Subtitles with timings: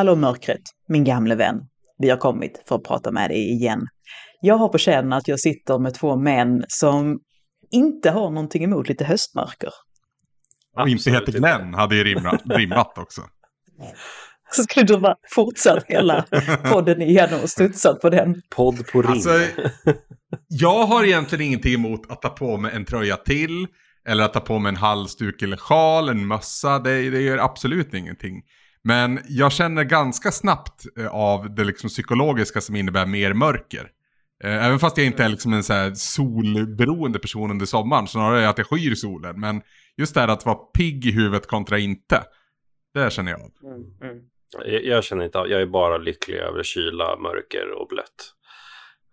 [0.00, 1.56] Hallå mörkret, min gamle vän.
[1.98, 3.86] Vi har kommit för att prata med dig igen.
[4.40, 7.18] Jag har på känn att jag sitter med två män som
[7.70, 9.70] inte har någonting emot lite höstmörker.
[10.76, 13.20] Och inte heter Glenn hade ju rimmat, rimmat också.
[14.50, 16.24] Så skulle du bara fortsatt hela
[16.64, 18.42] podden igenom och studsat på den.
[18.50, 19.10] Podd på ring.
[19.10, 19.30] Alltså,
[20.48, 23.66] jag har egentligen ingenting emot att ta på mig en tröja till.
[24.08, 26.78] Eller att ta på mig en halsduk eller sjal, en mössa.
[26.78, 28.42] Det, det gör absolut ingenting.
[28.84, 33.88] Men jag känner ganska snabbt eh, av det liksom psykologiska som innebär mer mörker.
[34.44, 38.48] Eh, Även fast jag inte är liksom en så här solberoende person under sommaren, snarare
[38.48, 39.40] att jag skyr solen.
[39.40, 39.62] Men
[39.96, 42.22] just det här att vara pigg i huvudet kontra inte,
[42.94, 43.50] det känner jag av.
[44.66, 48.34] Jag, jag känner inte av, jag är bara lycklig över kyla, mörker och blött.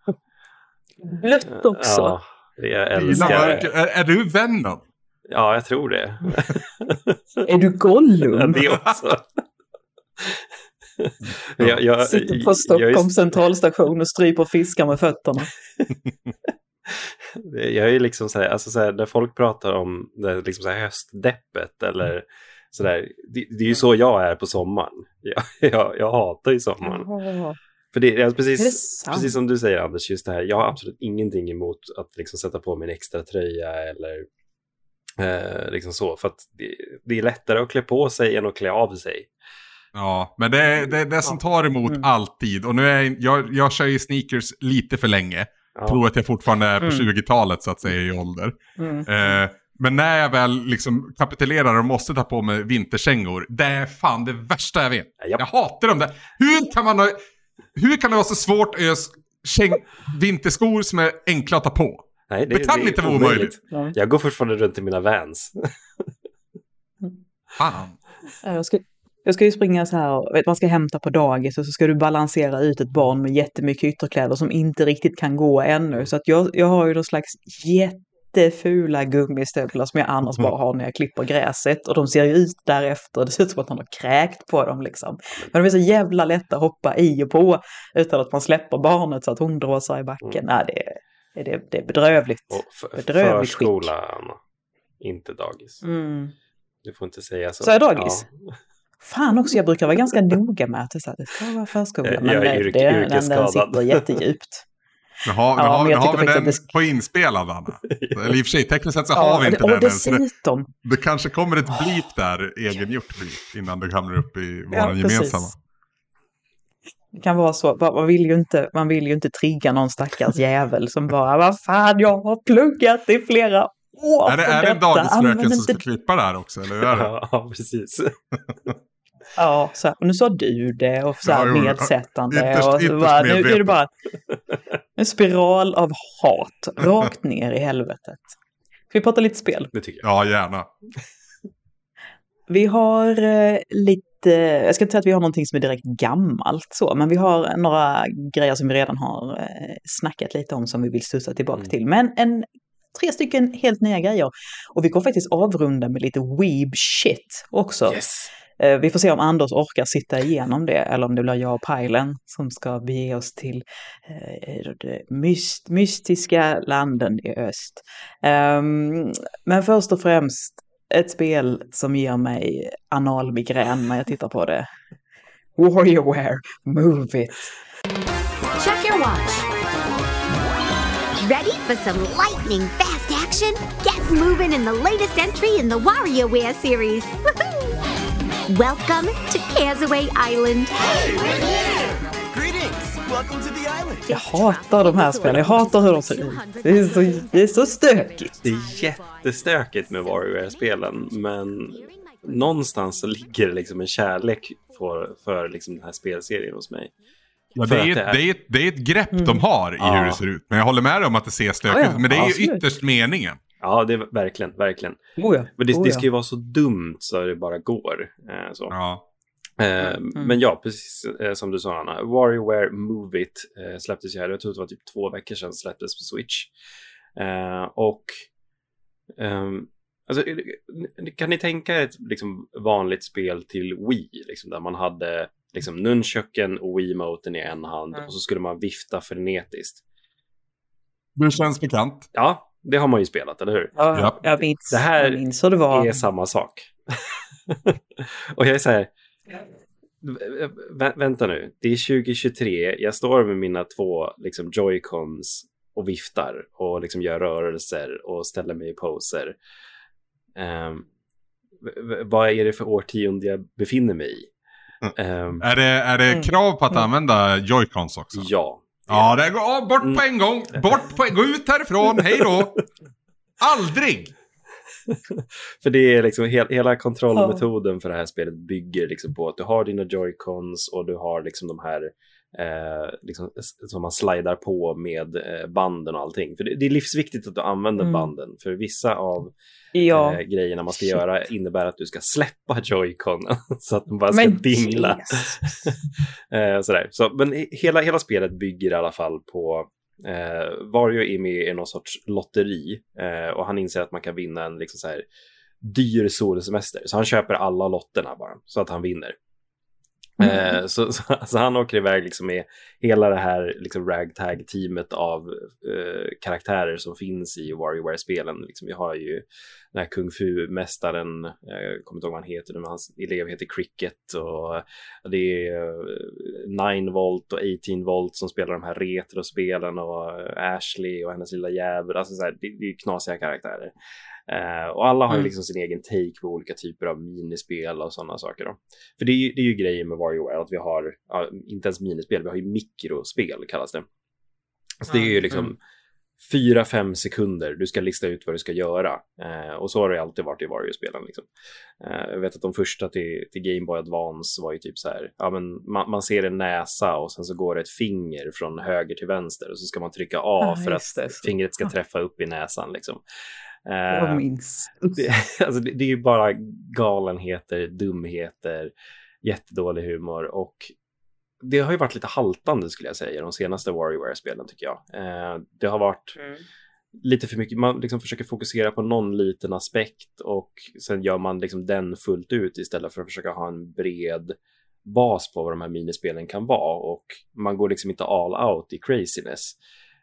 [1.21, 2.01] Blött också.
[2.01, 2.21] Ja,
[2.55, 3.69] jag Gillar älskar mörker.
[3.69, 4.77] Är, är du vännen?
[5.29, 6.17] Ja, jag tror det.
[7.47, 8.51] Är du Gollum?
[8.51, 9.07] det också.
[11.57, 15.41] jag, jag, Sitter på Stockholms centralstation och stryper fiskar med fötterna.
[17.53, 20.69] jag är liksom så här, alltså så här, när folk pratar om det liksom så
[20.69, 22.23] här höstdeppet eller
[22.71, 24.93] så där, det, det är ju så jag är på sommaren.
[25.21, 27.55] Jag, jag, jag hatar ju sommaren.
[27.93, 30.57] För det, är precis, Är det precis som du säger Anders, just det här, jag
[30.57, 34.25] har absolut ingenting emot att liksom sätta på mig en extra tröja eller
[35.19, 36.17] eh, liksom så.
[36.17, 39.25] För att det, det är lättare att klä på sig än att klä av sig.
[39.97, 42.03] Ja, men det är det, är det som tar emot Mm.
[42.03, 42.65] alltid.
[42.65, 45.45] Och nu är jag, jag, jag kör ju sneakers lite för länge.
[45.79, 45.87] Ja.
[45.87, 46.97] Tror att jag fortfarande är på Mm.
[46.97, 48.51] 20-talet så att säga i ålder.
[48.77, 48.99] Mm.
[48.99, 53.85] Eh, men när jag väl liksom kapitulerar och måste ta på mig vinterkängor, det är
[53.85, 55.07] fan det värsta jag vet.
[55.27, 56.11] Jag hatar dem där.
[56.39, 57.09] Hur kan man ha,
[57.75, 58.95] hur kan det vara så svårt att göra
[60.21, 62.03] vinterskor som är enkla att ta på?
[62.29, 63.59] Nej, Det kan inte vara omöjligt.
[63.69, 63.91] Ja.
[63.95, 65.51] Jag går fortfarande runt i mina vans.
[67.57, 67.89] Fan.
[68.43, 68.79] Ja, Jag ska,
[69.27, 71.87] jag ska ju springa så här, vet, man ska hämta på dagis och så ska
[71.87, 76.05] du balansera ut ett barn med jättemycket ytterkläder som inte riktigt kan gå ännu.
[76.05, 77.27] Så att jag, jag har ju någon slags
[78.35, 81.87] jättefula gummistövlar som jag annars bara har när jag klipper gräset.
[81.87, 84.65] Och de ser ju ut därefter, det ser ut som att han har kräkt på
[84.65, 85.17] dem liksom.
[85.53, 87.61] Men de är så jävla lätta att hoppa i och på
[87.95, 90.45] utan att man släpper barnet så att hon dråsar i backen.
[90.45, 90.93] Nej, det, är-
[91.45, 92.39] det, det är bedrövligt.
[92.49, 94.33] Och Bedrövligt förskola, Anna.
[94.99, 95.83] Inte dagis.
[95.83, 96.27] Mm.
[96.83, 97.63] Du får inte säga så.
[97.63, 98.25] Så är dagis?
[98.31, 98.55] Ja.
[99.03, 101.65] Fan också, jag brukar vara ganska noga med att det, så här, det ska vara
[101.65, 102.11] förskola.
[102.13, 104.63] Jag- Men jag är det, yrk- det, den, den sitter jättedjupt.
[105.27, 107.79] Nu har, nu Ja, har, men nu har vi den det- på inspelad Anna.
[108.25, 110.27] Eller i och för sig, tekniskt sett så har vi inte och den än.
[110.43, 114.75] Det, det kanske kommer ett blip där, egengjort blip, innan du hamnar upp i vår
[114.77, 115.47] Ja, gemensamma.
[117.11, 120.35] Det kan vara så, man vill ju inte, man vill ju inte trigga någon stackars
[120.35, 123.67] jävel som bara, vad fan, jag har pluggat i flera
[124.03, 126.61] år Är det, är det detta, dagisfröken som ska klippa det här också?
[126.61, 127.03] Eller hur är det?
[127.31, 127.99] Ja, precis.
[129.37, 132.37] Ja, så här, och nu sa du det och så här Ja, jo, nedsättande.
[132.37, 133.87] ytterst- och så bara, nu är det bara
[134.97, 135.91] en spiral av
[136.23, 138.19] hat, rakt ner i helvetet.
[138.89, 139.67] Ska vi prata lite spel?
[139.73, 140.25] Det tycker jag.
[140.25, 140.65] Ja, gärna.
[142.49, 144.29] Vi har eh, lite,
[144.65, 147.15] jag ska inte säga att vi har någonting som är direkt gammalt så, men vi
[147.15, 148.03] har några
[148.33, 151.69] grejer som vi redan har eh, snackat lite om som vi vill studsa tillbaka Mm.
[151.69, 151.85] till.
[151.85, 152.43] Men en,
[152.99, 154.29] tre stycken helt nya grejer.
[154.75, 157.93] Och vi kommer faktiskt avrunda med lite weeb shit också.
[157.93, 158.29] Yes!
[158.59, 161.53] Eh, vi får se om Anders orkar sitta igenom det eller om det blir jag
[161.53, 163.63] och Pajlen som ska bege oss till
[164.09, 167.83] eh, de myst, mystiska landen i öst.
[168.21, 169.11] Ehm,
[169.45, 170.53] men först och främst
[170.95, 174.65] ett spel som ger mig analmigrän när jag tittar på det.
[175.57, 177.31] Warriorware, move it.
[178.63, 179.57] Check your watch.
[181.29, 183.53] Ready for some lightning fast action?
[183.83, 187.03] Get moving in the latest entry in the WarioWare series.
[187.05, 187.96] Woohoo!
[188.49, 190.67] Welcome to Kazaway Island.
[192.35, 192.97] Greetings!
[193.11, 193.97] Welcome to the island.
[194.09, 196.33] Jag hatar de här spelen, jag hatar hur de ser ut.
[196.63, 196.99] Det är så,
[197.31, 198.39] det är så stökigt.
[198.43, 201.73] Det är jättestökigt med Warrior-spelen, men
[202.27, 206.87] någonstans så ligger det liksom en kärlek för, för liksom den här spelserien hos mig.
[207.53, 209.71] Ja, det, är ett, det är- det, är ett, det är ett grepp de har
[209.73, 209.97] i Ja.
[209.99, 210.45] hur det ser ut.
[210.49, 211.91] Men jag håller med dig om att det ser stökigt ut.
[211.93, 212.49] ja, Men det är ju absolut.
[212.57, 213.37] ytterst meningen.
[213.61, 214.95] Ja, det är verkligen, verkligen.
[215.17, 215.93] Oh ja, Men det, oh det ja.
[215.93, 218.01] ska ju vara så dumt så det bara går.
[218.29, 218.63] Eh, så.
[218.69, 219.03] Ja.
[219.61, 220.27] Eh, Mm.
[220.27, 222.03] Men ja, precis eh, som du sa Anna.
[222.03, 224.29] WarioWare Move It eh, släpptes ju här.
[224.29, 226.43] Jag tror det var typ två veckor sedan släpptes på Switch.
[227.19, 228.03] Eh, och
[229.17, 229.65] ehm,
[230.07, 230.23] alltså,
[231.15, 234.09] kan ni tänka er ett liksom, vanligt spel till Wii?
[234.27, 238.05] Liksom, där man hade liksom, nunchucken och Wii-moten i en hand Mm.
[238.05, 239.79] och så skulle man vifta frenetiskt.
[241.13, 242.09] Det känns bekant.
[242.13, 243.71] Ja, det har man ju spelat, eller hur?
[243.75, 244.19] Ja, Ja.
[244.23, 245.87] jag minns, Det här jag minns det var.
[245.87, 246.61] är samma sak.
[248.35, 248.87] och jag är så här,
[250.01, 252.75] vä- vä- vänta nu, det är 2023.
[252.79, 255.43] Jag står med mina två liksom, joycons
[255.75, 259.33] och viftar och liksom gör rörelser och ställer mig i poser.
[261.89, 264.25] V- vad är det för årtionde jag befinner mig i?
[265.01, 266.21] Ehm, Är det, är det Mm.
[266.23, 266.83] krav på att Mm.
[266.83, 268.19] använda joycons också?
[268.23, 268.61] ja.
[268.87, 270.43] Ja, det går, ja, bort på en gång!
[270.61, 272.55] Bort på Gå ut härifrån, hej då!
[273.39, 274.07] Aldrig!
[275.63, 279.37] För det är liksom he hela kontrollmetoden för det här spelet bygger liksom på att
[279.37, 281.81] du har dina joycons och du har liksom de här
[282.39, 283.31] eh, liksom,
[283.67, 286.37] som man slidar på med eh, banden och allting.
[286.37, 287.93] För det, det är livsviktigt att du använder Mm.
[287.93, 288.29] banden.
[288.43, 289.33] För vissa av
[289.71, 290.13] Ja.
[290.13, 290.91] eh, grejerna man ska Shit.
[290.91, 294.99] göra innebär att du ska släppa joyconen så att den bara ska Men dingla.
[296.31, 296.87] Eh, sådär.
[296.91, 299.67] Så, men he- hela, hela spelet bygger i alla fall på
[300.07, 304.15] eh, Vario är med i någon sorts lotteri eh, och han inser att man kan
[304.15, 305.01] vinna en liksom så här,
[305.75, 306.81] dyr solsemester.
[306.85, 309.11] Så han köper alla lotterna bara så att han vinner.
[310.23, 310.55] Mm.
[310.55, 312.43] Eh, så, så, så han åker iväg liksom med
[312.79, 315.27] hela det här liksom ragtag-teamet av
[315.73, 318.35] eh, karaktärer som finns i WarioWare-spelen.
[318.47, 319.21] Liksom, vi har ju
[319.73, 323.27] den här kung fu-mästaren, jag eh, kommer inte ihåg vad han heter, men hans elev
[323.27, 324.63] heter Cricket och
[325.11, 325.69] det är
[326.47, 331.11] eh, 9 volt och 18 volt som spelar de här retrospelen och eh, Ashley och
[331.11, 331.97] hennes lilla jävel.
[331.97, 333.71] Alltså så här, det, det är knasiga karaktärer.
[334.31, 335.25] Eh, och alla har ju Mm.
[335.25, 338.45] liksom sin egen take på olika typer av minispel och sådana saker.
[338.45, 338.57] Då.
[338.97, 341.67] För det är, ju, det är ju grejen med WarioWare, att vi har, ja, inte
[341.67, 343.83] ens minispel, vi har ju mikrospel kallas det.
[344.85, 345.57] Så det är ju liksom mm.
[346.31, 348.99] fyra, fem sekunder du ska lista ut vad du ska göra.
[349.21, 351.03] Eh, och så har det alltid varit i Wario-spelen.
[351.05, 351.23] Liksom.
[351.85, 354.89] Eh, jag vet att de första till, till Game Boy Advance var ju typ så
[354.89, 358.31] här, ja men man, man ser en näsa och sen så går det ett finger
[358.33, 361.53] från höger till vänster och så ska man trycka A Ah, för att det, fingret
[361.53, 363.01] ska träffa upp i näsan liksom.
[363.69, 364.67] Jag Eh, minns.
[364.95, 365.09] det,
[365.45, 366.33] alltså det, det är ju bara
[366.77, 368.71] galenheter, dumheter,
[369.21, 370.55] jättedålig humor och
[371.41, 374.81] det har ju varit lite haltande skulle jag säga de senaste WarioWare-spelen tycker jag.
[374.93, 376.13] Eh, det har varit
[377.03, 381.39] lite för mycket, man liksom försöker fokusera på någon liten aspekt och sen gör man
[381.39, 384.31] liksom den fullt ut istället för att försöka ha en bred
[384.95, 387.05] bas på vad de här minispelen kan vara och
[387.35, 389.51] man går liksom inte all out i craziness.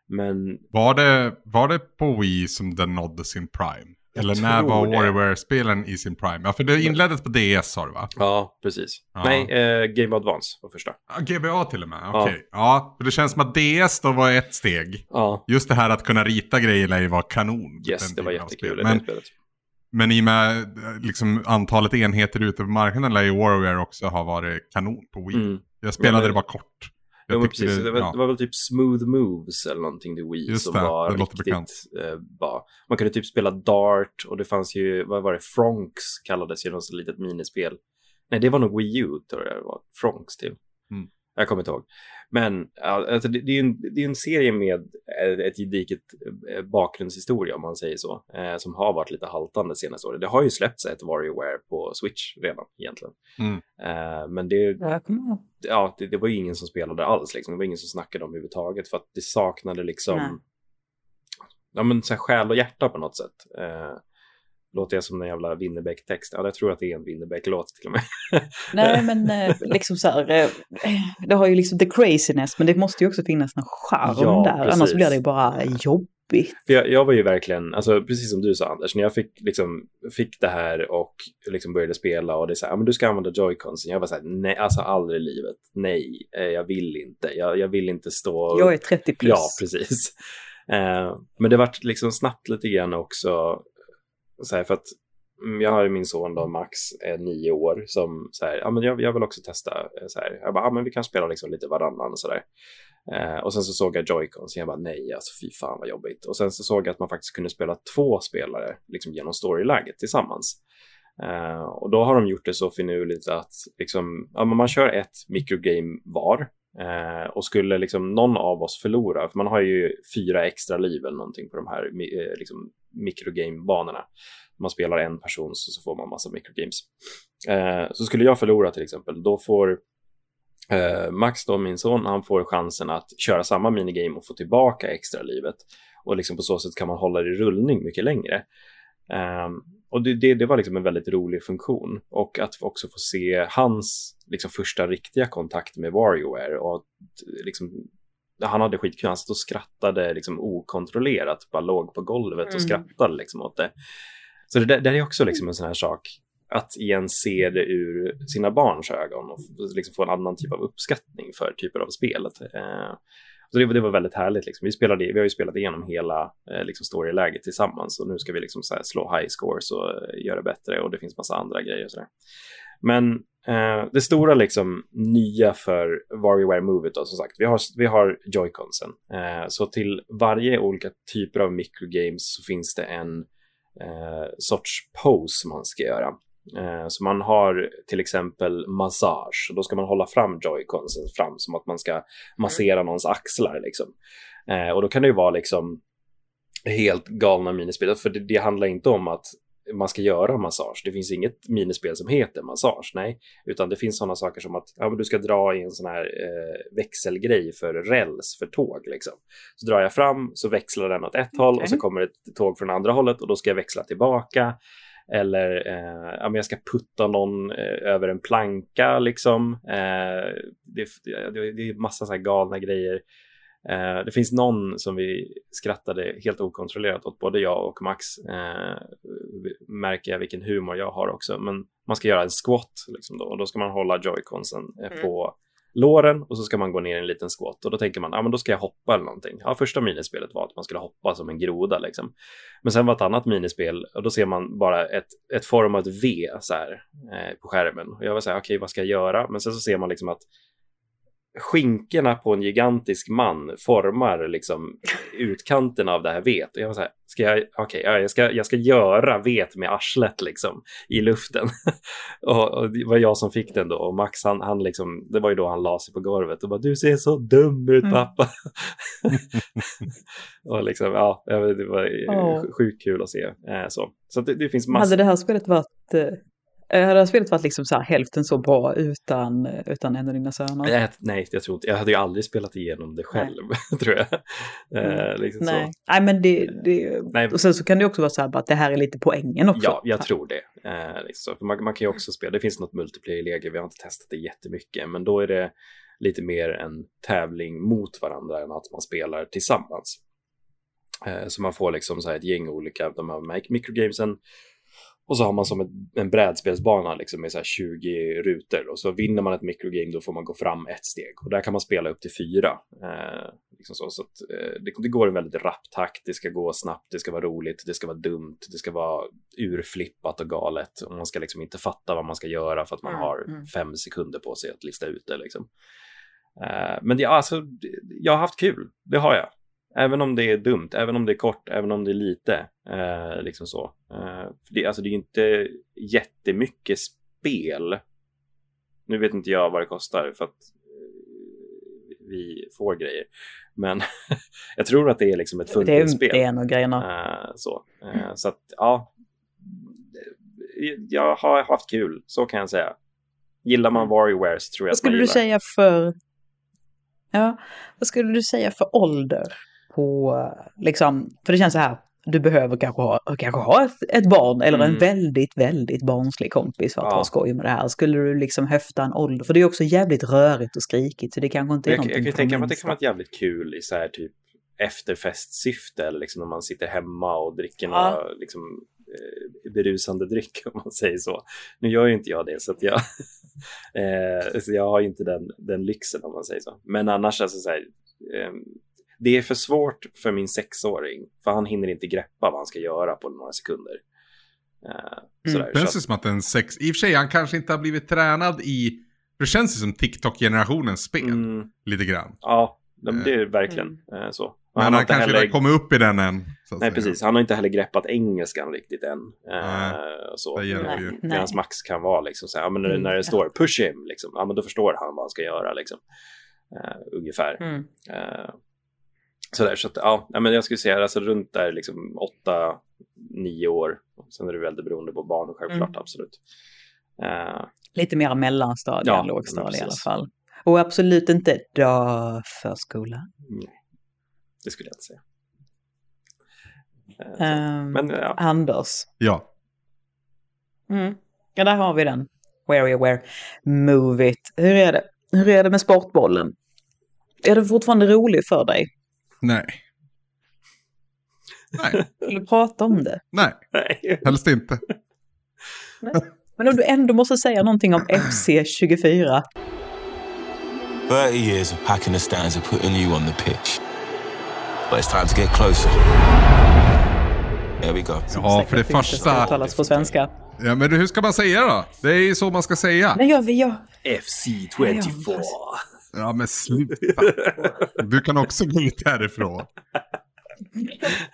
[0.08, 3.90] Men Var det, var det på Wii som den nådde sin prime?
[4.16, 4.96] Jag Eller när var det.
[4.96, 6.40] WarioWare-spelen i sin prime?
[6.44, 8.08] Ja, för det inleddes på DS sa du va?
[8.16, 8.98] ja, precis.
[9.14, 9.22] Ja.
[9.24, 10.92] Nej, eh, Game Advance var första.
[11.08, 12.48] Ja, GBA till och med, okej.
[12.52, 12.94] Ja.
[12.98, 15.06] för det känns som att DS då var ett steg.
[15.10, 17.82] Ja, Just det här att kunna rita grejer lär ju vara kanon.
[17.88, 19.24] yes, det var jättekul i Men, det spelet.
[19.92, 24.06] men i och med eh, liksom, antalet enheter ute på marknaden lär ju WarioWare också
[24.06, 25.36] ha varit kanon på Wii.
[25.36, 25.58] Mm.
[25.80, 26.90] Jag spelade men- det bara kort.
[27.26, 27.76] Jag Jo, precis.
[27.76, 28.12] Det, var, ja.
[28.12, 31.16] det var väl typ Smooth Moves eller någonting till Wii Just som det, var det
[31.16, 32.66] riktigt eh, bra.
[32.88, 36.70] Man kunde typ spela Dart och det fanns ju, vad var det, Fronks kallades ju
[36.70, 37.76] något litet minispel.
[38.30, 40.54] Nej, det var nog Wii U tror jag det var, Fronks till.
[41.34, 41.84] Jag kommer inte ihåg.
[42.30, 44.80] Men ja, alltså, det, det är en, det är en serie med
[45.22, 46.00] eh, ett gediget
[46.50, 50.20] eh, bakgrundshistoria om man säger så, eh, som har varit lite haltande senaste året.
[50.20, 53.14] Det har ju släppts ett WarioWare på Switch redan egentligen.
[53.38, 53.54] Mm.
[53.82, 54.76] Eh, men det,
[55.60, 57.34] ja, det, det var ju ingen som spelade alls.
[57.34, 57.54] Liksom.
[57.54, 60.30] Det var ingen som snackade om överhuvudtaget för att det saknade liksom Nej.
[61.72, 63.58] ja, men, så här, själ och hjärta på något sätt.
[63.58, 63.96] Eh,
[64.74, 66.32] låter jag som en jävla Winnerbäck-text?
[66.36, 68.02] Ja, jag tror att det är en Winnerbäck-låt till och med.
[68.74, 70.48] Nej, men eh, liksom så här, eh,
[71.28, 74.42] det har ju liksom the craziness, men det måste ju också finnas någon charm Ja,
[74.46, 74.80] där, precis.
[74.80, 76.54] annars blir det ju bara jobbigt.
[76.66, 79.32] För jag, jag var ju verkligen, alltså precis som du sa Anders, när jag fick,
[79.40, 81.14] liksom, fick det här och
[81.50, 83.92] liksom började spela och det är så här, men du ska använda joyconsen.
[83.92, 85.56] Jag var så här, nej, alltså aldrig i livet.
[85.74, 87.28] Nej, eh, jag vill inte.
[87.36, 88.56] Jag, jag vill inte stå...
[88.58, 89.30] Jag är 30 plus.
[89.30, 90.12] Ja, precis.
[91.38, 93.62] Men det vart liksom snabbt lite grann också,
[94.42, 94.86] så här, för att
[95.44, 98.70] mm, jag har ju min son då, Max, är nio år, som så här, ja
[98.70, 101.04] men jag, jag vill också testa, eh, så här, jag bara, ja men vi kan
[101.04, 102.42] spela liksom lite varannan och sådär.
[103.12, 105.88] Eh, och sen så såg jag Joy-Con, så jag bara nej, alltså fy fan vad
[105.88, 106.24] jobbigt.
[106.24, 109.98] Och sen så såg jag att man faktiskt kunde spela två spelare liksom genom storyläget
[109.98, 110.60] tillsammans.
[111.22, 114.88] Eh, och då har de gjort det så finurligt att liksom, ja, men man kör
[114.88, 116.48] ett mikrogame var.
[116.78, 121.04] Eh, och skulle liksom någon av oss förlora, för man har ju fyra extra liv
[121.04, 124.04] eller någonting på de här eh, liksom, mikrogame-banorna.
[124.58, 126.80] Man spelar en person så, så får man massa microgames.
[127.48, 129.78] Eh, så skulle jag förlora till exempel, då får
[130.70, 134.88] eh, Max, då, min son, han får chansen att köra samma minigame och få tillbaka
[134.88, 135.56] extra livet.
[136.04, 138.34] Och liksom på så sätt kan man hålla det i rullning mycket längre.
[139.12, 139.50] Eh,
[139.90, 142.00] och det, det, det var liksom en väldigt rolig funktion.
[142.10, 146.58] Och att också få se hans liksom, första riktiga kontakt med WarioWare.
[146.58, 146.84] Och att,
[147.44, 147.70] liksom,
[148.42, 152.60] han hade skitkul, han satt och skrattade liksom, okontrollerat, bara låg på golvet och Mm.
[152.60, 153.70] skrattade liksom, åt det.
[154.46, 156.00] Så det, där- det är också liksom en sån här sak.
[156.48, 159.38] att igen se det ur sina barns ögon och
[159.76, 162.40] liksom få en annan typ av uppskattning för typer av spelet.
[162.40, 162.92] Eh,
[163.50, 164.46] så det, det, var väldigt härligt.
[164.46, 164.64] Liksom.
[164.66, 168.32] Vi, spelade, vi har ju spelat igenom hela eh, liksom storyläget tillsammans och nu ska
[168.32, 171.62] vi liksom så slå high scores och eh, göra bättre och det finns massa andra
[171.62, 171.84] grejer.
[171.84, 172.08] Och så där.
[172.80, 175.86] Men eh, det stora liksom nya för
[176.22, 178.90] WarioWare Move då, som sagt, vi har, vi har Joy-Consen.
[179.12, 183.18] Eh, så till varje olika typer av microgames så finns det en
[183.80, 186.08] eh, sorts pose man ska göra.
[186.56, 191.34] Eh, så man har till exempel massage och då ska man hålla fram joyconsen fram
[191.36, 192.02] som att man ska
[192.38, 192.86] massera mm.
[192.86, 193.86] någons axlar liksom.
[194.74, 195.80] Och då kan det ju vara liksom
[196.64, 199.24] helt galna minispel, för det, det handlar inte om att
[199.72, 200.82] man ska göra massage.
[200.84, 204.74] Det finns inget minispel som heter massage, nej, utan det finns sådana saker som att
[204.76, 208.86] ja, men du ska dra i en sån här eh, växelgrej för räls för tåg
[208.86, 209.12] liksom.
[209.56, 211.44] Så drar jag fram så växlar den åt ett okay.
[211.44, 214.54] håll och så kommer ett tåg från andra hållet och då ska jag växla tillbaka
[215.12, 219.52] eller eh, ja, men jag ska putta någon eh, över en planka liksom.
[219.68, 223.00] Eh, det, det, det, är massa så här galna grejer.
[223.68, 228.18] Eh, det finns någon som vi skrattade helt okontrollerat åt, både jag och Max.
[228.18, 228.76] Eh,
[229.68, 231.38] märker jag vilken humor jag har också.
[231.38, 234.92] Men man ska göra en squat liksom då, och då ska man hålla joyconsen eh,
[234.92, 235.02] mm.
[235.02, 235.34] på
[235.74, 238.22] låren och så ska man gå ner en liten squat och då tänker man, ja
[238.22, 239.38] men då ska jag hoppa eller någonting.
[239.40, 242.12] Ja, första minispelet var att man skulle hoppa som en groda liksom.
[242.62, 246.28] Men sen var ett annat minispel och då ser man bara ett, ett format V
[246.40, 247.88] så här eh, på skärmen.
[247.88, 249.28] Och jag var så här, okej, okay, vad ska jag göra?
[249.28, 250.20] Men sen så ser man liksom att
[251.38, 254.78] skinkorna på en gigantisk man formar liksom
[255.18, 256.56] utkanten av det här vet.
[256.56, 259.72] Och jag var så här, ska jag, okay, jag, ska, jag ska göra vet med
[259.72, 261.48] arslet liksom i luften.
[262.26, 265.20] och, och, det var jag som fick den då och Max han, han liksom, det
[265.20, 267.84] var ju då han la sig på golvet och bara du ser så dum ut
[267.84, 267.94] mm.
[267.94, 268.28] pappa.
[270.44, 272.52] och liksom, ja, det var oh.
[272.58, 273.22] sjukt kul att se.
[273.22, 274.90] Eh, så så det, det finns massor.
[274.90, 275.94] Hade det här spelet varit
[276.68, 280.64] eh, hade spelet varit liksom så hälften så bra utan, utan en av dina söner?
[280.64, 281.66] Nej, nej, jag tror inte.
[281.66, 283.42] Jag hade ju aldrig spelat igenom det själv,
[283.80, 284.06] tror jag.
[284.76, 285.20] Eh, mm.
[285.20, 285.70] liksom nej.
[285.88, 287.28] nej, men det, det nej.
[287.28, 289.48] Och sen så kan det också vara så här att det här är lite poängen
[289.48, 289.66] också.
[289.70, 290.68] Ja, jag tror det.
[290.68, 291.36] Eh, liksom.
[291.40, 294.16] man, man, kan ju också spela, det finns något multiplayer-läge, vi har inte testat det
[294.16, 295.50] jättemycket, men då är det
[295.98, 300.00] lite mer en tävling mot varandra än att man spelar tillsammans.
[301.06, 304.16] Eh, så man får liksom så här ett gäng olika, de här microgamesen
[305.06, 308.92] och så har man som ett, en brädspelsbana liksom med så 20 rutor och så
[308.92, 311.60] vinner man ett microgame då får man gå fram ett steg och där kan man
[311.60, 312.58] spela upp till fyra.
[312.82, 316.28] Eh, liksom så så att, eh, det, det, går en väldigt rapp takt, det ska
[316.28, 319.04] gå snabbt, det ska vara roligt, det ska vara dumt, det ska vara
[319.38, 322.82] urflippat och galet och man ska liksom inte fatta vad man ska göra för att
[322.82, 323.46] man mm, har mm.
[323.46, 325.48] fem sekunder på sig att lista ut det liksom.
[326.44, 327.42] Eh, men ja, alltså,
[328.00, 329.28] jag har haft kul, det har jag.
[329.76, 332.46] Även om det är dumt, även om det är kort, även om det är lite.
[332.70, 333.72] Eh, liksom så.
[333.90, 337.78] Eh, det, alltså det är inte jättemycket spel.
[338.86, 343.04] Nu vet inte jag vad det kostar för att eh, vi får grejer.
[343.54, 343.80] Men
[344.56, 346.08] jag tror att det är liksom ett fulltidsspel.
[346.12, 347.04] Det är en av grejerna.
[347.28, 347.64] Eh, så.
[347.82, 348.92] Eh, så att ja,
[350.88, 352.76] jag har haft kul, så kan jag säga.
[353.42, 355.02] Gillar man Warrior så tror jag vad att man gillar.
[355.02, 355.94] Vad skulle du säga för...
[357.10, 357.36] Ja,
[357.78, 359.24] vad skulle du säga för ålder?
[359.74, 360.16] På,
[360.56, 364.42] liksom, för det känns så här, du behöver kanske ha, kanske ha ett, ett barn
[364.42, 364.70] eller mm.
[364.70, 366.96] en väldigt, väldigt barnslig kompis för att ja.
[366.96, 367.68] ha skoj med det här.
[367.68, 371.20] Skulle du liksom höfta en ålder, för det är också jävligt rörigt och skrikigt så
[371.20, 373.54] det kanske inte är jag, Jag kan tänka mig att det kan vara jävligt kul
[373.54, 374.12] i så här typ
[374.56, 377.90] efterfestsyfte eller liksom när man sitter hemma och dricker ja.
[377.90, 378.40] några liksom,
[378.88, 381.22] eh, berusande dryck om man säger så.
[381.58, 382.74] Nu gör ju inte jag det så att jag,
[383.74, 386.60] eh, så jag har inte den, den lyxen om man säger så.
[386.62, 387.58] Men annars alltså så här,
[388.14, 388.32] eh,
[389.04, 392.58] det är för svårt för min sexåring, för han hinner inte greppa vad han ska
[392.58, 393.74] göra på några sekunder.
[394.68, 395.54] Uh, sådär, mm.
[395.54, 396.58] känns det som att en sex...
[396.60, 398.80] I och för sig, han kanske inte har blivit tränad i...
[399.18, 401.50] Det känns som TikTok-generationens spel, mm.
[401.64, 402.16] lite grann.
[402.20, 402.60] Ja,
[403.04, 404.12] det är verkligen mm.
[404.12, 404.36] så.
[404.54, 405.18] Men han, han kanske heller...
[405.24, 406.16] inte kommit upp i den än.
[406.16, 406.70] Nej, säga.
[406.70, 407.02] precis.
[407.02, 408.98] Han har inte heller greppat engelskan riktigt än.
[409.26, 410.40] Nej, uh, så.
[411.02, 412.82] Medan Max kan vara liksom så här, ja, men när, mm.
[412.82, 415.52] när det står push him, liksom, ja, men då förstår han vad han ska göra.
[415.52, 415.78] Liksom.
[416.56, 417.42] Uh, ungefär.
[417.42, 417.60] Mm.
[417.90, 418.34] Uh,
[419.36, 421.98] Sådär, så att, ja, men jag skulle säga alltså runt där liksom
[423.14, 423.78] 8-9 år.
[424.10, 425.80] Sen är det väldigt beroende på barn självklart, mm.
[425.80, 426.20] absolut.
[427.02, 430.10] Uh, Lite mer mellanstadie ja, än lågstadie i alla fall.
[430.44, 433.08] Och absolut inte dagförskola.
[433.28, 433.62] Nej,
[434.44, 435.00] det skulle jag inte säga.
[437.20, 438.14] Uh, um, men, ja.
[438.16, 438.68] Anders.
[438.98, 439.32] Ja.
[440.70, 440.94] Mm.
[441.34, 442.08] Ja, där har vi den.
[442.46, 443.02] Where, where,
[443.44, 444.32] move it.
[444.36, 444.84] Hur är det?
[445.12, 446.32] Hur är det med sportbollen?
[447.28, 448.66] Är det fortfarande rolig för dig?
[449.20, 449.44] Nej.
[451.62, 451.86] Nej.
[452.00, 453.00] Vill du prata om det?
[453.12, 453.32] Nej,
[454.04, 454.58] helst inte.
[455.80, 455.94] Nej.
[456.38, 459.22] Men om du ändå måste säga någonting om FC24.
[460.88, 463.60] 30 years of packing the stands and putting you on the pitch.
[464.70, 465.70] But it's time to get closer.
[467.60, 467.94] There we go.
[468.14, 469.24] Ja, för det första...
[469.24, 470.10] uttalas på svenska.
[470.40, 471.64] Ja, men hur ska man säga då?
[471.80, 472.94] Det är ju så man ska säga.
[472.98, 473.54] Nej, jag, jag,
[473.84, 475.14] FC24.
[475.96, 477.02] Ja, men sluta.
[477.84, 479.46] Du kan också gå ut härifrån.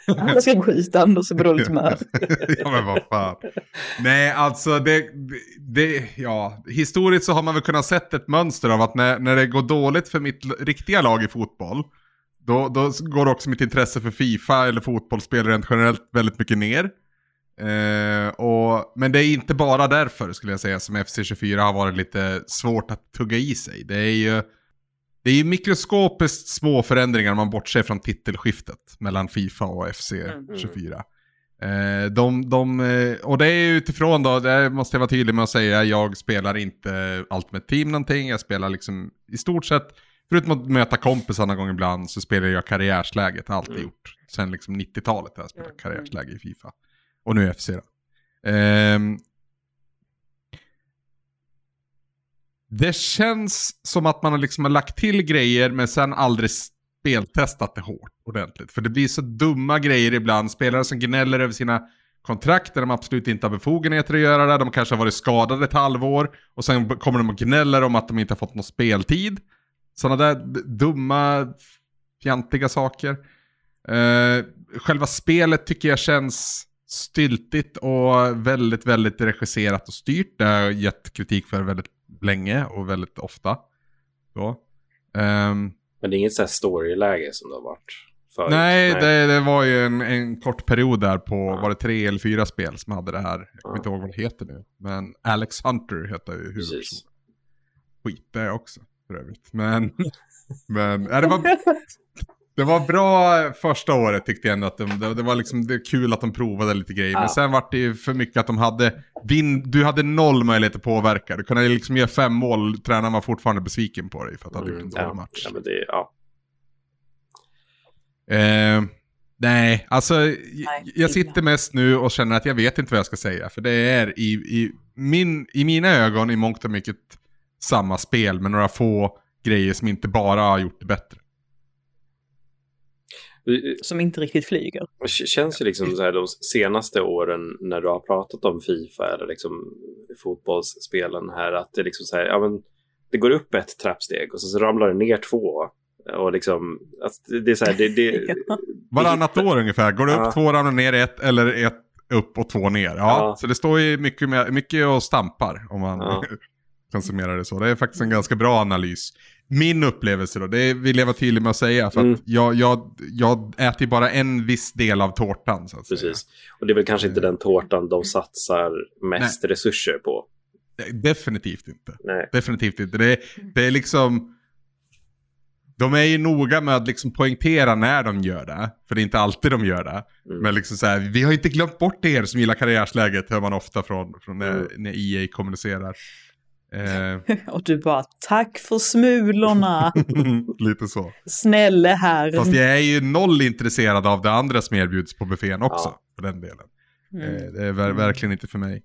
[0.06, 1.98] alla ska gå ut, Anders är på dåligt humör.
[2.58, 3.36] ja, men vad fan.
[4.00, 5.04] Nej, alltså det,
[5.58, 9.36] det, ja, historiskt så har man väl kunnat sett ett mönster av att när, när
[9.36, 11.84] det går dåligt för mitt riktiga lag i fotboll,
[12.46, 16.90] då, då går också mitt intresse för Fifa eller fotbollsspel rent generellt väldigt mycket ner.
[17.60, 21.96] Eh, och, men det är inte bara därför skulle jag säga som FC24 har varit
[21.96, 23.84] lite svårt att tugga i sig.
[23.84, 24.42] Det är ju
[25.22, 31.02] det är ju mikroskopiskt små förändringar om man bortser från titelskiftet mellan Fifa och FC24.
[31.62, 35.42] Eh, de, de, eh, och det är utifrån då, det måste jag vara tydlig med
[35.42, 39.88] att säga, jag spelar inte Ultimate Team någonting, jag spelar liksom i stort sett,
[40.28, 44.14] förutom att möta kompisar någon gång ibland, så spelar jag karriärsläget, har alltid gjort.
[44.28, 46.72] Sen liksom 90-talet har jag spelat karriärsläge i Fifa.
[47.24, 47.82] Och nu FC då.
[48.50, 49.18] Ehm,
[52.70, 56.50] det känns som att man har liksom har lagt till grejer men sen aldrig
[57.00, 58.72] speltestat det hårt ordentligt.
[58.72, 60.50] För det blir så dumma grejer ibland.
[60.50, 61.82] Spelare som gnäller över sina
[62.22, 64.58] kontrakt där de absolut inte har befogenheter att göra det.
[64.58, 68.08] De kanske har varit skadade ett halvår och sen kommer de och gnäller om att
[68.08, 69.40] de inte har fått någon speltid.
[69.94, 70.34] Sådana där
[70.64, 71.52] dumma,
[72.22, 73.10] fjantiga saker.
[73.88, 74.44] Eh,
[74.76, 80.38] själva spelet tycker jag känns styltigt och väldigt, väldigt regisserat och styrt.
[80.38, 81.86] Det har jag gett kritik för väldigt
[82.20, 83.58] länge och väldigt ofta.
[85.14, 87.92] Ehm, Men det är inget så här storyläge som det har varit
[88.34, 88.50] förut.
[88.50, 92.18] nej, Det, det var ju en, en kort period där på, var det tre eller
[92.18, 93.50] fyra spel som hade det här.
[93.52, 94.64] Jag kommer inte ihåg vad det heter nu.
[94.76, 97.12] Men Alex Hunter heter ju huvudpersonen.
[98.04, 99.52] Skit det också för övrigt.
[99.52, 99.82] Men,
[100.68, 101.38] men ja, det, var,
[102.56, 104.66] det var bra första året tyckte jag ändå.
[104.66, 107.12] Att de, det, det var liksom det är kul att de provade lite grejer.
[107.14, 107.28] Men Ja.
[107.28, 110.82] sen var det ju för mycket att de hade, din, du hade noll möjlighet att
[110.82, 111.36] påverka.
[111.36, 114.58] Du kunde liksom göra fem mål, tränaren var fortfarande besviken på dig för att du
[114.58, 115.42] hade gjort en Mm, dålig ja, match.
[115.44, 116.12] ja, men det, ja.
[118.30, 118.82] Eh,
[119.36, 120.14] nej, alltså
[120.52, 123.48] jag, jag sitter mest nu och känner att jag vet inte vad jag ska säga.
[123.48, 126.96] För det är i, i, min, i mina ögon i mångt och mycket
[127.62, 131.19] samma spel med några få grejer som inte bara har gjort det bättre.
[133.82, 134.82] Som inte riktigt flyger.
[135.02, 139.14] Det känns ju liksom så här de senaste åren när du har pratat om Fifa
[139.14, 139.52] eller liksom
[140.22, 142.62] fotbollsspelen här att det liksom så här, ja men
[143.10, 145.64] det går upp ett trappsteg och så, så ramlar det ner två.
[146.18, 147.12] Och liksom, att
[147.44, 148.34] det är så här, det, det,
[148.90, 149.92] Varannat år ungefär.
[149.92, 150.32] Går det upp Ja.
[150.32, 151.74] två ramlar ner ett eller ett
[152.14, 152.88] upp och två ner.
[152.88, 153.36] Ja, Ja.
[153.38, 156.24] så det står ju mycket, med, mycket och stampar om man Ja.
[156.92, 157.58] kan summera det så.
[157.58, 159.10] Det är faktiskt en ganska bra analys.
[159.52, 161.90] Min upplevelse då, det vill jag vara tydlig med att säga.
[161.90, 162.14] För Mm.
[162.14, 166.00] att jag, jag, jag äter bara en viss del av tårtan så att säga.
[166.00, 166.26] precis.
[166.60, 168.70] Och det är väl kanske inte den tårtan de satsar
[169.10, 170.24] mest resurser på.
[170.78, 171.96] Nej, Definitivt inte.
[172.04, 172.28] Nej.
[172.32, 172.98] Definitivt inte.
[172.98, 173.18] Det är,
[173.54, 174.36] det är liksom...
[175.78, 178.70] De är ju noga med att liksom poängtera när de gör det.
[178.88, 180.04] För det är inte alltid de gör det.
[180.30, 180.42] Mm.
[180.42, 183.52] Men liksom så här, vi har inte glömt bort er som gillar karriärsläget, hör man
[183.52, 184.66] ofta från, från när, Mm.
[184.76, 185.94] när EA kommunicerar.
[186.72, 189.92] Eh, Och du bara, tack för smulorna,
[190.58, 191.12] lite så.
[191.26, 192.32] snälla här.
[192.36, 195.88] Fast jag är ju noll intresserad av det andra som erbjuds på buffén också.
[195.88, 196.00] Ja.
[196.16, 196.66] För den delen.
[197.12, 197.24] Mm.
[197.36, 198.82] Eh, det är ver- verkligen inte för mig.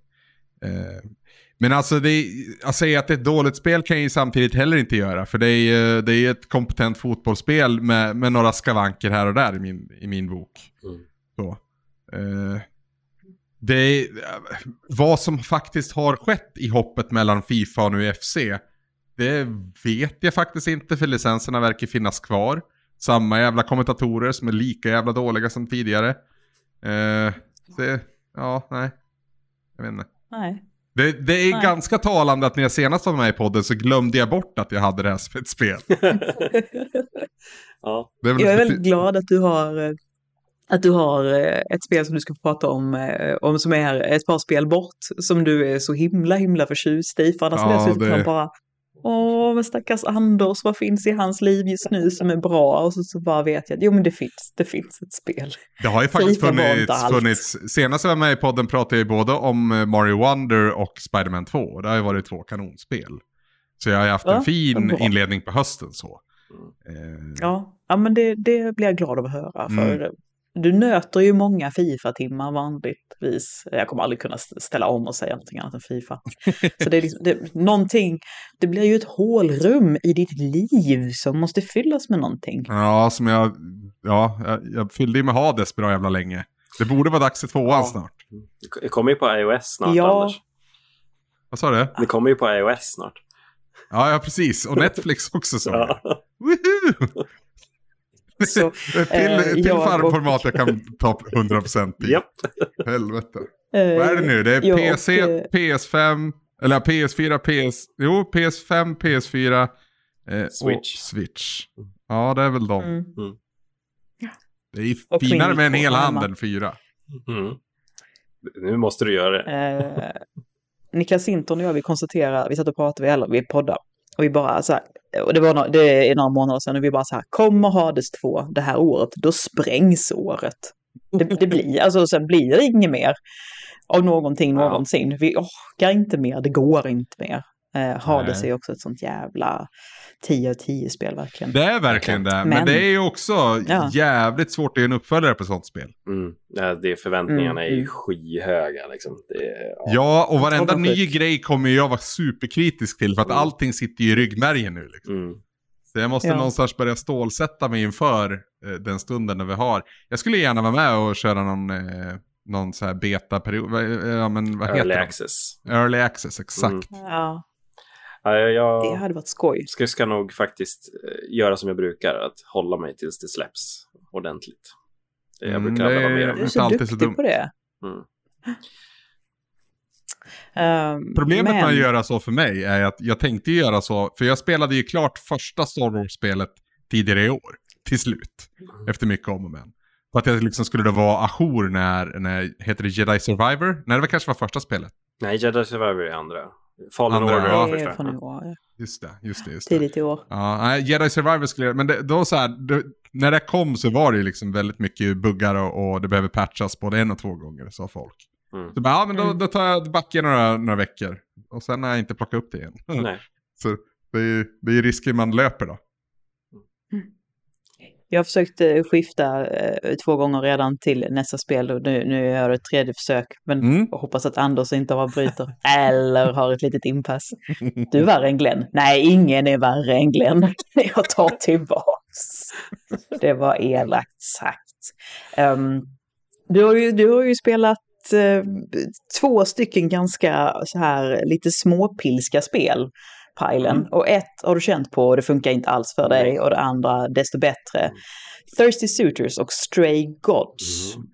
[0.65, 1.09] Eh,
[1.57, 2.25] men alltså, det är,
[2.63, 5.25] att säga att det är ett dåligt spel kan jag ju samtidigt heller inte göra.
[5.25, 5.57] För det är
[5.95, 9.89] ju det är ett kompetent fotbollsspel med, med några skavanker här och där i min,
[10.01, 10.51] i min bok.
[10.83, 10.99] Mm.
[11.35, 11.57] Så.
[13.67, 14.07] Det är,
[14.89, 18.37] vad som faktiskt har skett i hoppet mellan Fifa och nu FC.
[19.17, 19.47] Det
[19.83, 22.61] vet jag faktiskt inte för licenserna verkar finnas kvar.
[22.97, 26.09] Samma jävla kommentatorer som är lika jävla dåliga som tidigare.
[26.81, 27.33] Eh,
[27.77, 27.99] det,
[28.35, 28.89] ja, nej.
[29.77, 30.05] Jag vet inte.
[30.31, 30.63] Nej.
[30.95, 31.61] Det, det är Nej.
[31.63, 34.71] ganska talande att när jag senast var med i podden så glömde jag bort att
[34.71, 35.79] jag hade det här som ett spel.
[37.81, 39.91] Ja, Det är väl Jag är väldigt glad att du har, eh,
[40.69, 43.99] att du har eh, ett spel som du ska prata om, eh, om som är
[44.01, 47.33] ett par spel bort, som du är så himla himla förtjust i.
[47.33, 48.49] För annars Ja, suttit det- och bara
[49.03, 52.79] Åh, men stackars Anders, vad finns i hans liv just nu som är bra?
[52.79, 55.51] Och så, så bara vet jag jo men det finns, det finns ett spel.
[55.81, 59.09] Det har ju faktiskt funnits, funnits, senast jag var med i podden pratade jag ju
[59.09, 61.59] både om eh, Mario Wonder och Spider-Man 2.
[61.59, 63.11] Och det har ju varit två kanonspel.
[63.83, 66.19] Så jag har ju haft Ja, en fin inledning på hösten så.
[66.89, 67.33] Mm.
[67.41, 69.69] Ja, ja men det, det blir jag glad av att höra.
[69.69, 70.11] För Mm.
[70.55, 73.63] Du nöter ju många Fifa-timmar vanligtvis.
[73.71, 76.21] Jag kommer aldrig kunna ställa om och säga någonting annat än Fifa.
[76.83, 78.19] Så det är liksom, det, någonting,
[78.59, 82.63] det blir ju ett hålrum i ditt liv som måste fyllas med någonting.
[82.67, 83.55] Ja, som jag,
[84.03, 86.45] ja, jag, jag fyllde ju med Hades bra jävla länge.
[86.79, 87.83] Det borde vara dags för tvåan Ja.
[87.83, 88.11] snart.
[88.81, 90.21] Det kommer ju på iOS snart, Ja.
[90.21, 90.41] Anders.
[91.49, 91.87] Vad sa du?
[91.99, 93.13] Det kommer ju på iOS snart.
[93.89, 94.65] Ja, ja precis.
[94.65, 95.69] Och Netflix också så.
[95.69, 95.99] Ja.
[96.39, 97.25] Woohoo!
[98.47, 102.11] Så, Ett eh, till, till jag farmformat jag kan ta 100% i.
[102.11, 102.31] Japp.
[102.85, 103.39] Helvete.
[103.73, 104.43] eh, Vad är det nu?
[104.43, 107.85] Det är ja, och, PC, eh, PS5, eller PS4, PS...
[107.97, 109.61] Jo, PS5, PS4
[110.29, 110.93] eh, Switch.
[110.95, 111.61] och Switch.
[112.09, 112.83] Ja, det är väl de.
[112.83, 113.03] Mm.
[114.73, 116.75] Det är Och finare med en hel hand än fyra.
[117.27, 117.53] Mm.
[118.55, 119.51] Nu måste du göra det.
[119.51, 120.11] Eh,
[120.99, 123.79] Niklas Sinton och jag, vi konstaterade, vi satt och pratade, vi, eller, vi poddade.
[124.17, 124.81] Och vi bara så här,
[125.25, 127.69] och det, var no, det är några månader sedan, och vi bara så här, kommer
[127.69, 130.53] Hades 2 det här året, då sprängs året.
[131.11, 133.13] Det, det blir, alltså sen blir det inget mer
[133.87, 134.69] av någonting Ja.
[134.69, 135.17] någonsin.
[135.19, 137.43] Vi orkar inte mer, det går inte mer.
[137.75, 138.49] Eh, Hades Nej.
[138.51, 139.67] är också ett sånt jävla
[140.27, 141.53] 10 av 10 spel verkligen.
[141.53, 142.31] Det är verkligen det.
[142.35, 143.33] Men, Men- det är ju också
[143.67, 143.89] Ja.
[143.93, 145.91] jävligt svårt att göra en uppföljare på sånt spel.
[146.07, 146.33] Mm.
[146.47, 147.87] Ja, det förväntningarna är ju Mm.
[147.87, 148.87] skyhöga.
[148.91, 149.17] Liksom.
[149.29, 149.85] Det, är- ja.
[149.93, 151.13] Ja, och varenda ny sjukt.
[151.13, 153.37] grej kommer jag vara superkritisk till för att Mm.
[153.37, 154.89] allting sitter ju i ryggmärgen nu.
[154.93, 155.15] Liksom.
[155.15, 155.33] Mm.
[155.93, 156.35] Så jag måste Ja.
[156.35, 158.33] någonstans börja stålsätta mig inför
[158.65, 159.83] eh, den stunden när vi har.
[160.09, 162.13] Jag skulle gärna vara med och köra någon, eh,
[162.45, 163.73] någon så här beta-period.
[163.73, 165.53] Eh, Ja, men vad Early heter access.
[165.69, 166.91] Early access, exakt.
[166.91, 167.03] Mm.
[167.05, 167.43] Ja,
[168.27, 169.65] Ja, jag, det jag hade varit skoj.
[169.67, 173.87] ska, ska nog faktiskt eh, göra som jag brukar, att hålla mig tills det släpps
[174.11, 174.71] ordentligt.
[175.39, 176.49] Jag Mm, brukar aldrig vara med om Du är det.
[176.49, 177.15] så alltid så duktig dumt.
[177.15, 177.51] på det.
[177.85, 178.03] Mm.
[180.53, 184.13] Ehm, Problemet men- med att göra så för mig är att jag tänkte göra så,
[184.17, 186.49] för jag spelade ju klart första Star Wars-spelet
[186.91, 187.55] tidigare i år,
[187.89, 188.49] till slut.
[188.89, 189.71] Efter mycket om och men.
[190.11, 193.83] För att jag liksom skulle då vara ajour när, när, heter det Jedi Survivor?
[193.85, 194.91] Nej, det var kanske var första spelet.
[195.21, 196.39] Nej, Jedi Survivor är andra.
[196.93, 197.57] Fallen Andra, Order ja.
[197.57, 198.03] var Det är första.
[198.03, 199.75] från i år, Just det, just det, just det.
[199.79, 200.19] tidigt i år.
[200.29, 203.75] Ja, nej, Jedi Survivor skulle jag, men det, då så här, det, när det kom
[203.75, 207.11] så var det ju liksom väldigt mycket buggar och, och det behöver patchas både en
[207.11, 208.15] och två gånger, sa folk.
[208.53, 208.73] Mm.
[208.73, 209.37] Så bara, ja men då, Mm.
[209.37, 211.17] då tar jag backar några, några veckor.
[211.49, 212.73] Och sen har jag inte plockat upp det igen.
[212.87, 213.19] Nej.
[213.61, 213.75] Så
[214.11, 215.77] det är ju det är ju risken man löper då.
[218.09, 222.25] Jag har försökt eh, skifta eh, två gånger redan till nästa spel och nu, nu
[222.25, 223.25] gör jag ett tredje försök.
[223.45, 223.87] Men Mm.
[223.91, 227.29] jag hoppas att Anders inte avbryter eller har ett litet inpass.
[227.91, 228.65] Du är värre än Glenn.
[228.73, 230.53] Nej, ingen är värre än Glenn.
[230.95, 232.51] Jag tar tillbaks.
[233.21, 234.59] Det var elakt sagt.
[235.37, 235.81] Ehm,
[236.49, 237.77] du, har ju, du har ju spelat
[238.13, 238.43] eh,
[239.19, 242.89] två stycken ganska så här lite småpilska spel.
[243.39, 243.87] Pilen.
[243.91, 246.57] Och ett har du känt på och det funkar inte alls för dig och det
[246.57, 247.91] andra desto bättre.
[248.57, 250.95] Thirsty Suitors och Stray Gods.
[250.95, 251.07] Mm.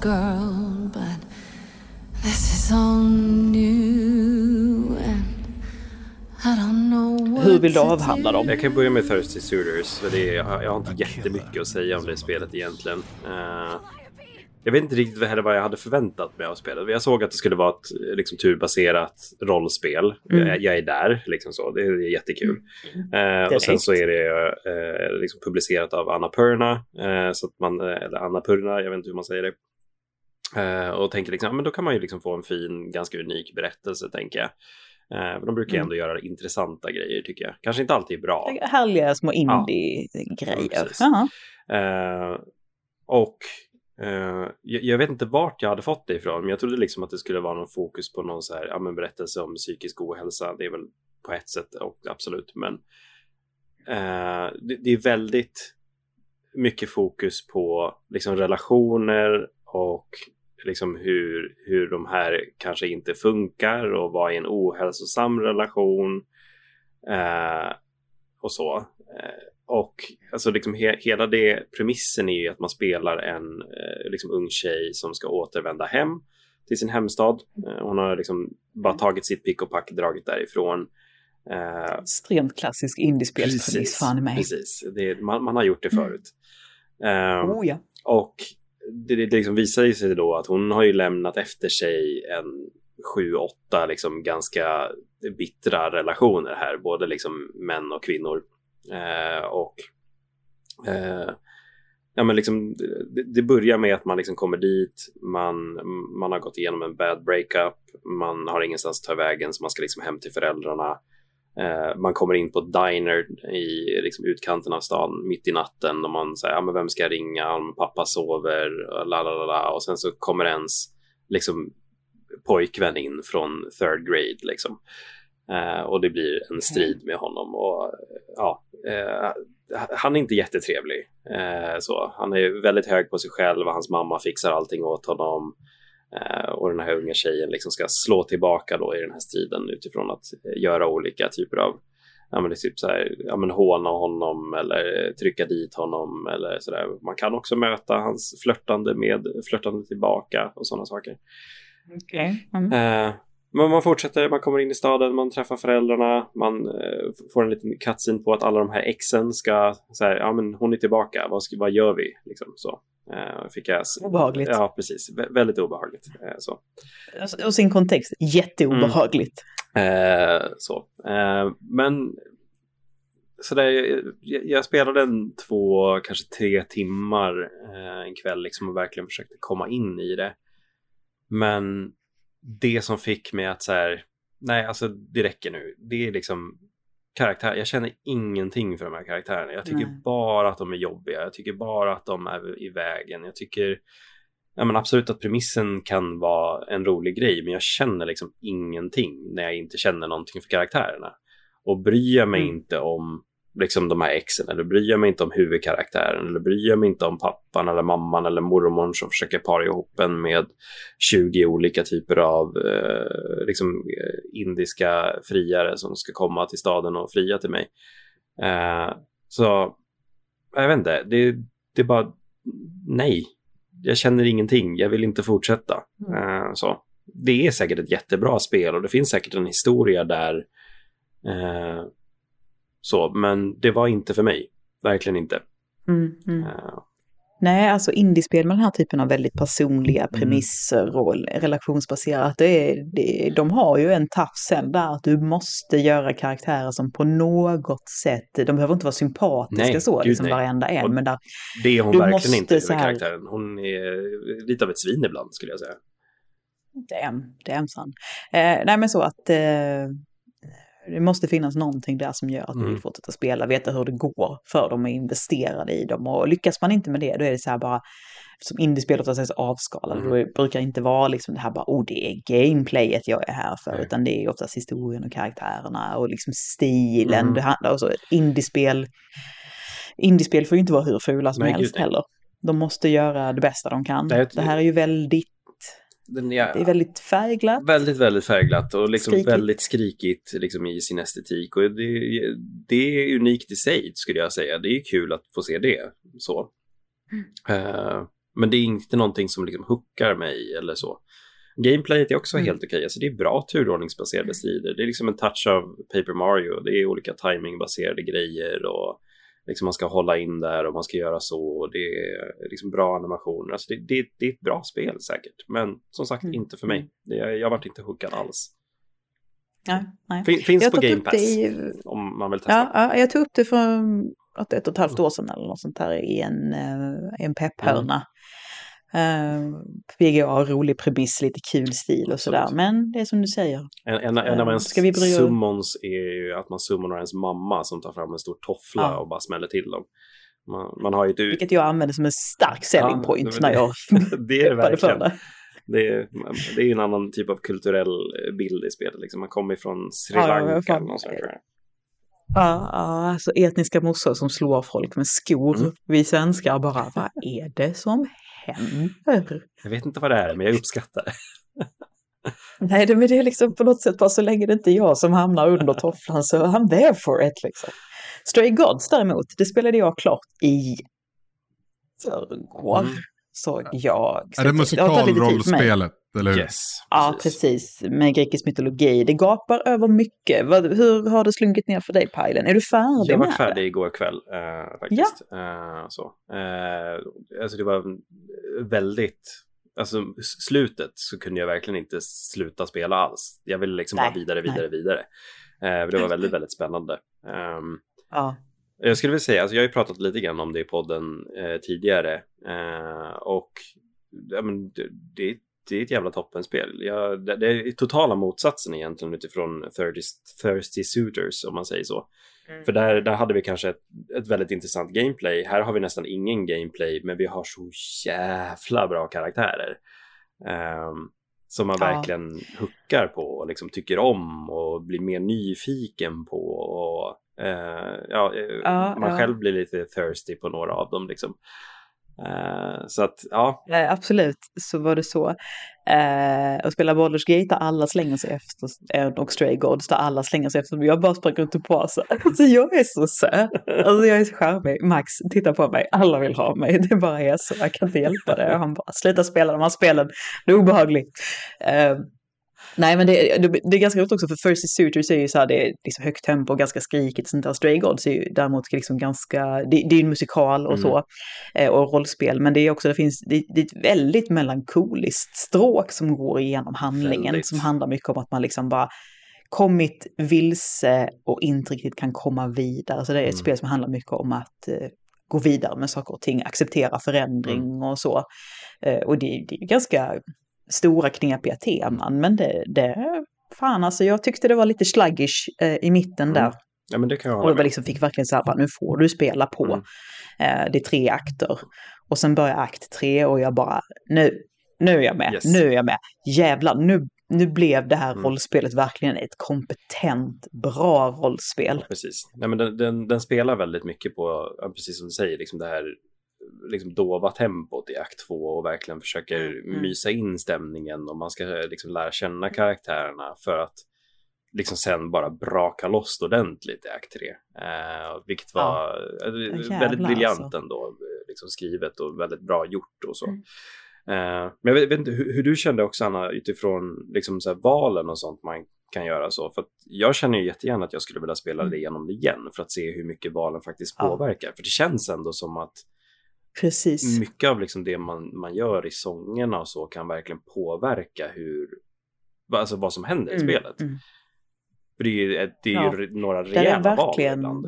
[0.00, 1.20] Girl, but
[2.22, 5.24] this is all new and
[6.44, 8.48] I don't know what Hur vill du avhandla dem?
[8.48, 9.98] Jag kan börja med Thirsty Suitors.
[9.98, 13.02] För det är, jag, har, jag har inte jättemycket att säga om det spelet egentligen.
[13.26, 13.80] Eh,
[14.64, 16.88] jag vet inte riktigt heller vad jag hade förväntat mig av spelet.
[16.88, 20.14] Jag såg att det skulle vara ett liksom, turbaserat rollspel.
[20.30, 20.48] Mm.
[20.48, 21.70] Jag, jag är där, liksom så.
[21.70, 22.56] Det är jättekul.
[23.12, 26.72] Eh, och sen så är det eh, liksom publicerat av Annapurna.
[26.98, 29.52] Eh, så att man, eller Annapurna, jag vet inte hur man säger det.
[30.56, 33.18] Eh, och tänker liksom, ja, men då kan man ju liksom få en fin, ganska
[33.18, 34.50] unik berättelse, tänker jag.
[35.10, 35.82] Eh, de brukar Mm.
[35.84, 37.54] ändå göra intressanta grejer, tycker jag.
[37.60, 38.52] Kanske inte alltid bra.
[38.62, 40.88] Härliga små Ja, indie-grejer.
[41.00, 41.28] Jaha.
[41.78, 42.40] Eh,
[43.06, 43.38] och
[44.00, 47.02] eh, jag, jag vet inte vart jag hade fått det ifrån, men jag trodde liksom
[47.02, 50.00] att det skulle vara någon fokus på någon så här, ja, men berättelse om psykisk
[50.00, 50.54] ohälsa.
[50.58, 50.86] Det är väl
[51.22, 52.74] på ett sätt och absolut, men
[53.86, 55.74] eh, det, det är väldigt
[56.54, 60.08] mycket fokus på liksom relationer och
[60.64, 66.24] liksom hur, hur de här kanske inte funkar och vad är en ohälsosam relation
[67.08, 67.72] eh,
[68.42, 68.76] och så.
[68.76, 69.94] Eh, och
[70.32, 74.48] alltså liksom he hela det premissen är ju att man spelar en eh, liksom ung
[74.50, 76.08] tjej som ska återvända hem
[76.68, 77.40] till sin hemstad.
[77.66, 80.86] Eh, hon har liksom bara tagit sitt pick och pack, dragit därifrån.
[81.50, 84.36] Eh, Extremt klassisk indiespelspremiss, fan i mig.
[84.36, 84.84] precis.
[84.94, 86.34] Det, man, man har gjort det förut.
[87.04, 87.78] Eh, Oh ja.
[88.04, 88.34] och
[88.92, 92.70] det, det liksom visar sig då att hon har ju lämnat efter sig en
[93.14, 94.88] sju, åtta liksom ganska
[95.38, 98.42] bittra relationer här, både liksom män och kvinnor.
[98.92, 99.74] Eh, och
[100.86, 101.30] eh,
[102.14, 102.74] ja, men liksom,
[103.10, 105.56] det, det, börjar med att man liksom kommer dit, man,
[106.18, 107.74] man har gått igenom en bad breakup,
[108.04, 110.98] man har ingenstans att ta vägen så man ska liksom hem till föräldrarna.
[111.58, 116.10] Eh, man kommer in på diner i liksom, utkanten av stan mitt i natten och
[116.10, 117.54] man säger, ja men vem ska jag ringa?
[117.54, 118.70] Om pappa sover,
[119.06, 119.70] la la la la.
[119.70, 120.86] Och sen så kommer ens
[121.28, 121.72] liksom
[122.46, 124.78] pojkvän in från third grade liksom.
[125.52, 127.92] Eh, och det blir en strid med honom och
[128.36, 129.32] ja, eh,
[129.90, 131.08] han är inte jättetrevlig.
[131.30, 132.12] Eh, så.
[132.16, 135.54] Han är väldigt hög på sig själv och hans mamma fixar allting åt honom.
[136.16, 139.70] Eh, och den här unga tjejen liksom ska slå tillbaka då i den här striden
[139.70, 140.24] utifrån att
[140.56, 141.80] göra olika typer av
[142.30, 146.26] ja men det är typ så här, ja men håna honom eller trycka dit honom
[146.26, 146.86] eller sådär.
[147.02, 151.16] Man kan också möta hans flörtande med flörtande tillbaka och sådana saker.
[151.96, 152.34] Okay.
[152.54, 152.72] Mm.
[152.72, 153.14] Eh,
[153.52, 157.50] men man fortsätter, man kommer in i staden, man träffar föräldrarna, man eh, får en
[157.50, 161.26] liten cutscene på att alla de här exen ska säga, ja men hon är tillbaka,
[161.30, 162.12] vad, ska, vad gör vi?
[162.24, 162.80] Liksom, så.
[163.12, 164.48] Eh, fick jag, obehagligt.
[164.48, 165.10] Ja, precis.
[165.16, 166.06] Vä väldigt obehagligt.
[166.22, 166.60] Eh, så.
[167.20, 169.44] Alltså, och sin kontext, jätteobehagligt.
[169.74, 170.36] Mm.
[170.36, 170.86] Eh, så.
[171.60, 172.16] Men
[173.42, 173.70] så där,
[174.20, 177.50] jag, jag, spelade en två, kanske tre timmar
[178.06, 180.34] en kväll liksom och verkligen försökte komma in i det.
[181.28, 181.92] Men
[182.40, 184.04] det som fick mig att så här,
[184.38, 185.74] nej alltså det räcker nu.
[185.78, 186.58] Det är liksom
[187.14, 189.52] karaktär, jag känner ingenting för de här karaktärerna.
[189.52, 190.00] Jag tycker nej.
[190.04, 193.24] bara att de är jobbiga, jag tycker bara att de är i vägen.
[193.24, 193.78] Jag tycker
[194.54, 199.34] ja, men absolut att premissen kan vara en rolig grej, men jag känner liksom ingenting
[199.34, 201.12] när jag inte känner någonting för karaktärerna.
[201.64, 202.56] Och bryr jag mig mm.
[202.56, 203.24] inte om
[203.60, 206.88] liksom de här exen eller bryr jag mig inte om huvudkaraktären eller bryr jag mig
[206.88, 210.46] inte om pappan eller mamman eller mormor som försöker para ihop en med
[210.98, 217.12] 20 olika typer av eh, liksom eh, indiska friare som ska komma till staden och
[217.12, 217.68] fria till mig.
[218.42, 218.96] Eh,
[219.28, 219.76] så
[220.54, 221.32] jag vet inte, det,
[221.74, 222.12] det är bara
[222.86, 223.24] nej.
[223.82, 225.82] Jag känner ingenting, jag vill inte fortsätta.
[226.08, 226.22] Mm.
[226.22, 226.82] Eh, så.
[227.14, 230.44] Det är säkert ett jättebra spel och det finns säkert en historia där
[231.26, 231.84] eh,
[232.80, 234.46] så, men det var inte för mig.
[234.82, 235.42] Verkligen inte.
[235.88, 236.42] Mm, mm.
[236.42, 236.78] Uh.
[237.40, 240.20] Nej, alltså indiespel med den här typen av väldigt personliga mm.
[240.20, 245.20] premisser och relationsbaserat, det är, det, de har ju en tafs sen där att du
[245.20, 250.26] måste göra karaktärer som på något sätt, de behöver inte vara sympatiska nej, så, liksom
[250.26, 250.32] nej.
[250.32, 251.18] varenda en, men där...
[251.62, 253.20] Det är hon verkligen inte, huvudkaraktären.
[253.30, 255.74] Hon är lite av ett svin ibland, skulle jag säga.
[256.88, 257.92] Damn, damn son.
[258.32, 259.36] Eh, nej men så att eh,
[260.90, 262.66] det måste finnas någonting där som gör att mm.
[262.66, 266.06] du vill fortsätta spela, veta hur det går för dem och investerade i dem.
[266.06, 267.80] Och lyckas man inte med det, då är det så här bara,
[268.40, 270.10] som indiespel ofta sägs avskalade, mm.
[270.10, 273.32] då brukar det inte vara liksom det här bara, oh det är gameplayet jag är
[273.32, 273.82] här för, Nej.
[273.82, 277.20] utan det är oftast historien och karaktärerna och liksom stilen.
[277.20, 277.34] Mm.
[277.34, 278.86] Det handlar också, indiespel,
[279.96, 282.02] indiespel får ju inte vara hur fula som Nej, helst heller.
[282.42, 284.08] De måste göra det bästa de kan.
[284.08, 285.37] Det, det här är ju väldigt
[286.08, 287.68] den, ja, det är väldigt färgglatt.
[287.68, 289.28] Väldigt, väldigt färgglatt och liksom skrikigt.
[289.28, 291.56] väldigt skrikigt liksom, i sin estetik.
[291.56, 292.36] Och det,
[292.68, 294.58] det, är unikt i sig, skulle jag säga.
[294.58, 295.92] Det är kul att få se det.
[296.18, 296.50] så.
[297.12, 297.66] Mm.
[297.66, 298.08] Uh,
[298.40, 300.98] men det är inte någonting som liksom hookar mig eller så.
[301.56, 302.46] Gameplayet är också mm.
[302.46, 302.66] helt okej.
[302.66, 302.82] Okay.
[302.82, 304.74] Alltså, det är bra turordningsbaserade strider.
[304.76, 305.62] Det är liksom en touch av
[305.94, 306.60] Paper Mario.
[306.60, 309.00] Det är olika timingbaserade grejer och
[309.48, 312.70] liksom man ska hålla in där och man ska göra så och det är liksom
[312.70, 313.52] bra animationer.
[313.52, 316.34] Alltså det, det, det är ett bra spel säkert, men som sagt mm.
[316.34, 316.78] inte för mig.
[316.78, 316.90] Mm.
[317.04, 318.54] Det, jag varit inte hookad alls.
[319.66, 320.24] Ja, nej.
[320.24, 321.72] Fin, finns jag på Game Pass i...
[321.84, 322.52] om man vill testa.
[322.52, 323.80] Ja, ja, jag tog upp det för
[324.40, 327.34] ett, ett och ett halvt år sedan eller något sånt här i en, eh, en
[327.34, 327.94] pepphörna.
[327.94, 328.06] Mm.
[328.94, 329.60] Uh,
[329.98, 332.48] PGA, rolig premiss, lite kul stil och sådär.
[332.52, 333.60] Men det är som du säger.
[333.84, 337.80] En, en, en av ens uh, summons är ju att man summonar ens mamma som
[337.80, 338.98] tar fram en stor toffla ja.
[338.98, 339.84] och bara smäller till dem.
[340.46, 341.20] Man, man har ju ett...
[341.20, 343.70] Vilket jag använder som en stark selling point ja, när jag
[344.28, 344.98] det är verkligen.
[344.98, 345.12] det.
[345.66, 346.08] Det är,
[346.56, 347.96] det är en annan typ av kulturell
[348.38, 349.00] bild i spelet.
[349.00, 349.20] Liksom.
[349.20, 351.38] Man kommer från Sri Lanka ja, eller.
[352.34, 352.68] Ja,
[353.12, 355.56] alltså etniska mossor som slår folk med skor.
[355.56, 355.72] Mm.
[355.86, 358.06] Vi svenskar bara, vad är det som
[359.06, 359.42] händer?
[359.62, 361.12] Jag vet inte vad det är, men jag uppskattar det.
[362.60, 364.74] Nej, det, men det är liksom på något sätt bara så länge det inte är
[364.74, 367.70] jag som hamnar under tofflan så I'm there for it liksom.
[368.24, 370.76] Stray Gods däremot, det spelade jag klart i
[372.02, 372.80] förrgår.
[372.80, 372.92] Mm.
[373.44, 374.32] Såg jag.
[374.38, 375.92] Är det Det musikalrollspelet?
[376.18, 376.38] Eller hur?
[376.38, 376.56] Yes.
[376.90, 377.82] Ja, precis.
[377.82, 379.04] Med grekisk mytologi.
[379.04, 380.46] Det gapar över mycket.
[380.78, 382.46] Hur har det slunkit ner för dig, Pajlen?
[382.46, 385.22] Är du färdig Jag var med färdig igår kväll eh, faktiskt.
[385.32, 386.12] Eh, så.
[386.32, 387.84] Eh, alltså det var
[388.70, 389.44] väldigt,
[389.80, 390.04] alltså
[390.48, 393.40] slutet så kunde jag verkligen inte sluta spela alls.
[393.44, 394.70] Jag ville liksom Nej, bara vidare, vidare, nej.
[394.70, 395.00] vidare.
[395.62, 396.92] Eh, det var väldigt, väldigt spännande.
[397.26, 397.78] Ehm,
[398.10, 398.36] Ja.
[398.78, 401.26] Jag skulle vilja säga, alltså jag har ju pratat lite grann om det i podden
[401.36, 402.14] eh, tidigare
[402.46, 403.52] eh, och
[404.28, 405.36] ja, men det, det,
[405.68, 406.78] det är ett jävla toppenspel.
[406.80, 410.02] Jag, det, det är totala motsatsen egentligen utifrån Thirsty,
[410.42, 412.08] thirsty Suitors om man säger så.
[412.64, 413.80] För där, där hade vi kanske ett,
[414.18, 415.44] ett väldigt intressant gameplay.
[415.44, 417.70] Här har vi nästan ingen gameplay men vi har så
[418.06, 419.78] jävla bra karaktärer.
[420.46, 421.08] ehm,
[421.48, 421.86] som man Ja.
[421.86, 426.40] verkligen huckar på och liksom tycker om och blir mer nyfiken på.
[426.58, 431.08] Och, eh, ja, eh, Ja, man själv blir lite thirsty på några av dem.
[431.08, 431.34] Liksom.
[432.26, 435.28] Eh, så att ja, eh, absolut, så var det så.
[435.90, 439.96] Eh, att spela Baldur's Gate där alla slänger sig efter, en och Stray Gods där
[439.96, 440.84] alla slänger sig efter.
[440.84, 442.04] Jag bara sprang runt och påsar.
[442.24, 443.50] Alltså jag är så söt.
[443.86, 444.82] Alltså jag är så charmig.
[444.84, 445.88] Max, titta på mig.
[445.92, 446.78] Alla vill ha mig.
[446.78, 447.54] Det bara är så.
[447.58, 448.54] Jag kan inte hjälpa det.
[448.54, 450.08] Och han bara, sluta spela de här spelen.
[450.46, 451.10] Det är obehagligt.
[451.60, 451.96] Eh,
[452.76, 455.38] Nej men det, det, det är ganska roligt också för Thirsty Suitors är ju så
[455.38, 457.28] här, det är liksom högt tempo och ganska skrikigt.
[457.28, 457.52] Sånt där.
[457.52, 460.82] Stray Gods är ju däremot liksom ganska, det, det är ju en musikal och Mm.
[460.82, 461.02] så.
[461.54, 462.40] Eh, och rollspel.
[462.40, 466.40] Men det är också, det finns, det, det är ett väldigt melankoliskt stråk som går
[466.40, 467.22] igenom handlingen.
[467.24, 467.46] Väldigt.
[467.46, 468.88] Som handlar mycket om att man liksom bara
[469.48, 473.04] kommit vilse och inte riktigt kan komma vidare.
[473.04, 473.38] Så det är ett Mm.
[473.38, 474.88] spel som handlar mycket om att eh,
[475.28, 477.82] gå vidare med saker och ting, acceptera förändring Mm.
[477.82, 478.22] och så.
[478.82, 480.14] Eh, och det, det är ju ganska
[480.70, 482.96] stora knepiga teman, men det, det
[483.58, 486.40] fan alltså jag tyckte det var lite sluggish eh, i mitten där.
[486.40, 486.52] Mm.
[486.92, 489.08] ja men det kan jag Och jag liksom fick verkligen så här, nu får du
[489.08, 489.64] spela på.
[489.64, 489.78] Mm.
[490.38, 491.58] Eh, det är tre akter.
[492.08, 494.38] Och sen börjar akt tre och jag bara, nu,
[494.80, 495.44] nu är jag med, Yes.
[495.44, 495.98] nu är jag med.
[496.36, 498.24] Jävlar, nu, nu blev det här Mm.
[498.24, 501.84] rollspelet verkligen ett kompetent, bra rollspel.
[501.88, 502.22] Precis.
[502.34, 505.58] Nej, men den, den, den spelar väldigt mycket på, ja, precis som du säger, liksom
[505.58, 505.82] det här
[506.70, 509.82] liksom dova tempot i akt två och verkligen försöker Mm.
[509.82, 513.74] mysa in stämningen och man ska liksom lära känna karaktärerna för att
[514.52, 517.28] liksom sen bara braka loss ordentligt i akt tre.
[517.66, 520.58] Eh, vilket var eh, jävlar väldigt briljant alltså.
[520.58, 523.26] ändå, eh, liksom skrivet och väldigt bra gjort och så.
[523.26, 523.42] Mm.
[524.08, 527.54] Eh, men jag vet, vet inte hur, hur du kände också Anna utifrån liksom så
[527.54, 529.50] valen och sånt man kan göra så.
[529.50, 532.62] För jag känner ju jättegärna att jag skulle vilja spela det igenom det igen för
[532.62, 534.08] att se hur mycket valen faktiskt Ja.
[534.08, 534.52] påverkar.
[534.56, 535.72] För det känns ändå som att
[536.60, 537.20] Precis.
[537.20, 541.68] mycket av liksom det man, man gör i sångerna och så kan verkligen påverka hur,
[542.52, 543.80] alltså vad som händer i Mm, spelet.
[543.80, 543.98] mm.
[544.96, 546.00] För det är ju, det är Ja.
[546.00, 547.66] ju några rejäla val ibland.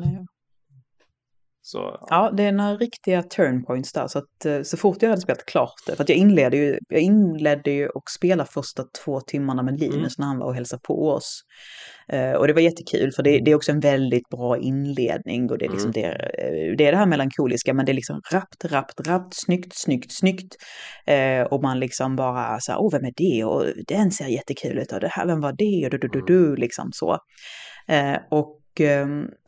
[1.71, 4.07] Så, Ja, det är några riktiga turnpoints där.
[4.07, 6.79] Så att eh, så fort jag hade spelat klart det, för att jag inledde ju,
[6.89, 10.09] jag inledde ju och spela första två timmarna med Linus Mm.
[10.17, 11.41] när han var och hälsade på oss.
[12.07, 15.57] Eh, och det var jättekul för det, det är också en väldigt bra inledning och
[15.57, 16.01] det är liksom Mm.
[16.01, 16.07] det,
[16.43, 20.11] eh, det är det här melankoliska men det är liksom rappt, rappt, rappt, snyggt, snyggt,
[20.11, 20.55] snyggt.
[21.05, 23.43] Eh, och man liksom bara så här, åh vem är det?
[23.43, 25.85] Och den ser jättekul ut och det här, vem var det?
[25.85, 27.17] Och du, du, du, du, liksom så.
[27.87, 28.57] Eh, och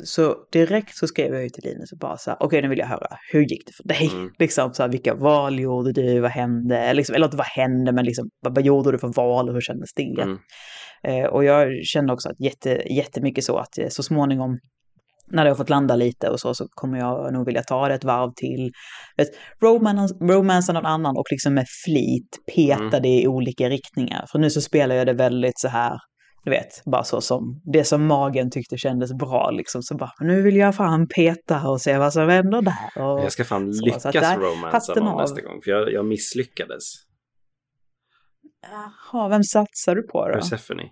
[0.03, 2.79] så direkt så skrev jag ju till Linus och bara så här, okej nu vill
[2.79, 4.09] jag höra, hur gick det för dig?
[4.13, 4.31] Mm.
[4.39, 6.93] Liksom så här, vilka val gjorde du, vad hände?
[6.93, 9.61] Liksom, eller inte vad hände, men liksom, vad, vad gjorde du för val och hur
[9.61, 10.21] kändes det?
[10.21, 10.37] mm,
[11.07, 14.59] Eh, och jag kände också att jätte, jättemycket så att eh, så småningom
[15.31, 17.93] när det har fått landa lite och så, så kommer jag nog vilja ta det
[17.95, 18.71] ett varv till.
[19.17, 19.27] Vet,
[19.61, 23.01] romance, romansa någon annan och liksom med flit peta Mm.
[23.01, 24.25] det i olika riktningar.
[24.31, 25.97] För nu så spelar jag det väldigt så här,
[26.43, 29.83] du vet, bara så som det som magen tyckte kändes bra liksom.
[29.83, 33.03] Så bara, nu vill jag fan peta och se vad som händer där.
[33.03, 35.17] Och, jag ska fan så, så lyckas att där- romansa någon av.
[35.17, 36.83] nästa gång, för jag, jag misslyckades.
[39.11, 40.33] Jaha, vem satsar du på då?
[40.33, 40.83] Persephone.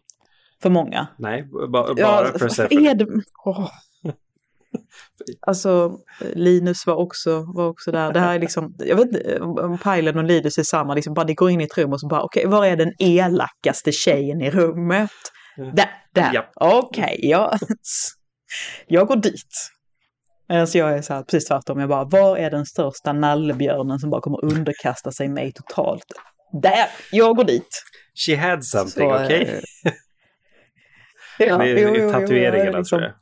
[0.61, 1.07] För många?
[1.17, 2.89] Nej, b- ba, bara Ja, Persephone.
[2.89, 3.05] är det?
[3.45, 3.69] Åh.
[5.47, 5.97] Alltså,
[6.33, 8.13] Linus var också, var också där.
[8.13, 11.25] Det här är liksom, jag vet inte om Pajlen och Linus är samma, liksom bara
[11.25, 14.41] de går in i ett rum och så bara, okej, var är den elakaste tjejen
[14.41, 15.11] i rummet?
[15.57, 16.33] Där, där.
[16.33, 16.51] Japp.
[16.55, 17.57] Okej, jag,
[18.87, 19.71] jag går dit.
[20.49, 24.09] Medan jag är så här, precis tvärtom, jag bara, var är den största nallebjörnen som
[24.09, 26.05] bara kommer underkasta sig mig totalt?
[26.61, 27.83] Där, jag går dit.
[28.25, 29.61] She had something, Så, eh, okej?
[31.39, 33.13] Ja, Det är jo, tatueringarna liksom- tror jag.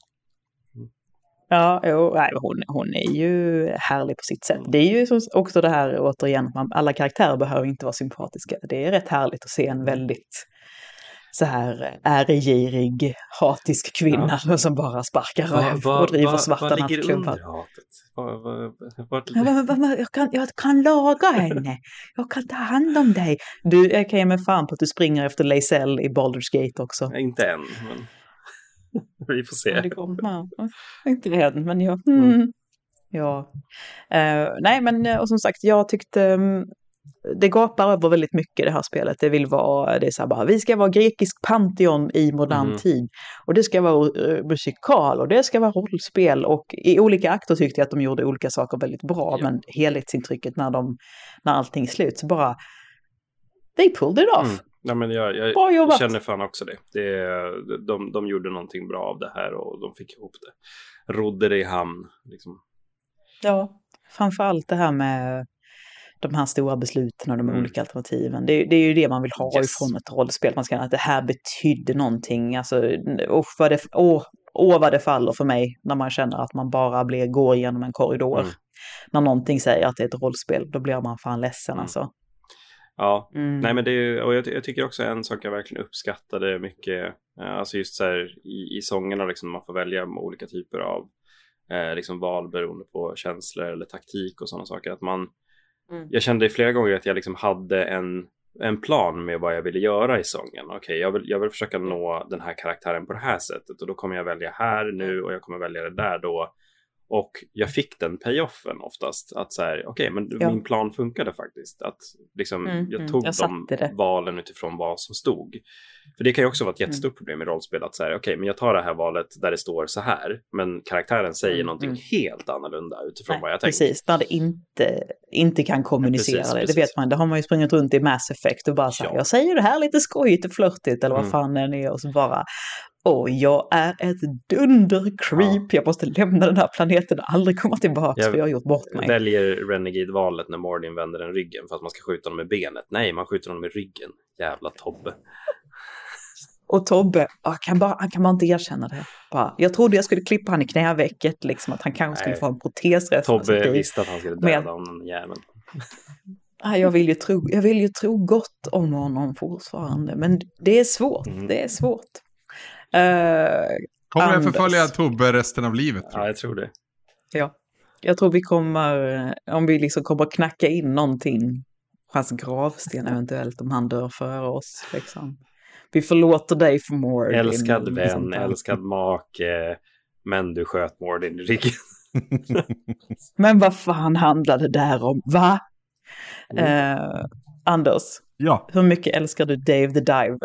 [1.52, 4.60] Ja, jo, nej, hon, hon är ju härlig på sitt sätt.
[4.68, 8.56] Det är ju också det här återigen, att man, alla karaktärer behöver inte vara sympatiska.
[8.70, 10.46] Det är rätt härligt att se en väldigt
[11.32, 16.98] så här äregirig, hatisk kvinna som bara sparkar röv och driver vad, svarta vad ligger
[16.98, 17.32] nattklubbar.
[17.32, 17.90] under hatet?
[18.16, 21.78] Ja, Jag kan, jag kan laga henne.
[22.16, 23.38] Jag kan ta hand om dig.
[23.64, 26.84] Du, jag kan ge mig fan på att du springer efter Lae'zel i Baldur's Gate
[26.84, 27.12] också.
[27.16, 28.08] Inte än, men
[29.38, 29.82] vi får Ja, se.
[29.82, 30.48] det kommer.
[31.06, 32.08] Inte än, men jag...
[32.08, 32.52] Mm.
[33.12, 33.52] Ja.
[34.12, 36.64] Eh, nej, men eh, och som sagt, jag tyckte mm,
[37.40, 39.18] det gapar över väldigt mycket det här spelet.
[39.20, 42.68] Det vill vara, det är så här bara, vi ska vara grekisk pantheon i modern
[42.68, 42.78] Mhm.
[42.78, 43.10] tid.
[43.46, 46.46] Och det ska vara eh, musikal och det ska vara rollspel.
[46.46, 49.38] Och i olika akter tyckte jag att de gjorde olika saker väldigt bra.
[49.40, 49.44] Ja.
[49.44, 50.98] Men helhetsintrycket när, de,
[51.44, 52.56] när allting så bara,
[53.78, 54.46] they pulled it off.
[54.48, 54.60] Mm.
[54.84, 56.78] Nej, men jag, jag, känner fan också det.
[56.94, 61.14] det de, de gjorde någonting bra av det här och de fick ihop det.
[61.14, 62.08] Rodde det i hamn.
[62.26, 62.60] Liksom.
[63.44, 65.46] Ja, framförallt det här med
[66.20, 67.60] de här stora besluten och de Mm.
[67.62, 68.46] olika alternativen.
[68.46, 69.66] Det, är- det är ju det man vill ha Yes.
[69.72, 70.54] ifrån ett rollspel.
[70.56, 72.56] Man ska att det här betydde någonting.
[72.56, 72.92] Alltså,
[73.30, 76.70] åh, vad det, åh, åh vad det faller för mig när man känner att man
[76.70, 78.40] bara blir, går igenom en korridor.
[78.40, 78.52] Mm.
[79.12, 81.82] När någonting säger att det är ett rollspel, då blir man fan ledsen Mm.
[81.82, 82.10] alltså.
[82.98, 83.60] Ja, Mm.
[83.60, 87.06] nej men det är och jag, jag tycker också en sak jag verkligen uppskattade mycket,
[87.42, 91.10] eh, alltså just så här i, i sångerna liksom man får välja olika typer av
[91.72, 94.92] eh, liksom val beroende på känslor eller taktik och sådana saker.
[94.92, 95.28] Att man,
[95.92, 96.08] Mm.
[96.12, 98.28] jag kände flera gånger att jag liksom hade en,
[98.60, 100.66] en plan med vad jag ville göra i sången.
[100.70, 103.88] Okej, jag, vill, jag vill försöka nå den här karaktären på det här sättet och
[103.88, 106.54] då kommer jag välja här nu och jag kommer välja det där då.
[107.10, 109.34] Och jag fick den payoffen oftast.
[109.36, 110.50] Att så här, okej, men Ja.
[110.52, 111.82] min plan funkade faktiskt.
[111.82, 111.98] Att
[112.38, 113.92] liksom, Mm, jag mm, tog jag de det.
[113.94, 115.56] valen utifrån vad som stod.
[116.18, 116.90] För det kan ju också vara ett Mm.
[116.90, 117.84] jättestort problem i rollspel.
[117.84, 120.40] Att säga, okej, men jag tar det här valet där det står så här.
[120.58, 122.02] Men karaktären säger Mm, någonting mm.
[122.12, 123.80] helt annorlunda utifrån Nej, vad jag tänkt.
[123.80, 126.60] precis, när det inte, inte kan kommunicera precis, det.
[126.60, 126.76] precis.
[126.76, 129.04] Det vet man, det har man ju sprungit runt i Mass Effect och bara så
[129.04, 129.18] här, Ja.
[129.18, 131.32] jag säger det här lite skojigt och flörtigt eller vad Mm.
[131.32, 132.44] fan det är och så bara,
[133.06, 134.22] åh, jag är ett
[134.54, 138.50] dunder-creep, jag måste lämna den här planeten och aldrig komma tillbaka Jag för jag har
[138.50, 139.08] gjort bort mig.
[139.08, 142.86] Väljer Renegade-valet när Mordin vänder den ryggen för att man ska skjuta honom med benet.
[142.90, 144.10] Nej, man skjuter honom med ryggen.
[144.40, 145.14] Jävla Tobbe.
[146.68, 149.06] Och Tobbe, ah, kan bara, han kan bara inte erkänna det.
[149.32, 152.40] Bara, jag trodde jag skulle klippa han i knävecket, liksom att han kanske skulle Nej.
[152.40, 153.18] få en.
[153.18, 155.42] Alltså, Tobbe visste att han skulle Men döda honom, den jäveln.
[156.64, 160.84] Jag, vill ju tro, jag vill ju tro gott om honom fortfarande, men det är
[160.84, 161.28] svårt.
[161.28, 161.48] Mm.
[161.48, 162.29] Det är svårt.
[162.94, 163.66] Eh,
[164.10, 166.04] Kommer jag förfölja Tobbe resten av livet?
[166.12, 166.30] Tror Ja, jag.
[166.30, 166.70] jag tror det.
[167.34, 167.56] ja.
[168.02, 169.16] Jag tror vi kommer,
[169.48, 171.64] eh, om vi liksom kommer knacka in någonting
[172.12, 174.86] på hans gravsten eventuellt, om han dör före oss.
[174.94, 175.38] Liksom.
[175.92, 177.32] Vi förlåter dig för Mord.
[177.34, 179.78] Älskad vän, älskad make.
[180.26, 181.72] Men du sköt Mordin i ryggen.
[183.38, 185.22] Men vad fan handlade det där om?
[185.26, 185.60] Va?
[186.54, 186.98] Mm.
[186.98, 187.26] Eh,
[187.66, 188.04] Anders,
[188.38, 188.70] Ja.
[188.74, 190.40] hur mycket älskar du Dave the Diver?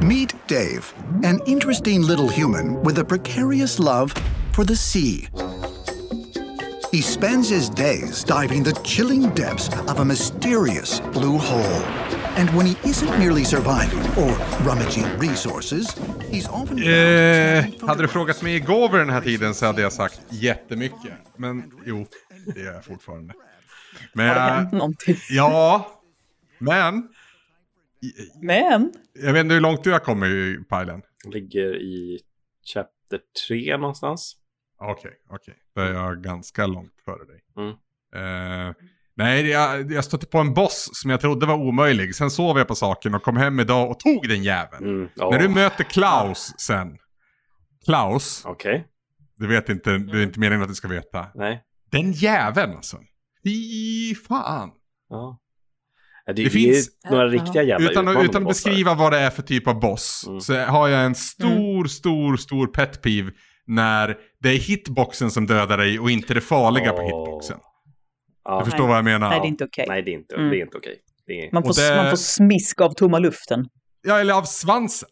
[0.00, 0.92] Meet Dave,
[1.24, 4.12] an interesting little human with a precarious love
[4.54, 5.28] for the sea.
[6.92, 11.82] He spends his days diving the chilling depths of a mysterious blue hole.
[12.36, 14.32] And when he isn't merely surviving or
[14.64, 15.86] rummaging resources,
[16.30, 19.92] he's often Eh, hade du frågat mig igår vid den här tiden så hade jag
[19.92, 21.12] sagt jättemycket.
[21.36, 22.06] Men jo,
[22.54, 23.34] det gör jag fortfarande.
[24.12, 25.16] Men, Har det hänt någonting?
[25.30, 25.86] ja,
[26.58, 27.08] men
[28.42, 31.02] Men, jag vet inte hur långt du har kommit i pilen.
[31.24, 32.20] Ligger i
[32.74, 34.36] chapter 3 någonstans.
[34.80, 35.54] Okej, okej.
[35.74, 37.40] Då är jag ganska långt före dig.
[37.56, 37.70] Mm.
[38.14, 38.74] Eh,
[39.14, 42.14] nej, jag, jag stötte på en boss som jag trodde var omöjlig.
[42.14, 44.84] Sen sov jag på saken och kom hem idag och tog den jäveln.
[44.84, 45.08] Mm.
[45.14, 45.30] ja.
[45.30, 46.98] När du möter Klaus sen.
[47.84, 48.86] Klaus, Okej,
[49.36, 51.26] du vet inte, det är inte meningen att du ska veta.
[51.34, 51.64] nej.
[51.90, 52.98] Den jäveln alltså.
[53.44, 54.70] Fy fan.
[55.08, 55.38] Ja.
[56.28, 58.70] Ja, Det, Det finns- några riktiga jävla Utan, att- utan att bossar.
[58.70, 60.24] beskriva vad det är för typ av boss.
[60.28, 60.40] Mm.
[60.40, 63.30] Så har jag en stor, stor, stor pet peeve.
[63.66, 67.04] När det är hitboxen som dödar dig och inte det farliga på Åh.
[67.06, 67.58] hitboxen.
[68.44, 68.58] Ja.
[68.58, 69.30] Du förstår vad jag menar?
[69.30, 69.84] nej det är inte okej.
[69.88, 70.50] Nej, det är inte, Mm.
[70.50, 70.94] det är inte okej.
[71.26, 71.52] Det är...
[71.52, 73.66] Man, får, det- man får smisk av tomma luften.
[74.06, 75.08] Ja, eller av svansen.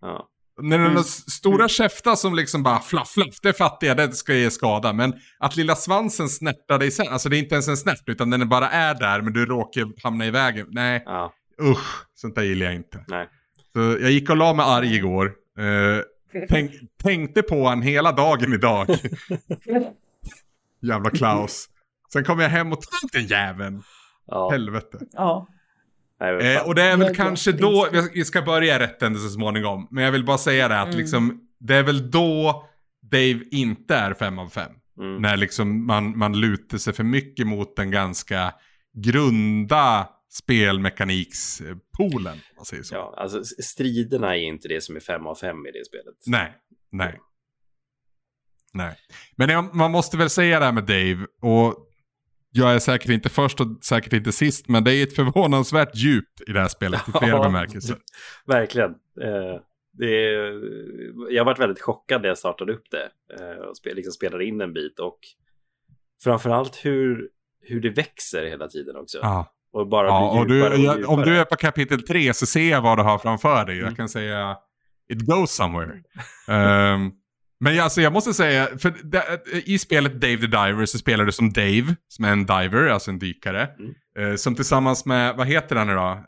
[0.00, 0.28] Ja.
[0.62, 1.00] När den Mm.
[1.00, 4.92] s- stora käftar som liksom bara flaff, flaff, det fattar jag, det ska ge skada.
[4.92, 8.30] Men att lilla svansen snärtar dig sen, alltså det är inte ens en snärt, utan
[8.30, 10.66] den bara är där, men du råkar hamna i vägen.
[10.70, 11.32] Nej, ja,
[11.62, 13.04] usch, sånt där gillar jag inte.
[13.08, 13.28] nej.
[13.72, 15.26] Så jag gick och la mig arg igår.
[15.58, 16.02] Eh,
[16.48, 18.86] tänk, tänkte på han hela dagen idag.
[20.82, 21.66] Jävla Klaus.
[22.12, 23.82] Sen kom jag hem och tog den jäveln.
[24.26, 24.50] Ja.
[24.50, 24.98] Helvete.
[25.12, 25.48] Ja.
[26.20, 29.18] Nej, Eh, och det är väl Jag- kanske jag- då, vi- ska börja rätt ände
[29.18, 29.88] så småningom.
[29.90, 30.98] Men jag vill bara säga det att Mm.
[30.98, 32.64] liksom, det är väl då
[33.02, 34.72] Dave inte är fem av fem.
[35.00, 35.22] Mm.
[35.22, 38.54] När liksom man, man lutar sig för mycket mot den ganska
[38.96, 42.32] grunda spelmekanikspoolen.
[42.32, 42.94] om man säger så.
[42.94, 46.14] Ja, alltså striderna är inte det som är fem av fem i det spelet.
[46.26, 46.52] Nej,
[46.92, 47.20] nej.
[48.72, 48.94] Nej.
[49.36, 51.26] Men man måste väl säga det här med Dave.
[51.40, 51.87] Och
[52.58, 54.68] jag är säkert inte först och säkert inte sist.
[54.68, 57.96] Men det är ett förvånansvärt djup i det här spelet i flera Ja, bemärkelser.
[58.46, 58.90] Verkligen.
[59.20, 59.60] Eh,
[59.92, 60.60] det är,
[61.30, 64.44] jag har varit väldigt chockad när jag startade upp det eh, och spel, liksom spelade
[64.44, 64.98] in en bit.
[65.00, 65.18] Och
[66.24, 67.28] framförallt hur,
[67.62, 69.18] hur det växer hela tiden också.
[69.22, 69.54] Ja.
[69.72, 71.14] Och bara Ja, blir och djupare du, och jag, djupare.
[71.16, 73.74] om du är på kapitel 3 så ser jag vad du har framför dig.
[73.76, 73.94] Jag Mm.
[73.96, 74.56] kan säga
[75.12, 76.02] it goes somewhere.
[76.48, 77.10] Ehm,
[77.60, 78.94] men alltså, jag måste säga, för
[79.68, 83.10] i spelet Dave the Diver så spelar du som Dave, som är en diver, alltså
[83.10, 83.70] en dykare.
[83.78, 83.94] Mm.
[84.18, 86.24] Eh, som tillsammans med, vad heter han nu då?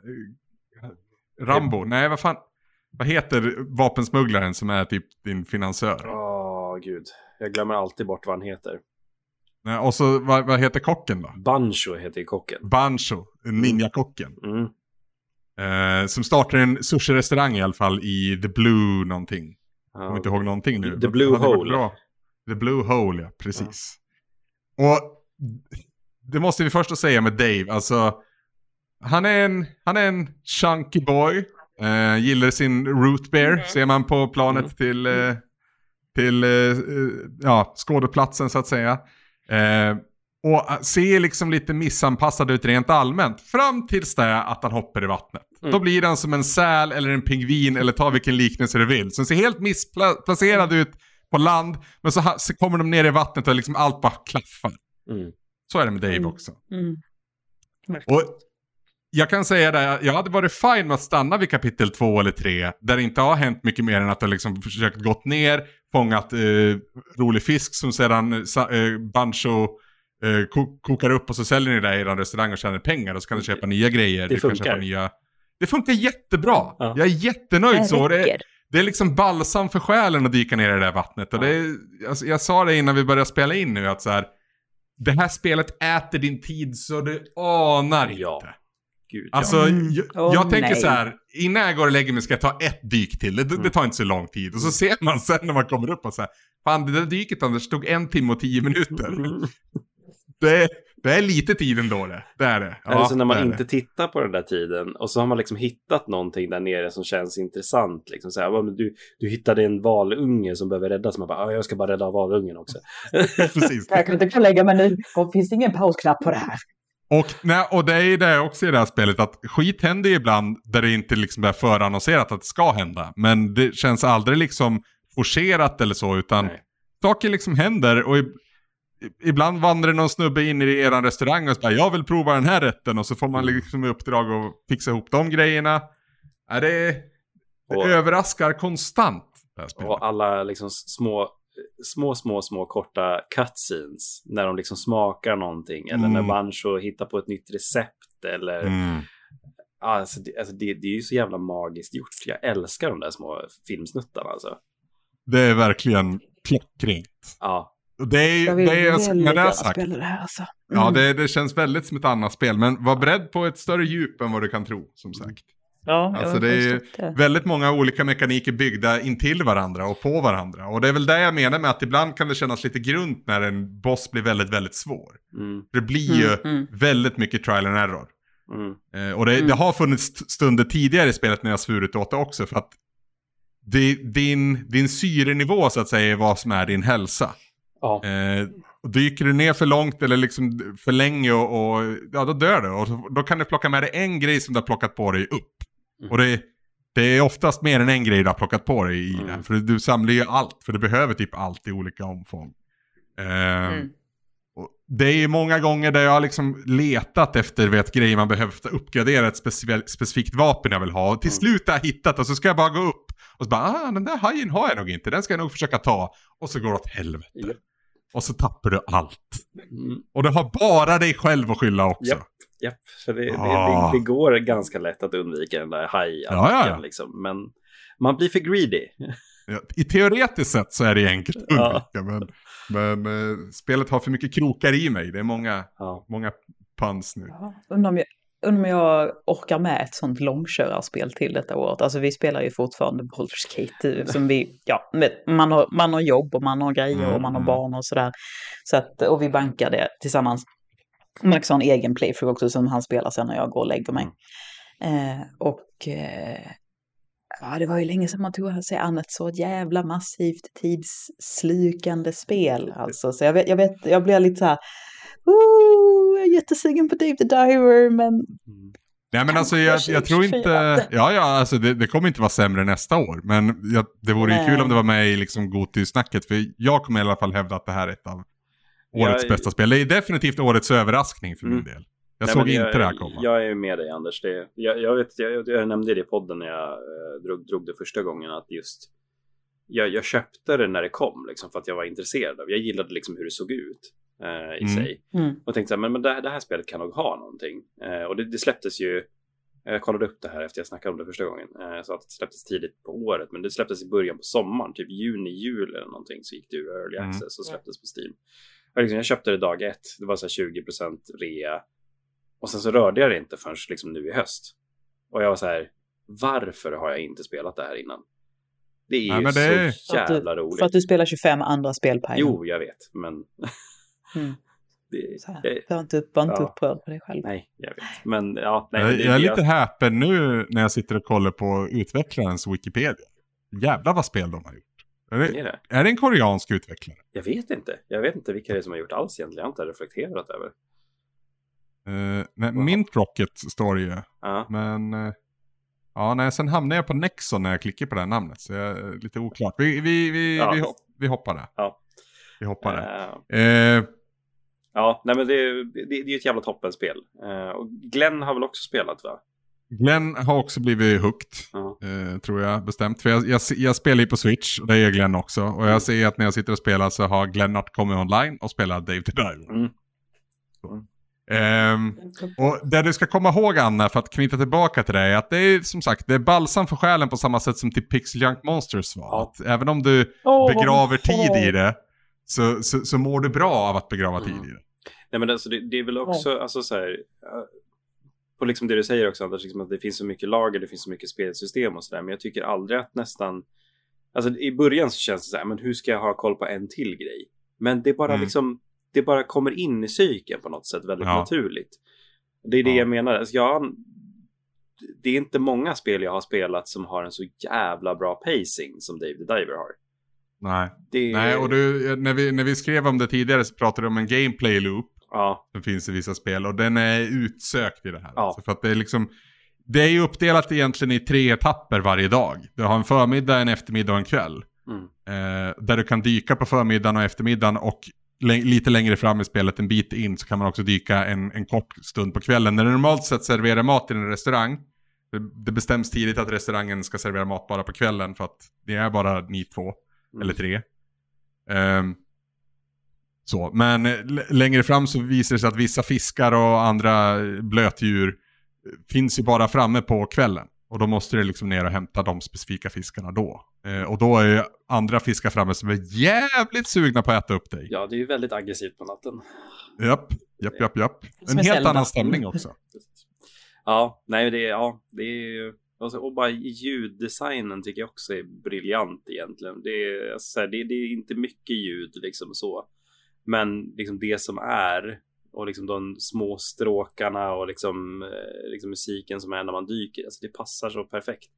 [1.40, 1.84] Rambo?
[1.84, 2.36] Nej, vad fan?
[2.92, 6.06] Vad heter vapensmugglaren som är typ din finansör?
[6.06, 7.06] Åh, gud.
[7.38, 8.78] Jag glömmer alltid bort vad han heter.
[9.64, 11.32] Nej, och så, vad, vad heter kocken då?
[11.36, 12.68] Bancho heter ju kocken.
[12.68, 14.34] Bancho, ninjakocken.
[14.44, 14.68] Mm.
[15.60, 19.56] Eh, som startar en sushi-restaurang i alla fall i The Blue någonting.
[19.92, 21.00] Jag kommer inte ihåg någonting nu.
[21.00, 21.70] The Blue Det hade varit Hole.
[21.72, 21.92] bra.
[22.48, 23.30] The Blue Hole, ja.
[23.38, 23.96] Precis.
[24.76, 24.98] Och
[26.32, 27.66] det måste vi först säga med Dave.
[27.70, 28.14] Alltså,
[29.00, 31.44] han är en, han är en chunky boy.
[31.80, 34.70] Eh, gillar sin root beer, ser man på planet Mm.
[34.76, 35.34] till, eh,
[36.14, 36.76] till eh, eh,
[37.40, 38.98] ja, skådeplatsen så att säga.
[40.42, 43.40] Och ser liksom lite missanpassad ut rent allmänt.
[43.40, 45.42] Fram tills det att han hoppar i vattnet.
[45.62, 45.72] Mm.
[45.72, 49.10] Då blir han som en säl eller en pingvin eller ta vilken liknelse du vill.
[49.12, 50.90] Som ser helt missplacerad ut
[51.30, 51.76] på land.
[52.02, 54.72] Men så, så kommer de ner i vattnet och liksom allt bara klaffar.
[55.10, 55.30] Mm.
[55.72, 56.30] Så är det med Dave Mm.
[56.30, 56.52] också.
[56.72, 56.96] Mm.
[58.06, 58.22] Och
[59.10, 62.30] jag kan säga det, jag hade varit fine med att stanna vid kapitel två eller
[62.30, 62.72] tre.
[62.80, 65.62] Där det inte har hänt mycket mer än att du har liksom försökt gått ner,
[65.92, 66.38] fångat eh,
[67.18, 69.68] rolig fisk som sedan eh, eh, Bancho
[70.24, 73.14] eh, ko- kokar upp och så säljer ni det i er restaurang och tjänar pengar.
[73.14, 74.28] Och så kan du köpa nya grejer.
[74.28, 74.64] Det du kan funkar.
[74.64, 75.10] köpa nya...
[75.60, 76.54] Det funkar jättebra.
[76.78, 76.94] Ja.
[76.96, 78.08] Jag är jättenöjd så.
[78.08, 78.38] Det,
[78.72, 81.34] det är liksom balsam för själen att dyka ner i det där vattnet.
[81.34, 81.74] Och det är,
[82.08, 84.26] alltså, jag sa det innan vi började spela in nu att så här,
[84.98, 88.34] det här spelet äter din tid så du anar Ja.
[88.42, 88.54] inte.
[89.12, 89.92] Gud, Alltså, Mm.
[89.92, 90.80] jag, jag tänker nej.
[90.80, 93.36] så här, innan jag går och lägger mig ska jag ta ett dyk till.
[93.36, 93.70] Det, det Mm.
[93.70, 94.54] tar inte så lång tid.
[94.54, 96.30] Och så ser man sen när man kommer upp och så här,
[96.64, 99.06] fan det där dyket Anders tog en timme och tio minuter.
[99.08, 99.42] Mm.
[100.40, 100.68] Det,
[101.02, 102.22] det är lite tid ändå det.
[102.38, 102.76] Det är det.
[102.86, 103.64] Eller så när man inte det.
[103.64, 107.04] tittar på den där tiden och så har man liksom hittat någonting där nere som
[107.04, 108.10] känns intressant.
[108.10, 111.18] Liksom så här, "Ja, du, du hittade en valunge som behöver räddas.
[111.18, 112.78] Man bara, "Ja, jag ska bara rädda valungen också.
[113.36, 113.86] Precis.
[113.90, 114.88] Jag kan inte lägga mig nu.
[115.16, 116.58] Det finns ingen pausknapp på det här.
[117.10, 120.10] Och, nej, och det är ju det också i det här spelet att skit händer
[120.10, 123.12] ju ibland där det inte liksom är förannonserat att det ska hända.
[123.16, 124.80] Men det känns aldrig liksom
[125.14, 126.60] forcerat eller så utan Nej.
[127.02, 128.16] saker liksom händer och
[129.24, 132.60] ibland vandrar någon snubbe in i er restaurang och säger jag vill prova den här
[132.60, 135.82] rätten och så får man liksom i uppdrag att fixa ihop de grejerna.
[136.48, 136.90] Ja, det,
[137.68, 139.24] det Och- överraskar konstant.
[139.76, 141.28] Och alla liksom små,
[141.84, 144.22] små, små, små korta cutscenes.
[144.24, 145.88] När de liksom smakar någonting.
[145.88, 146.26] Eller när Mm.
[146.26, 148.24] Bancho hittar på ett nytt recept.
[148.34, 149.00] Eller, Mm.
[149.80, 152.08] alltså, det, alltså det, det är ju så jävla magiskt gjort.
[152.26, 154.56] Jag älskar de där små filmsnuttarna alltså.
[155.26, 157.36] Det är verkligen klockrent.
[157.40, 157.76] Ja,
[158.06, 160.20] det är, Jag vill det är, med väldigt det här gärna sagt, spela det här
[160.20, 160.42] alltså.
[160.72, 160.94] Ja, Mm.
[160.94, 162.58] det, det känns väldigt som ett annat spel.
[162.58, 165.42] Men var beredd på ett större djup än vad du kan tro, som sagt.
[165.86, 167.14] Ja, Alltså, jag det är- det.
[167.16, 170.66] Väldigt många olika mekaniker byggda intill varandra och på varandra.
[170.66, 173.24] Och det är väl det jag menar med att ibland kan det kännas lite grunt
[173.26, 175.12] när en boss blir väldigt, väldigt svår.
[175.36, 176.66] mm, Det blir ju Mm, mm.
[176.72, 178.06] väldigt mycket trial and error.
[178.54, 178.74] mm,
[179.10, 179.46] Eh, och det, Mm.
[179.48, 182.46] det har funnits st- stunder tidigare i spelet när jag svurit åt det också.
[182.46, 182.68] För att
[183.66, 187.30] det, din, din syrenivå så att säga är vad som är din hälsa.
[187.80, 188.04] Ja.
[188.04, 188.48] Eh,
[188.82, 192.60] och dyker du ner för långt eller liksom för länge och, och ja, då dör
[192.60, 192.68] du.
[192.70, 195.12] Och så- då kan du plocka med dig en grej som du har plockat på
[195.12, 195.56] dig upp.
[196.00, 196.10] Mm.
[196.10, 196.40] Och det,
[196.94, 199.26] det är oftast mer än en grej du har plockat på dig i Mm.
[199.26, 199.42] det.
[199.42, 202.52] För du samlar ju allt, för du behöver typ allt i olika omfång.
[203.18, 203.26] Eh,
[203.66, 203.88] Mm.
[204.88, 208.68] det är många gånger där jag har liksom letat efter vet, grejer man behöver för
[208.68, 211.12] att uppgradera ett specif- specifikt vapen jag vill ha.
[211.14, 211.38] Och till Mm.
[211.40, 213.04] slut har jag hittat och så ska jag bara gå upp.
[213.36, 215.52] Och så bara, ah den där hajen har jag nog inte, den ska jag nog
[215.52, 216.14] försöka ta.
[216.40, 217.30] Och så går det åt helvete.
[218.14, 219.18] Och så tappar du allt.
[219.70, 219.98] Mm.
[220.14, 222.10] Och du har bara dig själv att skylla också.
[222.14, 222.26] Japp.
[222.62, 223.92] Japp, för det, Ah.
[223.92, 226.78] det, det går ganska lätt att undvika den där hajattacken Ja, ja, ja.
[226.78, 227.22] liksom.
[227.22, 227.36] Men
[228.00, 228.86] man blir för greedy.
[229.46, 231.88] Ja, I teoretiskt sett så är det enkelt att Ja.
[231.94, 232.28] undvika.
[232.70, 235.10] Men, men eh, spelet har för mycket krokar i mig.
[235.12, 236.06] Det är många, Ja.
[236.08, 236.32] många
[236.80, 237.26] puns nu.
[237.28, 238.06] Ja, Undrar om, jag,
[238.46, 241.82] undrar om jag orkar med ett sånt långkörarspel till detta året.
[241.82, 244.12] Alltså vi spelar ju fortfarande Baldur's Gate.
[244.12, 244.90] Som vi, ja,
[245.26, 247.46] man, har, man har jobb och man har grejer och man har Mm.
[247.46, 248.12] barn och sådär.
[248.64, 250.44] Så att, och vi bankar det tillsammans.
[251.22, 253.66] Man också har en egen playthrough också som han spelar sen när jag går och
[253.66, 254.06] lägger mig.
[254.80, 256.50] Eh, och eh,
[257.40, 262.12] ja, det var ju länge sedan man tog sig an ett så jävla massivt tidsslukande
[262.12, 262.72] spel.
[262.76, 264.58] Alltså, så jag vet, jag, vet, jag blir lite så här,
[265.26, 268.12] oh, jag är jättesugen på Dave the Diver, men
[269.12, 270.86] Nej men alltså jag, jag tror inte, 2024.
[270.90, 273.20] ja ja alltså det, det kommer inte vara sämre nästa år.
[273.24, 276.24] Men jag, det vore ju kul om det var med i liksom Goti-snacket.
[276.28, 278.22] För jag kommer i alla fall hävda att det här är ett av
[278.96, 279.70] årets Jag- bästa spel.
[279.70, 281.64] Det är definitivt årets överraskning för min Mm.
[281.64, 281.84] del.
[282.20, 283.20] Jag Nej, såg inte det här komma.
[283.22, 284.20] Jag är med dig Anders.
[284.20, 287.66] Det, jag, jag, vet, jag, jag nämnde det i podden när jag eh, drog, drog
[287.66, 288.90] det första gången att just
[289.66, 292.58] jag, jag köpte det när det kom liksom, för att jag var intresserad av Jag
[292.58, 293.80] gillade liksom hur det såg ut
[294.22, 294.68] eh, i Mm.
[294.76, 295.02] sig.
[295.14, 295.34] Mm.
[295.44, 297.62] Och tänkte så här, men, men det, här- det här spelet kan nog ha någonting.
[297.82, 299.02] Eh, och det, det släpptes ju
[299.64, 301.48] jag kollade upp det här efter jag snackade om det första gången.
[301.60, 303.32] Eh, så att det släpptes tidigt på året.
[303.32, 304.72] Men det släpptes i början på sommaren.
[304.72, 306.18] Typ juni, juli eller någonting.
[306.24, 307.10] Så gick det ur early Mm.
[307.10, 308.14] access och släpptes på Steam.
[308.76, 309.80] Liksom, jag köpte det dag ett.
[309.98, 311.62] Det var så här 20% rea.
[312.40, 314.56] Och sen så rörde jag det inte förrän liksom nu i höst.
[315.10, 315.70] Och jag var så här.
[316.06, 318.02] Varför har jag inte spelat det här innan?
[318.88, 320.58] Det är Nej, ju men det är- så du- jävla roligt.
[320.58, 322.76] för att du spelar 25 andra spel per Jo, jag vet.
[322.92, 323.12] Men
[324.16, 324.32] Mm.
[324.90, 326.48] det, Så här, det, Var inte, var inte Ja.
[326.48, 327.20] upprörd på dig själv.
[327.24, 327.84] nej, jag vet.
[328.04, 328.82] Men ja, nej.
[328.82, 332.94] jag, det, jag är lite häpen nu när jag sitter och kollar på utvecklarens Wikipedia.
[333.62, 334.64] Jävlar vad spel de har gjort.
[335.10, 335.58] Är det, är det.
[335.68, 336.98] är det en koreansk utvecklare?
[337.12, 337.78] Jag vet inte.
[337.88, 339.38] Jag vet inte vilka det är som har gjort alls egentligen.
[339.38, 340.50] Jag har inte reflekterat över.
[341.88, 342.64] Uh, nej, Wow.
[342.64, 343.96] Mint Rocket står det ju.
[344.20, 345.12] Ja, Men eh,
[345.94, 348.40] ja, nej, sen hamnar jag på Nexon när jag klickar på det här namnet.
[348.40, 349.54] Så jag lite oklart.
[349.58, 350.52] Vi, vi, vi, Ja.
[350.54, 351.48] vi, hopp, vi hoppar det.
[351.56, 351.78] Ja.
[352.40, 353.38] Vi hoppar det.
[353.38, 353.84] Eh, Eh,
[354.74, 356.96] ja nej men det, det, det är ju ett jävla toppenspel.
[357.24, 359.20] Uh, och Glenn har väl också spelat va?
[359.70, 361.28] Glenn har också blivit hooked.
[361.52, 361.78] Ja.
[361.82, 363.02] Eh, tror jag bestämt.
[363.02, 365.44] För jag, jag, jag spelar ju på Switch och det gör Glenn också.
[365.44, 368.50] Och jag ser att när jag sitter och spelar så har Glennart kommit online och
[368.50, 369.50] spelar Dave the Diver.
[369.50, 369.70] Mm.
[371.30, 371.94] Ehm,
[372.38, 375.30] och det du ska komma ihåg Anna, för att knyta tillbaka till det, är att
[375.30, 378.22] det är som sagt, det är balsam för själen på samma sätt som till Pixel
[378.22, 379.22] Junk Monsters var.
[379.22, 381.74] Att även om du Åh, begraver tid i det,
[382.26, 384.44] så, så, så mår du bra av att begrava tid Mm.
[384.44, 384.60] i det.
[385.12, 386.96] Nej men alltså det, det är väl också, alltså så här.
[388.38, 390.66] På liksom det du säger också Anders, liksom att det finns så mycket lager, det
[390.66, 392.02] finns så mycket spelsystem och sådär.
[392.02, 393.42] Men jag tycker aldrig att nästan...
[394.12, 396.46] Alltså i början så känns det så här, men hur ska jag ha koll på
[396.46, 397.28] en till grej?
[397.58, 398.20] Men det bara Mm.
[398.20, 398.60] liksom,
[398.94, 401.18] det bara kommer in i psyken på något sätt väldigt Ja.
[401.18, 401.70] naturligt.
[402.44, 402.76] Det är det Ja.
[402.76, 403.14] jag menar.
[403.14, 403.74] Alltså jag,
[405.02, 408.74] det är inte många spel jag har spelat som har en så jävla bra pacing
[408.80, 409.70] som Dave the Diver har.
[410.42, 413.82] Nej, Det Nej och du, när, vi, när vi skrev om det tidigare så pratade
[413.82, 414.86] du om en gameplay loop.
[415.10, 418.12] Ja, som finns i vissa spel och den är utsökt i det här.
[418.16, 418.22] Ja.
[418.22, 419.08] Alltså för att det är liksom,
[419.66, 422.36] det är ju uppdelat egentligen i tre etapper varje dag.
[422.54, 424.44] Du har en förmiddag, en eftermiddag och en kväll.
[424.70, 427.78] mm, Eh, där du kan dyka på förmiddagen och eftermiddagen och
[428.20, 431.46] lite längre fram i spelet, en bit in, så kan man också dyka en, en
[431.46, 432.56] kort stund på kvällen.
[432.56, 434.58] När du normalt sett serverar mat i en restaurang,
[435.12, 438.74] det, det bestäms tidigt att restaurangen ska servera mat bara på kvällen för att det
[438.74, 439.74] är bara ni två,
[440.14, 440.22] Mm.
[440.22, 440.62] eller tre.
[441.50, 441.94] Ehm,
[443.24, 443.98] så, men eh,
[444.30, 449.18] längre fram så visar det sig att vissa fiskar och andra eh, blötdjur eh, finns
[449.18, 450.46] ju bara framme på kvällen.
[450.70, 453.44] Och då måste du liksom ner och hämta de specifika fiskarna då.
[453.64, 457.34] Eh, och då är ju andra fiskar framme som är jävligt sugna på att äta
[457.34, 457.66] upp dig.
[457.70, 459.20] ja, det är ju väldigt aggressivt på natten.
[459.88, 460.12] Japp,
[460.42, 461.04] japp, japp, japp.
[461.30, 462.54] En helt annan stämning också.
[463.64, 465.54] Ja, nej, det är, ja, det är ju...
[465.78, 469.62] Och, så, och bara ljuddesignen tycker jag också är briljant egentligen.
[469.62, 472.68] Det är, alltså, så här, det, det är inte mycket ljud liksom så.
[473.24, 475.00] Men liksom det som är
[475.32, 480.04] och liksom de små stråkarna och liksom, eh, liksom musiken som är när man dyker.
[480.04, 481.30] Alltså det passar så perfekt.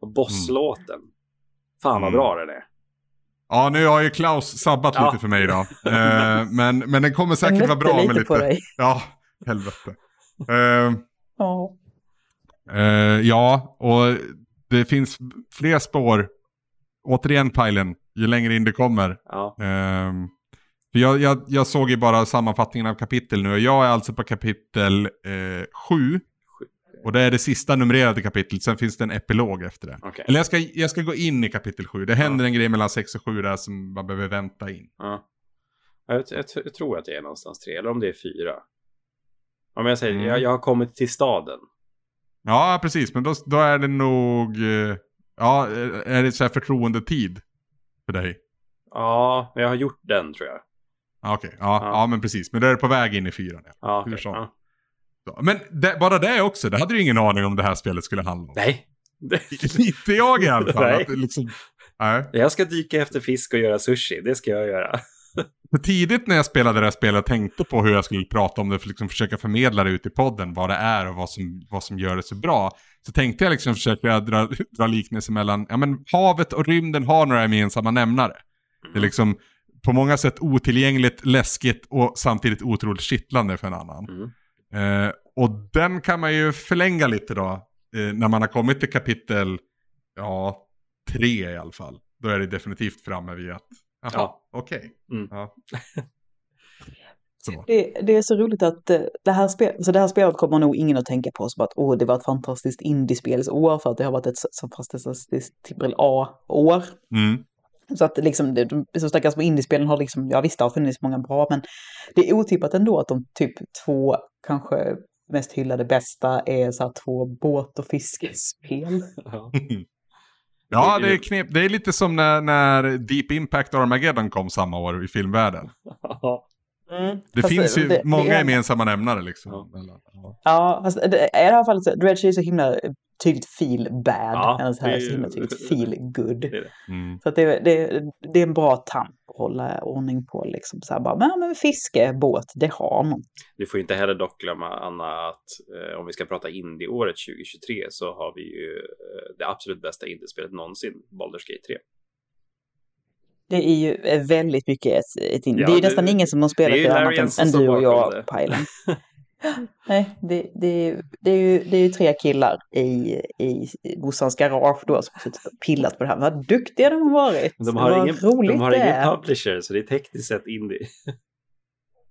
[0.00, 1.00] Och bosslåten.
[1.82, 2.12] Fan vad Mm.
[2.12, 2.64] bra den är.
[3.48, 5.06] Ja, nu har ju Klaus sabbat Ja.
[5.10, 5.66] lite för mig idag.
[5.86, 8.26] Eh, men, men den kommer säkert vara bra lite med lite...
[8.26, 8.58] på dig.
[8.76, 9.02] Ja,
[9.46, 9.94] helvete.
[10.48, 10.92] Eh,
[11.38, 11.76] Ja.
[12.70, 14.16] Eh, ja, och
[14.70, 15.18] det finns
[15.52, 16.28] fler spår.
[17.08, 19.18] Återigen Pajlen, ju längre in det kommer.
[19.24, 20.28] Ja, Ehm,
[20.94, 24.12] för jag, jag, jag såg ju bara sammanfattningen av kapitel nu och jag är alltså
[24.12, 25.08] på kapitel
[25.88, 26.20] 7.
[27.04, 29.98] och det är det sista numrerade kapitlet, sen finns det en epilog efter det.
[30.02, 30.24] okej.
[30.28, 32.04] Eller jag ska, jag ska gå in i kapitel 7.
[32.04, 34.86] Det händer en grej mellan 6 och 7 där som man behöver vänta in.
[34.98, 35.28] Ja.
[36.06, 38.54] Jag, jag, jag tror att det är någonstans tre, eller om det är fyra.
[39.74, 40.26] Om jag säger, Mm.
[40.26, 41.58] jag, jag har kommit till staden.
[42.42, 44.56] Ja, precis, men då, då är det nog...
[44.56, 44.96] eh,
[45.36, 45.66] ja,
[46.06, 47.40] är det så här förtroendetid
[48.06, 48.38] för dig?
[48.90, 50.60] Ja, jag har gjort den tror jag.
[51.24, 51.88] Ja, Okej, ja, Ja.
[51.90, 52.06] ja.
[52.06, 52.52] men precis.
[52.52, 53.62] Men då är det på väg in i fyran.
[53.64, 53.72] Ja.
[53.80, 54.28] Ja, Hur okej, så?
[54.28, 54.54] ja.
[55.28, 58.04] Så, Men det, bara det också, det hade du ingen aning om det här spelet
[58.04, 58.52] skulle handla om.
[58.56, 58.86] Nej.
[59.78, 60.82] Inte jag i alla fall.
[60.82, 61.02] Nej.
[61.08, 61.50] Att liksom,
[62.00, 62.24] nej.
[62.32, 65.00] Jag ska dyka efter fisk och göra sushi, det ska jag göra.
[65.82, 68.68] Tidigt när jag spelade det här spelet och tänkte på hur jag skulle prata om
[68.68, 71.62] det för liksom försöka förmedla det ut i podden, vad det är och vad som,
[71.70, 72.70] vad som gör det så bra.
[73.06, 74.48] Så tänkte jag liksom försöka dra,
[74.78, 78.32] dra liknelser mellan, ja men havet och rymden har några gemensamma nämnare.
[78.92, 79.36] Det är liksom
[79.84, 84.06] på många sätt otillgängligt, läskigt och samtidigt otroligt kittlande för en annan.
[84.08, 85.06] Mm.
[85.06, 87.50] Eh, och den kan man ju förlänga lite då,
[87.96, 89.58] eh, när man har kommit till kapitel,
[90.16, 90.66] ja,
[91.12, 91.98] tre i alla fall.
[92.22, 93.62] Då är det definitivt framme vid att,
[94.02, 94.40] jaha, Ja.
[94.52, 94.92] okej.
[95.12, 95.28] Mm.
[95.30, 95.54] Ja.
[97.66, 100.58] Det, det är så roligt att eh, det här, spel, så det här spelet kommer
[100.58, 103.96] nog ingen att tänka på som att åh, det var ett fantastiskt indiespelsår för att
[103.96, 106.84] det har varit ett så- så fantastiskt trippel A-år.
[107.14, 107.44] Mm.
[107.98, 111.02] Så att liksom, de som stackars på indiespelen har liksom, ja visst det har funnits
[111.02, 111.62] många bra, men
[112.14, 113.52] det är otippat ändå att de typ
[113.84, 114.16] två
[114.46, 114.96] kanske
[115.32, 119.02] mest hyllade bästa är så här två båt och fiskespel.
[119.24, 119.52] Ja.
[120.68, 121.46] Ja, det är, knep.
[121.50, 125.70] det är lite som när, när Deep Impact Armageddon kom samma år i filmvärlden.
[127.32, 129.52] Det Fast finns ju det- det många är- gemensamma nämnare liksom.
[129.52, 130.38] Ja.
[130.44, 130.80] Ja.
[130.84, 132.76] Fast det, i det här fallet så, Dredge är så himla
[133.24, 136.40] tydligt feel bad, Ja, än så här det är så himla tydligt feel good.
[136.40, 136.70] Det är det.
[136.88, 137.18] Mm.
[137.22, 140.80] Så att det, det, det är en bra tamp att hålla ordning på liksom.
[140.82, 143.22] Så här bara, men, men fiske, båt, det har man.
[143.56, 147.86] Du får inte heller dock glömma, Anna, att eh, om vi ska prata indie-året 2023
[147.90, 151.76] så har vi ju eh, det absolut bästa indiespelet någonsin, Baldur's Gate 3.
[153.48, 156.26] Det är ju eh, väldigt mycket ett, ett in- Ja, Det är ju nästan ingen
[156.26, 158.22] som har spelat det är annat än, än som du och jag, det.
[158.22, 158.58] Pajlen.
[159.88, 163.68] Nej, det, det, är ju- det, är ju, det är ju tre killar i, i
[163.96, 165.32] gossans garage då som har
[165.66, 166.16] pillat på det här.
[166.16, 167.54] Vad duktiga de har varit!
[167.58, 169.04] De har, Vad ingen, roligt de har det ingen är.
[169.16, 170.78] publisher, så det är tekniskt sett indie.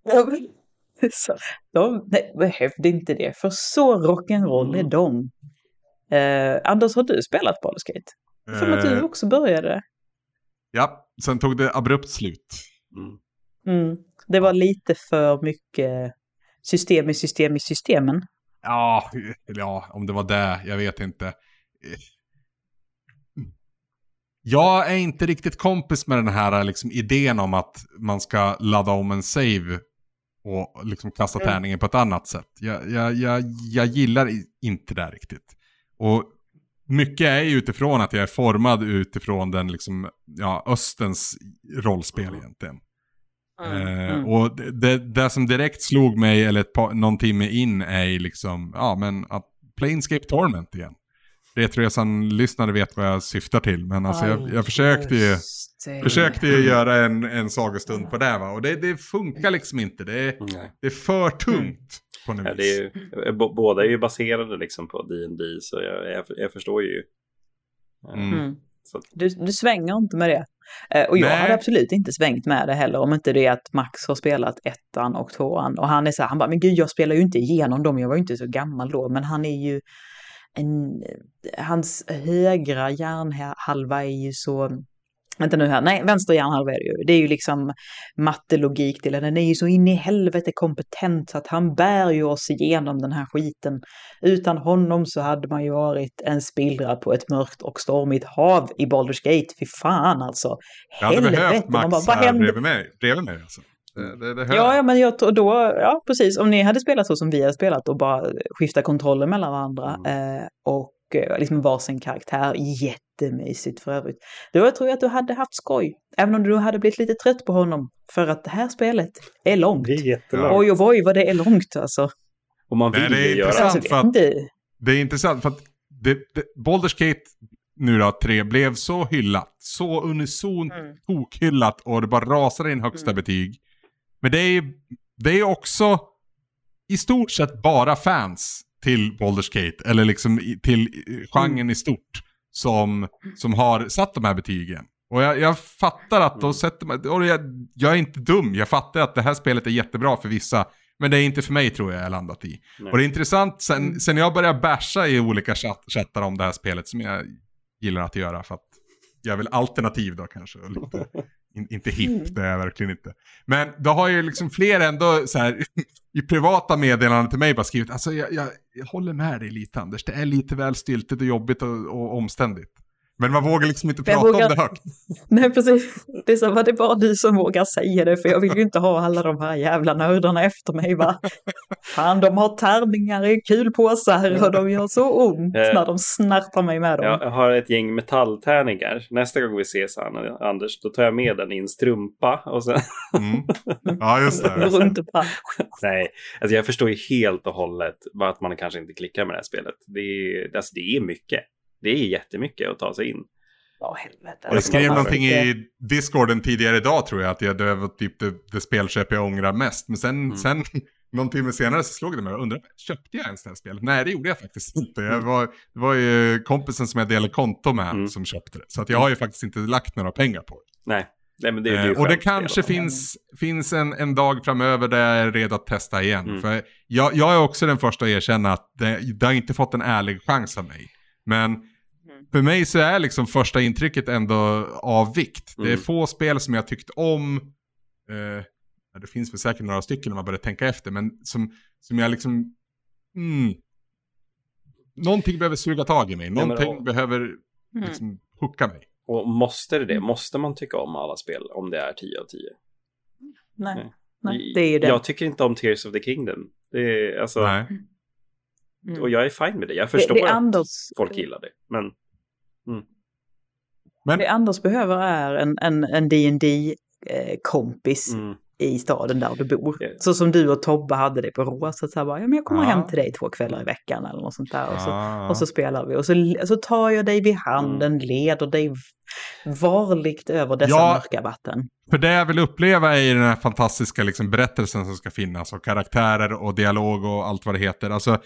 [1.73, 4.89] De nej, behövde inte det, för så rock'n'roll är Mm.
[4.89, 5.29] de.
[6.17, 8.11] Eh, Anders, har du spelat Baldur's Gate?
[8.65, 9.81] Mig att du Eh, också började.
[10.71, 12.63] ja, sen tog det abrupt slut.
[12.95, 13.19] Mm.
[13.79, 13.97] Mm.
[14.27, 16.13] Det var lite för mycket
[16.61, 18.25] system i system i systemen.
[18.61, 19.11] Ja,
[19.45, 21.33] ja, om det var det, jag vet inte.
[24.41, 28.91] Jag är inte riktigt kompis med den här liksom, idén om att man ska ladda
[28.91, 29.79] om en save
[30.43, 31.53] och liksom kasta Mm.
[31.53, 32.47] tärningen på ett annat sätt.
[32.59, 34.29] Jag, jag, jag, jag gillar
[34.61, 35.55] inte det riktigt.
[35.97, 36.23] Och
[36.85, 41.37] mycket är ju utifrån att jag är formad utifrån den liksom, ja, östens
[41.83, 42.75] rollspel egentligen.
[42.75, 42.83] Eh,
[43.63, 44.25] Mm.
[44.25, 48.03] och det, det, det som direkt slog mig, eller ett par, någon timme in, är
[48.03, 49.45] ju liksom, ja men att
[49.77, 50.93] Planescape Torment igen.
[51.55, 55.35] Retroresan-lyssnare vet vad jag syftar till, men alltså jag, jag försökte ju,
[55.85, 56.03] det.
[56.03, 60.03] försökte ju göra en, en sagostund på det va, och det, det funkar liksom inte.
[60.03, 60.35] Det är,
[60.81, 62.91] det är för tungt på något Ja, det är ju,
[63.25, 66.97] eh, båda är ju baserade liksom på D&D så jag, jag, jag förstår ju.
[66.97, 68.33] Eh, Mm.
[68.33, 68.55] Mm.
[69.13, 70.45] Du, du svänger inte med det.
[70.89, 71.37] Eh, och jag Nej.
[71.37, 74.59] hade absolut inte svängt med det heller om inte det är att Max har spelat
[74.63, 75.79] ettan och tvåan.
[75.79, 77.99] Och han är så här, han bara, men gud jag spelar ju inte igenom dem,
[77.99, 79.09] jag var ju inte så gammal då.
[79.09, 79.81] Men han är ju,
[80.53, 81.03] en,
[81.57, 84.69] hans högra hjärnhalva är ju så,
[85.37, 87.05] vänta nu här, nej vänster hjärnhalva är det ju.
[87.07, 87.73] Det är ju liksom
[88.17, 92.11] mattelogik till den, den är ju så in i helvete kompetent så att han bär
[92.11, 93.81] ju oss igenom den här skiten.
[94.21, 98.69] Utan honom så hade man ju varit en spillra på ett mörkt och stormigt hav
[98.77, 99.53] i Baldur's Gate.
[99.59, 100.57] Fy fan alltså.
[100.99, 102.43] jag hade behövt Helvete, man Max bara, vad här hände?
[102.43, 102.89] bredvid mig.
[102.99, 103.61] Bredvid mig alltså.
[103.95, 107.29] Det, det, Ja, ja, men jag då, ja precis, om ni hade spelat så som
[107.29, 108.25] vi hade spelat och bara
[108.59, 114.17] skifta kontroller mellan varandra eh, och liksom varsin karaktär, jättemysigt för övrigt.
[114.53, 117.45] Då tror jag att du hade haft skoj, även om du hade blivit lite trött
[117.45, 119.11] på honom, för att det här spelet
[119.45, 119.87] är långt.
[119.87, 120.51] det är jättelångt.
[120.53, 122.09] Oj, oj, oj, vad det är långt alltså.
[122.69, 123.75] Och man Nej, vill det är ju göra intressant.
[123.75, 124.13] alltså för att-
[124.79, 125.59] Det är intressant för att
[126.01, 127.21] det, det, Baldur's Gate
[127.75, 129.55] nu då, 3, blev så hyllat.
[129.59, 130.95] Så unisont Mm.
[131.07, 133.15] tokhyllat och det bara rasade in högsta Mm.
[133.15, 133.57] betyg.
[134.21, 134.63] Men det är ju
[135.17, 135.99] det är också
[136.89, 141.03] i stort sett bara fans till Baldur's Gate, eller liksom till
[141.33, 142.21] genren i stort,
[142.51, 144.85] som, som har satt de här betygen.
[145.09, 147.41] Och jag, jag fattar att då sätter man, och jag,
[147.73, 150.65] jag är inte dum, jag fattar att det här spelet är jättebra för vissa,
[150.99, 152.59] men det är inte för mig tror jag jag landat i.
[152.79, 152.91] Nej.
[152.91, 153.99] Och det är intressant, sen, Mm.
[153.99, 157.25] sen jag började basha i olika chatt, chattar om det här spelet, som jag
[157.81, 158.65] gillar att göra, för att
[159.21, 160.59] jag är väl alternativ då kanske.
[160.59, 161.05] Och lite,
[161.53, 162.19] in, inte Mm.
[162.19, 163.13] hipp, det är jag verkligen inte.
[163.45, 165.63] Men då har ju liksom fler ändå så här,
[166.13, 169.81] i privata meddelanden till mig bara skrivit, alltså jag, jag, jag håller med dig lite
[169.81, 172.82] Anders, det är lite väl styltigt och jobbigt och, och omständigt.
[173.23, 174.81] Men man vågar liksom inte prata vågar- om det högt.
[175.29, 176.05] nej precis.
[176.25, 178.55] Det är så, vad det är bara du som vågar säga det, för jag vill
[178.55, 181.19] ju inte ha alla de här jävla nördarna efter mig va.
[181.95, 186.79] Fan, de har tärningar i kulpåsar och de gör så ont när de snärtar mig
[186.79, 187.05] med dem.
[187.05, 189.07] Jag har ett gäng metalltärningar.
[189.09, 192.43] Nästa gång vi ses, Anna, Anders, då tar jag med den i en strumpa.
[192.45, 192.77] Och sen...
[193.17, 193.43] Mm.
[193.99, 194.49] Ja, just det.
[194.49, 195.05] Runt och
[195.81, 196.07] Nej,
[196.41, 199.43] alltså jag förstår ju helt och hållet att man kanske inte klickar med det här
[199.43, 199.75] spelet.
[199.87, 201.43] Det är, alltså det är mycket.
[201.83, 203.17] Det är jättemycket att ta sig in.
[203.79, 204.47] Ja, helvete.
[204.51, 208.33] Jag skrev någonting i Discorden tidigare idag tror jag, att jag, det var typ det,
[208.51, 209.87] det spelköp jag ångrar mest.
[209.89, 210.37] Men sen, Mm.
[210.37, 210.63] sen
[211.11, 213.83] någon timme senare så slog det mig och undrade, köpte jag ens det här spelet?
[213.83, 215.01] Nej, det gjorde jag faktiskt inte.
[215.01, 218.07] Jag var, det var ju kompisen som jag delade konto med Mm.
[218.07, 218.65] som köpte det.
[218.67, 220.91] Så att jag har ju faktiskt inte lagt några pengar på det.
[220.93, 221.05] Nej,
[221.41, 222.75] Nej men det, det är Eh, och det kanske spel.
[222.75, 226.29] finns, finns en, en dag framöver där jag är redo att testa igen.
[226.29, 226.41] Mm.
[226.41, 229.73] För jag, jag är också den första att erkänna att det, det har inte fått
[229.73, 230.87] en ärlig chans av mig.
[231.25, 231.57] Men
[232.31, 234.35] för mig så är liksom första intrycket ändå
[234.83, 235.53] av vikt.
[235.57, 235.79] Det är Mm.
[235.79, 237.37] få spel som jag tyckt om.
[238.09, 238.43] Eh,
[238.93, 240.91] ja, det finns väl säkert några stycken om man börjar tänka efter.
[240.91, 242.55] Men som, som jag liksom...
[243.15, 243.53] Mm,
[244.95, 246.29] någonting behöver suga tag i mig.
[246.29, 247.19] Någonting och- behöver
[247.75, 247.87] Mm.
[247.87, 248.83] liksom hooka mig.
[249.07, 249.93] Och måste det det?
[249.93, 250.03] Mm.
[250.07, 252.39] Måste man tycka om alla spel om det är 10 av 10?
[253.55, 253.93] Nej, Nej.
[254.21, 254.87] nej, det är ju det.
[254.87, 256.49] Jag tycker inte om Tears of the Kingdom.
[256.71, 257.65] Det är, alltså, Nej.
[258.87, 259.01] Mm.
[259.01, 259.73] Och jag är fine med det.
[259.73, 260.67] Jag det, förstår det, att Anders,
[260.97, 261.49] folk gillar det.
[261.69, 261.91] Men
[264.05, 269.35] Men det Anders behöver är en, en, en D&D eh, kompis mm, i staden där
[269.37, 269.77] du bor.
[269.99, 271.87] Så som du och Tobbe hade det på Rosa.
[271.87, 272.69] Så här bara, ja, men jag kommer Ja.
[272.69, 274.67] hem till dig två kvällar i veckan eller något sånt där.
[274.75, 275.29] Och så, Ah.
[275.29, 275.95] och så spelar vi.
[275.95, 276.13] Och så,
[276.47, 278.73] så tar jag dig vid handen, leder dig
[279.45, 280.93] varligt över dessa Ja.
[280.93, 281.69] mörka vatten.
[281.89, 285.63] För det jag vill uppleva är den här fantastiska liksom, berättelsen som ska finnas och
[285.65, 287.89] karaktärer och dialog och allt vad det heter.
[287.89, 288.17] Alltså,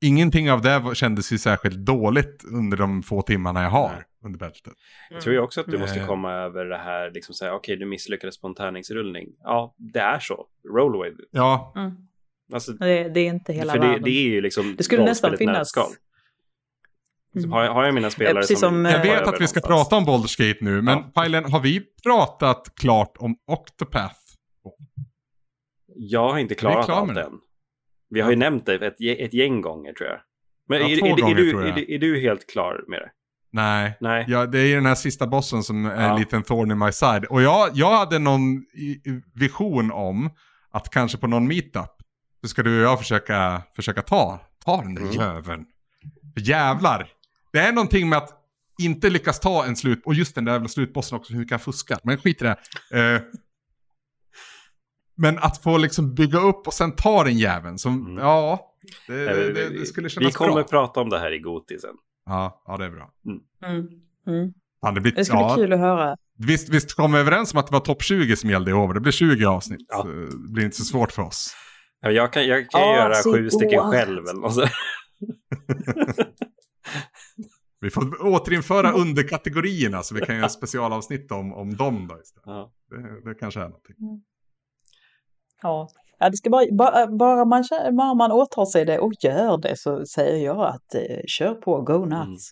[0.00, 4.02] ingenting av det kändes ju särskilt dåligt under de få timmarna jag har Nej.
[4.24, 4.72] under bältet.
[5.10, 6.06] jag tror ju också att du måste Eh.
[6.06, 9.28] komma över det här, liksom säga, okej, du misslyckades på en tärningsrullning.
[9.42, 10.46] Ja, det är så.
[10.74, 11.12] Roll away.
[11.30, 11.92] Ja, Mm.
[12.52, 14.02] Alltså, Det, det är inte hela för det, världen.
[14.02, 15.56] det är ju liksom Det skulle nästan finnas...
[15.58, 15.90] nötskal.
[17.36, 17.52] Mm.
[17.52, 19.66] Har, jag, har jag mina spelare precis som, eh, jag vet att vi ska någonstans?
[19.90, 21.10] prata om Baldur's Gate nu, men Ja.
[21.14, 24.14] Pajlen, har vi pratat klart om Octopath?
[25.96, 27.22] Jag har inte klarat klara allt det.
[27.22, 27.32] än.
[28.10, 30.18] Vi har ju nämnt det ett, ett gäng gånger tror jag.
[30.68, 31.70] Men Ja, är, är, är, gånger, du, tror jag.
[31.70, 33.10] är, du, är du helt klar med det?
[33.52, 33.96] Nej.
[34.00, 34.24] Nej.
[34.28, 36.12] Ja, det är ju den här sista bossen som är Ja.
[36.12, 37.24] en liten thorn in my side.
[37.24, 38.64] Och jag, jag hade någon
[39.34, 39.90] vision
[40.70, 41.90] att kanske på någon meetup
[42.42, 45.14] så ska du och jag försöka, försöka ta, ta den där Mm.
[45.14, 45.64] jäveln.
[46.34, 47.08] För jävlar.
[47.52, 48.30] Det är någonting med att
[48.82, 51.62] inte lyckas ta en slut, och just den där jävla slutbossen också, hur kan jag
[51.62, 51.98] fuska?
[52.02, 52.56] Men skit i det.
[53.14, 53.20] Eh,
[55.18, 58.18] men att få liksom bygga upp och sen ta den jäveln, som, Mm.
[58.18, 58.72] ja,
[59.06, 60.64] det, det, vi- det, vi- det skulle Vi kännas kommer bra.
[60.64, 61.94] prata om det här i Goti sen.
[62.26, 63.10] Ja, ja, det är bra.
[63.26, 63.88] Mm.
[64.26, 64.52] Mm.
[64.84, 66.16] Fan, det, blir, Det ska ja, bli kul att höra.
[66.38, 68.94] Visst, visst kom vi överens om att det var topp 20 som gällde i år?
[68.94, 69.86] Det blir 20 avsnitt.
[69.88, 70.02] Ja.
[70.02, 71.54] Det blir inte så svårt för oss.
[72.00, 74.22] Ja, Jag kan, jag kan Ja, göra sju stycken själv.
[74.26, 74.70] Eller något.
[77.80, 82.42] Vi får återinföra underkategorierna så vi kan göra specialavsnitt om, om dem då istället.
[82.46, 82.72] Ja.
[82.90, 83.96] Det, det kanske är någonting.
[85.62, 85.88] Ja.
[86.20, 87.64] Ja, det ska bara, bara, bara, man,
[87.96, 91.80] bara man åtar sig det och gör det så säger jag att eh, kör på,
[91.80, 92.50] go nuts.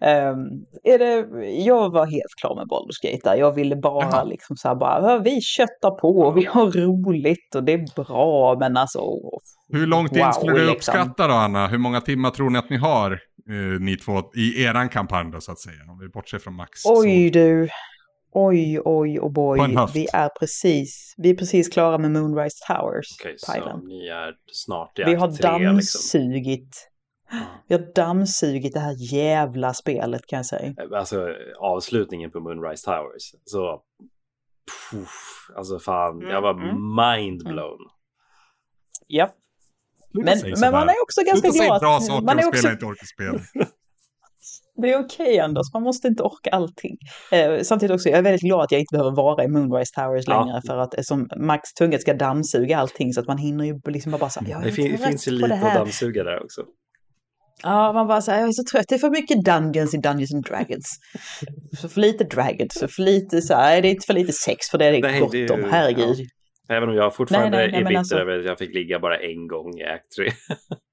[0.00, 0.46] Ehm,
[0.82, 3.36] är det, jag var helt klar med Baldur's Gate där.
[3.36, 4.24] Jag ville bara Jaha.
[4.24, 8.04] liksom så här bara, "Ja, vi köttar på och vi har roligt och det är
[8.04, 9.00] bra men alltså.
[9.68, 10.76] Hur långt in wow, skulle du liksom.
[10.76, 11.66] uppskatta då Anna?
[11.66, 15.40] Hur många timmar tror ni att ni har, eh, ni två, i eran kampanj då
[15.40, 15.82] så att säga?
[15.90, 16.70] Om vi bortser från Max.
[16.84, 17.38] Oj Så.
[17.38, 17.68] du.
[18.34, 19.58] Oj, oj och boy.
[19.94, 23.06] Vi är precis, vi är precis klara med Moonrise Towers.
[23.20, 23.80] Okej, så Pajlen.
[23.86, 25.70] ni är snart i Vi har tre, liksom.
[25.70, 26.88] dammsugit.
[27.68, 30.74] Vi har dammsugit det här jävla spelet kan jag säga.
[30.96, 31.28] Alltså
[31.60, 33.34] avslutningen på Moonrise Towers.
[33.44, 33.82] Så...
[34.90, 37.78] Puff, alltså fan, jag var Mm, mind-blown.
[39.06, 39.30] Ja.
[40.12, 41.80] Sluta Men, men man är också ganska Sluta säga glad.
[41.80, 43.38] bra att- saker Man är och spela inte orkar spela.
[44.82, 46.96] det är okej Anders, man måste inte orka allting.
[47.32, 50.24] Eh, samtidigt också, jag är väldigt glad att jag inte behöver vara i Moonrise Towers
[50.26, 50.44] Ja.
[50.44, 53.80] längre för att eh, som Max Tunget ska dammsuga allting så att man hinner ju
[53.86, 56.62] liksom bara är Det fin- finns ju lite att dammsuga där också.
[57.62, 60.34] Ja, man bara säger jag är så trött, det är för mycket Dungeons i Dungeons
[60.34, 60.86] and Dragons.
[61.80, 64.66] Så för lite Dragons, så för lite så här, det är inte för lite sex
[64.70, 66.16] för det är det Nej, gott det är ju- om, herregud.
[66.68, 69.16] Även om jag fortfarande Nej, nej, är bitter alltså- över att jag fick ligga bara
[69.16, 70.26] en gång i Act 3.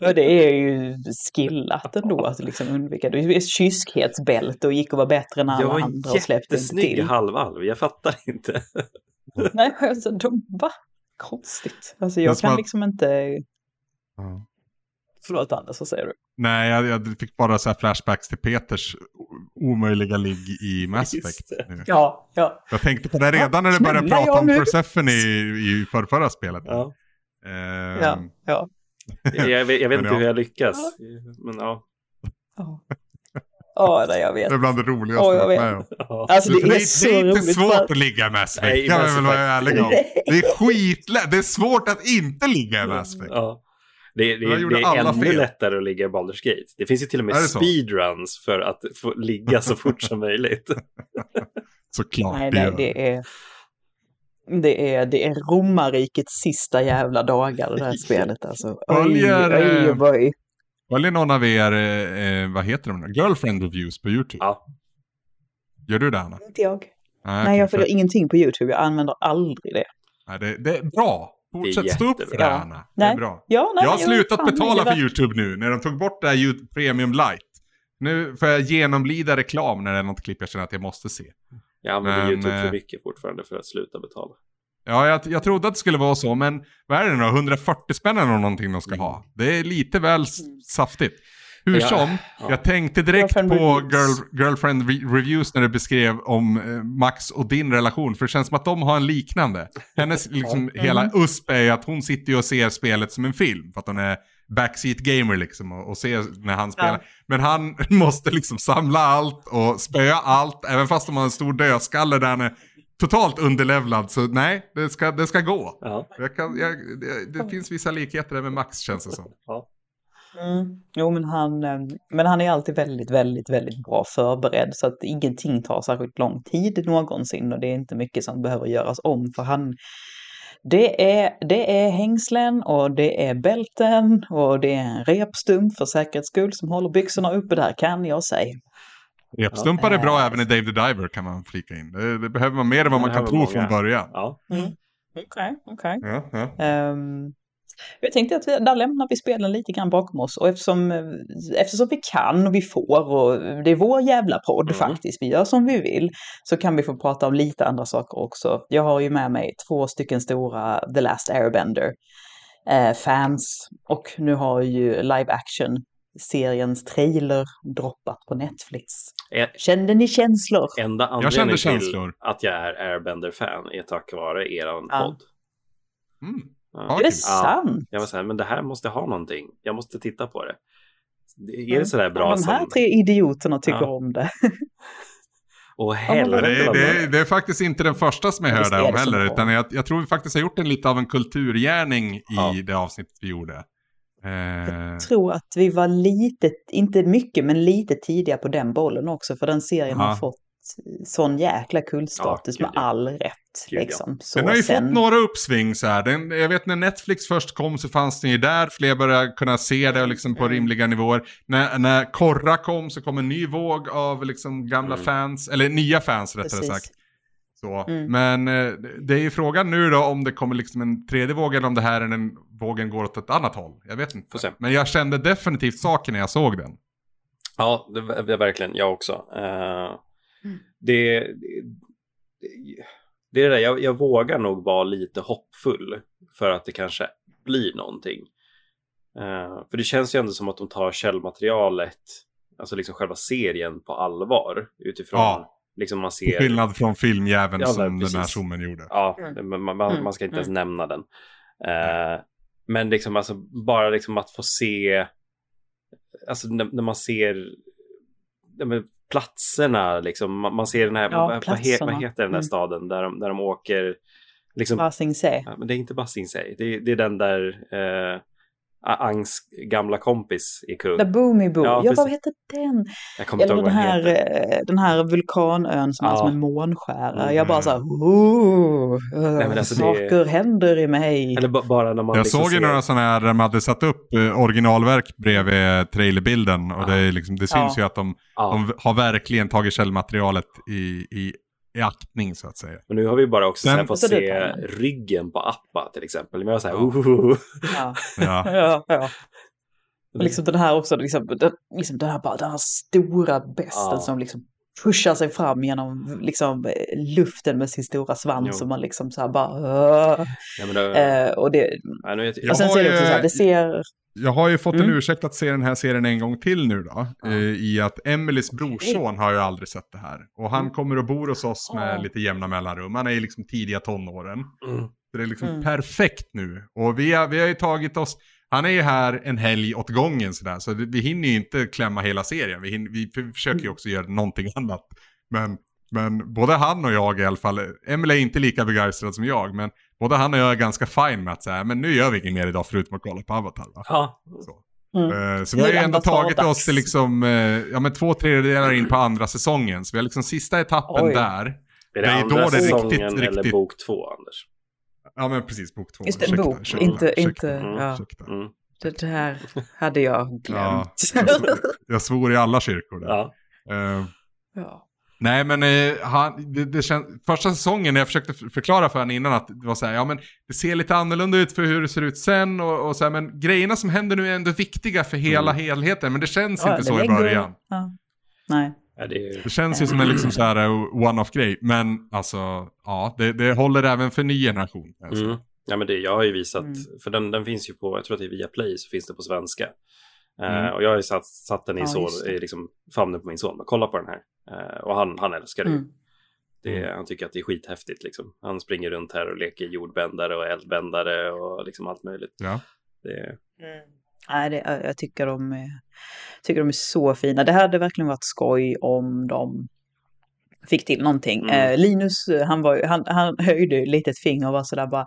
[0.00, 0.96] Ja, det är ju
[1.34, 3.10] skillat ändå att liksom undvika.
[3.10, 6.34] Det är kyskhetsbälte och gick och var bättre än Jag alla var andra och släppte
[6.34, 7.04] inte jättesnygg till.
[7.04, 8.62] halvalv, jag fattar inte.
[9.52, 10.70] Nej, alltså de, va?
[11.16, 11.96] Konstigt.
[11.98, 13.38] Alltså jag kan att- liksom inte...
[14.16, 14.46] Ja.
[15.26, 16.12] Förlåt Anders, vad säger du?
[16.36, 18.96] Nej, jag, jag fick bara så här flashbacks till Peters
[19.54, 21.52] omöjliga ligg i Mass Effect.
[21.86, 22.64] Ja, ja.
[22.70, 24.58] Jag tänkte på det redan när du började prata ja, om nu.
[24.58, 26.62] Persephone i, i förrförra spelet.
[26.66, 26.92] Ja.
[27.46, 28.68] Ehm, ja, ja.
[29.22, 30.18] Jag, jag, vet- jag vet inte ja.
[30.18, 30.76] hur jag lyckas.
[31.38, 31.86] Men ja.
[32.56, 32.84] Ja,
[33.74, 34.48] ja nej, jag vet.
[34.48, 35.60] Det är bland det roligaste Ja, jag vet.
[35.60, 36.26] med ja.
[36.30, 37.54] Alltså det För är så det är inte roligt.
[37.54, 39.90] svårt att ligga i Mass Nej, kan vi väl vara ärliga om.
[39.90, 43.30] Det är skitlätt, det är svårt att inte ligga Mass Effect.
[43.34, 43.62] Ja.
[44.14, 45.36] Det, det, det är ännu fel.
[45.36, 46.64] lättare att ligga i Baldur's Gate.
[46.78, 50.18] Det finns ju till och med det speedruns för att få ligga så fort som
[50.20, 50.70] möjligt.
[51.96, 53.24] Såklart Nej, det nej, det är...
[54.62, 58.78] Det är, det är romarrikets sista jävla dagar det här spelet alltså.
[58.88, 60.32] Oj, Följer, oj, eh, oj.
[60.90, 63.12] Följer någon av er, eh, eh, vad heter de?
[63.12, 64.44] Girlfriend reviews på YouTube?
[64.44, 64.66] Ja.
[65.88, 66.38] Gör du det Anna?
[66.46, 66.84] Inte jag.
[67.24, 68.72] Nej, Nej, jag följer för- ingenting på YouTube.
[68.72, 69.84] Jag använder aldrig det.
[70.28, 71.36] Nej, det, det är bra.
[71.52, 72.46] Fortsätt stå upp för det.
[72.50, 72.84] Anna.
[72.96, 73.44] Det är bra.
[73.46, 76.28] Ja, nej, jag har jo, slutat betala för YouTube nu när de tog bort det
[76.28, 77.38] här YouTube Premium Lite.
[78.00, 81.08] Nu får jag genomlida reklam när det är något klipp jag känner att jag måste
[81.08, 81.24] se.
[81.82, 84.34] Jag använder Men, YouTube eh, för mycket fortfarande för att sluta betala.
[84.84, 87.94] Ja, jag, jag trodde att det skulle vara så, men vad är det nu 140
[87.94, 89.24] spänn eller någonting de ska ha.
[89.34, 91.14] Det är lite väl s- saftigt.
[91.64, 91.80] Hur Mm.
[91.82, 92.46] Ja, som, ja.
[92.50, 93.92] jag tänkte direkt Girlfriend på reviews.
[94.32, 98.14] girl, Girlfriend re- Reviews när du beskrev om eh, Max och din relation.
[98.14, 99.68] För det känns som att de har en liknande.
[99.96, 103.72] Hennes liksom, hela USP är att hon sitter och ser spelet som en film.
[103.72, 104.16] För att hon är
[104.56, 107.06] backseat gamer liksom och, och ser när han spelar.
[107.26, 110.64] Men han måste liksom samla allt och spöa allt.
[110.64, 112.54] Även fast de har en stor dödskalle där han är
[113.00, 114.10] totalt underlevlad.
[114.10, 115.78] Så nej, det ska, det ska gå.
[115.80, 116.08] Ja.
[116.18, 119.24] Jag kan, jag, det, det finns vissa likheter där med Max känns det som.
[119.46, 119.68] Ja.
[120.38, 120.82] Mm.
[120.96, 121.78] Jo, men han, eh,
[122.10, 126.42] men han är alltid väldigt, väldigt, väldigt bra förberedd så att ingenting tar särskilt lång
[126.42, 129.74] tid någonsin och det är inte mycket som behöver göras om för han
[130.62, 135.84] det är, det är hängslen och det är bälten och det är en repstump för
[135.84, 138.54] säkerhets skull som håller byxorna uppe där kan jag säga.
[139.38, 140.26] Repstumpar är bra Ja.
[140.26, 141.92] även i Dave the Diver kan man flika in.
[141.92, 144.08] Det, det behöver man mer än vad man kan tro från början.
[144.12, 144.40] Ja.
[145.14, 145.98] Okej, okej.
[146.02, 146.64] Ja, ja.
[146.64, 147.32] Ehm,
[148.00, 150.90] jag tänkte att vi, där lämnar vi spelen lite grann bakom oss och eftersom,
[151.56, 154.74] eftersom vi kan och vi får och det är vår jävla podd Mm.
[154.78, 156.10] faktiskt, vi gör som vi vill,
[156.44, 158.60] så kan vi få prata om lite andra saker också.
[158.68, 161.92] Jag har ju med mig två stycken stora The Last Airbender
[162.70, 165.76] eh, fans och nu har ju live action
[166.30, 167.44] seriens trailer
[167.76, 168.86] droppat på Netflix.
[169.30, 170.66] Eh, Kände ni känslor?
[170.80, 172.12] Enda kände anledningen till känslor.
[172.18, 174.98] att jag är Airbender-fan är tack vare eran Ja.
[175.04, 175.22] podd.
[176.28, 176.40] Mm.
[176.72, 176.98] Ja.
[176.98, 177.10] Är det Ja.
[177.62, 177.88] sant?
[177.90, 179.46] Jag var så här, men det här måste ha någonting.
[179.62, 180.54] Jag måste titta på det.
[181.74, 182.68] Är det sådär bra Ja, De här som...
[182.70, 183.96] tre idioterna tycker Ja.
[183.96, 184.30] om det.
[185.76, 188.82] Åh helvete det, det, det är faktiskt inte den första som jag Ja, hör det
[188.82, 189.24] om så heller.
[189.26, 192.54] Utan jag, jag tror vi faktiskt har gjort en lite av en kulturgärning i Ja.
[192.64, 193.54] det avsnittet vi gjorde.
[194.24, 199.36] Eh, tror att vi var lite, inte mycket, men lite tidiga på den bollen också.
[199.36, 200.04] För den serien Ja.
[200.04, 200.36] har fått
[201.04, 202.80] sån jäkla kultstatus Ja, med ja.
[202.80, 203.32] all rätt.
[203.70, 203.82] Gud, ja.
[203.84, 204.18] liksom.
[204.20, 206.02] Så den har ju sen, fått några uppsving så här.
[206.02, 208.68] Den, jag vet när Netflix först kom så fanns den ju där.
[208.72, 210.54] Fler började kunna se det liksom på Mm.
[210.54, 211.22] rimliga nivåer.
[211.46, 215.04] När, när Korra kom så kom en ny våg av liksom gamla Mm.
[215.04, 215.48] fans.
[215.48, 216.68] Eller nya fans rättare Precis.
[216.68, 216.90] sagt.
[217.60, 217.84] Så.
[217.88, 218.12] Mm.
[218.12, 221.54] Men eh, det är ju frågan nu då om det kommer liksom en tredje våg
[221.54, 222.30] eller om det här är en
[222.60, 223.72] vågen går åt ett annat håll.
[223.88, 224.52] Jag vet inte.
[224.58, 226.70] Men jag kände definitivt saken när jag såg den.
[227.56, 229.24] Ja, det, det verkligen jag också.
[229.36, 229.92] Mm.
[230.80, 231.62] Det, det,
[233.32, 236.00] det är det där, jag, jag vågar nog vara lite hoppfull
[236.38, 237.06] för att det kanske
[237.44, 238.20] blir någonting.
[239.18, 241.98] Eh, för det känns ju ändå som att de tar källmaterialet,
[242.58, 245.56] alltså liksom själva serien på allvar utifrån Ja.
[245.76, 246.38] liksom man ser.
[246.40, 248.86] skillnad från filmjäveln Ja, som den här zoomen gjorde.
[248.90, 249.48] Ja, Mm.
[249.48, 250.12] man, man, man Mm.
[250.12, 250.54] ska inte ens Mm.
[250.68, 251.00] nämna den.
[251.64, 252.20] Eh,
[252.66, 253.34] men liksom alltså
[253.66, 255.06] bara liksom att få se,
[256.28, 257.46] alltså när, när man ser
[259.10, 262.38] platserna, liksom, man, man ser den här, Ja, vad, vad, he, vad heter den där
[262.38, 262.42] Mm.
[262.42, 263.96] staden där de, där de åker,
[264.54, 265.42] liksom, Basingsé.
[265.46, 268.20] ja, men det är inte Basingsej, det, det är den där eh,
[268.86, 269.38] Angs
[269.70, 270.98] gamla kompis i kung.
[270.98, 271.64] The Boomy Boo.
[271.64, 271.98] Ja, Ja, precis.
[271.98, 272.84] vad heter den?
[273.18, 274.56] Jag kommer inte Eller ihåg den här, heter.
[274.58, 276.16] eh, den här vulkanön som är Ja.
[276.16, 277.22] som en månskära.
[277.22, 277.34] Mm.
[277.34, 278.98] Jag bara så här, oh,
[279.48, 281.34] men alltså det- saker händer i mig.
[281.38, 283.40] Eller ba- bara när man Jag liksom såg ju ser- några sådana här där de
[283.40, 286.72] hade satt upp eh, originalverk bredvid trailerbilden.
[286.72, 287.82] Och det, är liksom, det syns Ja.
[287.82, 288.50] ju att de, Ja.
[288.52, 291.32] de har verkligen tagit källmaterialet i, i,
[291.74, 292.78] i aktning så att säga.
[292.88, 296.40] Men nu har vi bara också här fått se ryggen på Appa till exempel.
[296.44, 296.80] Men jag var så här, Ja.
[296.80, 297.36] oh,
[297.74, 298.44] Ja, Ja.
[298.56, 299.10] ja, ja.
[300.14, 303.82] Och liksom den här också, liksom, den, liksom den, här, bara, den här stora besten
[303.90, 303.98] Ja.
[303.98, 304.46] som liksom
[304.84, 306.66] pushar sig fram genom liksom,
[307.16, 308.62] luften med sin stora svans Jo.
[308.64, 309.48] och man liksom så här bara...
[309.48, 310.26] "Åh."
[310.58, 310.94] Ja, men det,
[311.28, 311.70] Eh, och det,
[312.02, 313.82] ja, nu vet, Jag och sen är det också ju- så här, det ser...
[314.12, 314.96] Jag har ju fått en Mm.
[314.96, 317.06] ursäkt att se den här serien en gång till nu då.
[317.26, 320.18] Eh, I att Emelies brorson har ju aldrig sett det här.
[320.38, 322.02] Och han kommer och bor hos oss med Åh.
[322.02, 322.94] lite jämna mellanrum.
[322.94, 324.38] Han är i liksom tidiga tonåren.
[324.68, 324.84] mm.
[325.10, 325.62] Så det är liksom Mm.
[325.62, 326.62] perfekt nu.
[326.74, 328.16] Och vi har, vi har ju tagit oss,
[328.50, 330.58] han är ju här en helg åt gången sådär.
[330.58, 332.62] Så det, vi hinner ju inte klämma hela serien.
[332.62, 334.86] Vi, hinner, vi för- försöker ju också göra någonting annat.
[335.30, 335.56] Men,
[335.90, 339.54] men både han och jag i alla fall, Emily är inte lika begeistrad som jag.
[339.54, 339.70] Men
[340.00, 342.34] både han och jag är ganska fine med att säga, men nu gör vi inget
[342.34, 343.64] mer idag förutom att kolla på Avatar.
[343.74, 343.82] Va?
[343.88, 344.22] ja.
[344.44, 344.62] Så.
[344.98, 345.38] Mm.
[345.38, 346.48] Eh, Så vi har ju ändå tagit dags.
[346.48, 347.30] oss till liksom, eh,
[347.72, 349.84] ja men två tredjedelar in på andra säsongen.
[349.84, 351.14] Så vi har liksom sista etappen Oj.
[351.14, 351.46] där.
[351.46, 351.54] Är
[351.94, 354.46] Det det, är andra då det säsongen riktigt, eller riktigt- bok två, Anders?
[355.16, 356.04] Ja men precis, bok två.
[356.06, 357.20] Just det, Ursäkta, bok, ursäkta, inte- ursäkta,
[357.58, 357.92] inte- ja.
[357.94, 358.24] ursäkta.
[358.24, 358.48] Mm.
[358.82, 359.38] Det, det här
[359.78, 360.94] hade jag Ja.
[361.04, 361.48] glömt.
[361.86, 363.08] Jag svor i alla kyrkor där.
[363.08, 363.32] Ja.
[363.70, 364.04] Eh,
[364.54, 364.86] Ja.
[365.20, 369.10] nej men eh, han, det, det känns, första säsongen när jag försökte förklara för honom
[369.10, 371.82] innan att det var så här, ja men det ser lite annorlunda ut för hur
[371.82, 374.50] det ser ut sen och, och så här, men grejerna som händer nu är ändå
[374.50, 375.64] viktiga för hela Mm.
[375.64, 377.52] helheten, men det känns Ja, inte det så i början.
[377.68, 377.92] Ja.
[378.48, 378.72] Nej.
[379.00, 382.36] Ja, det Det känns ju som en liksom så här eh, one-off grej, men alltså
[382.84, 384.94] ja, det, det håller även för ny generation.
[385.04, 385.24] Alltså.
[385.24, 385.36] mm.
[385.66, 386.74] Ja, men det, jag har ju visat, Mm.
[387.02, 389.06] för den, den finns ju på, jag tror att det är via Play så finns
[389.06, 389.64] det på svenska.
[390.42, 390.74] Eh, Mm.
[390.74, 393.38] och jag har ju satt, satt den i, Ja, son, i liksom, famnen på min
[393.38, 394.20] son, och kolla på den här.
[394.50, 395.70] Eh, och han, han älskar det.
[395.70, 395.88] Mm.
[396.62, 398.34] Det, han tycker att det är skithäftigt liksom.
[398.42, 402.34] Han springer runt här och leker jordbändare och eldbändare och liksom allt möjligt.
[402.38, 402.60] Ja.
[403.02, 403.36] Det,
[404.32, 405.68] Nej, det, jag tycker de, är,
[406.42, 407.44] tycker de är så fina.
[407.44, 409.68] Det hade verkligen varit skoj om de
[410.68, 411.40] fick till någonting.
[411.40, 411.72] Mm.
[411.72, 415.04] Eh, Linus, han, var, han, han höjde lite ett finger och var sådär bara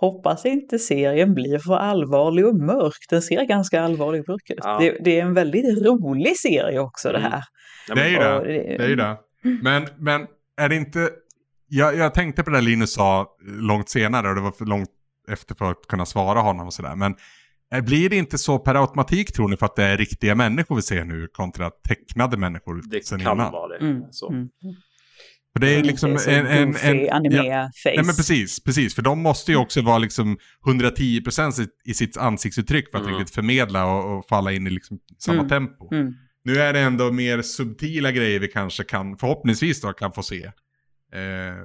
[0.00, 3.06] Hoppas inte serien blir för allvarlig och mörk.
[3.10, 4.58] Den ser ganska allvarlig och mörk ut.
[4.62, 4.78] Ja.
[4.80, 7.32] Det, det är en väldigt rolig serie också det Mm.
[7.32, 7.42] här.
[7.88, 8.34] ja, Det är ju det.
[8.36, 9.16] Och Det är ju det.
[9.62, 11.10] Men, men är det inte...
[11.68, 14.88] Jag, jag tänkte på det Linus sa långt senare och det var för långt
[15.28, 16.96] efter för att kunna svara honom och sådär.
[16.96, 17.16] Men eh,
[17.82, 20.82] blir det inte så per automatik tror ni för att det är riktiga människor vi
[20.82, 23.52] ser nu kontra tecknade människor det sen kan innan?
[23.52, 23.84] vara det.
[23.86, 24.02] Mm.
[24.10, 24.32] Så.
[24.32, 24.48] Mm.
[25.52, 26.46] För det är liksom en...
[26.46, 27.70] en, goofy en anime-face.
[27.84, 28.94] Nej men precis, precis.
[28.94, 33.18] För de måste ju också vara liksom 110% i sitt ansiktsuttryck för att Mm.
[33.18, 35.48] riktigt förmedla och, och falla in i liksom samma Mm.
[35.48, 35.94] tempo.
[35.94, 36.14] Mm.
[36.44, 40.44] Nu är det ändå mer subtila grejer vi kanske kan, förhoppningsvis då, kan få se.
[40.44, 41.56] Eh,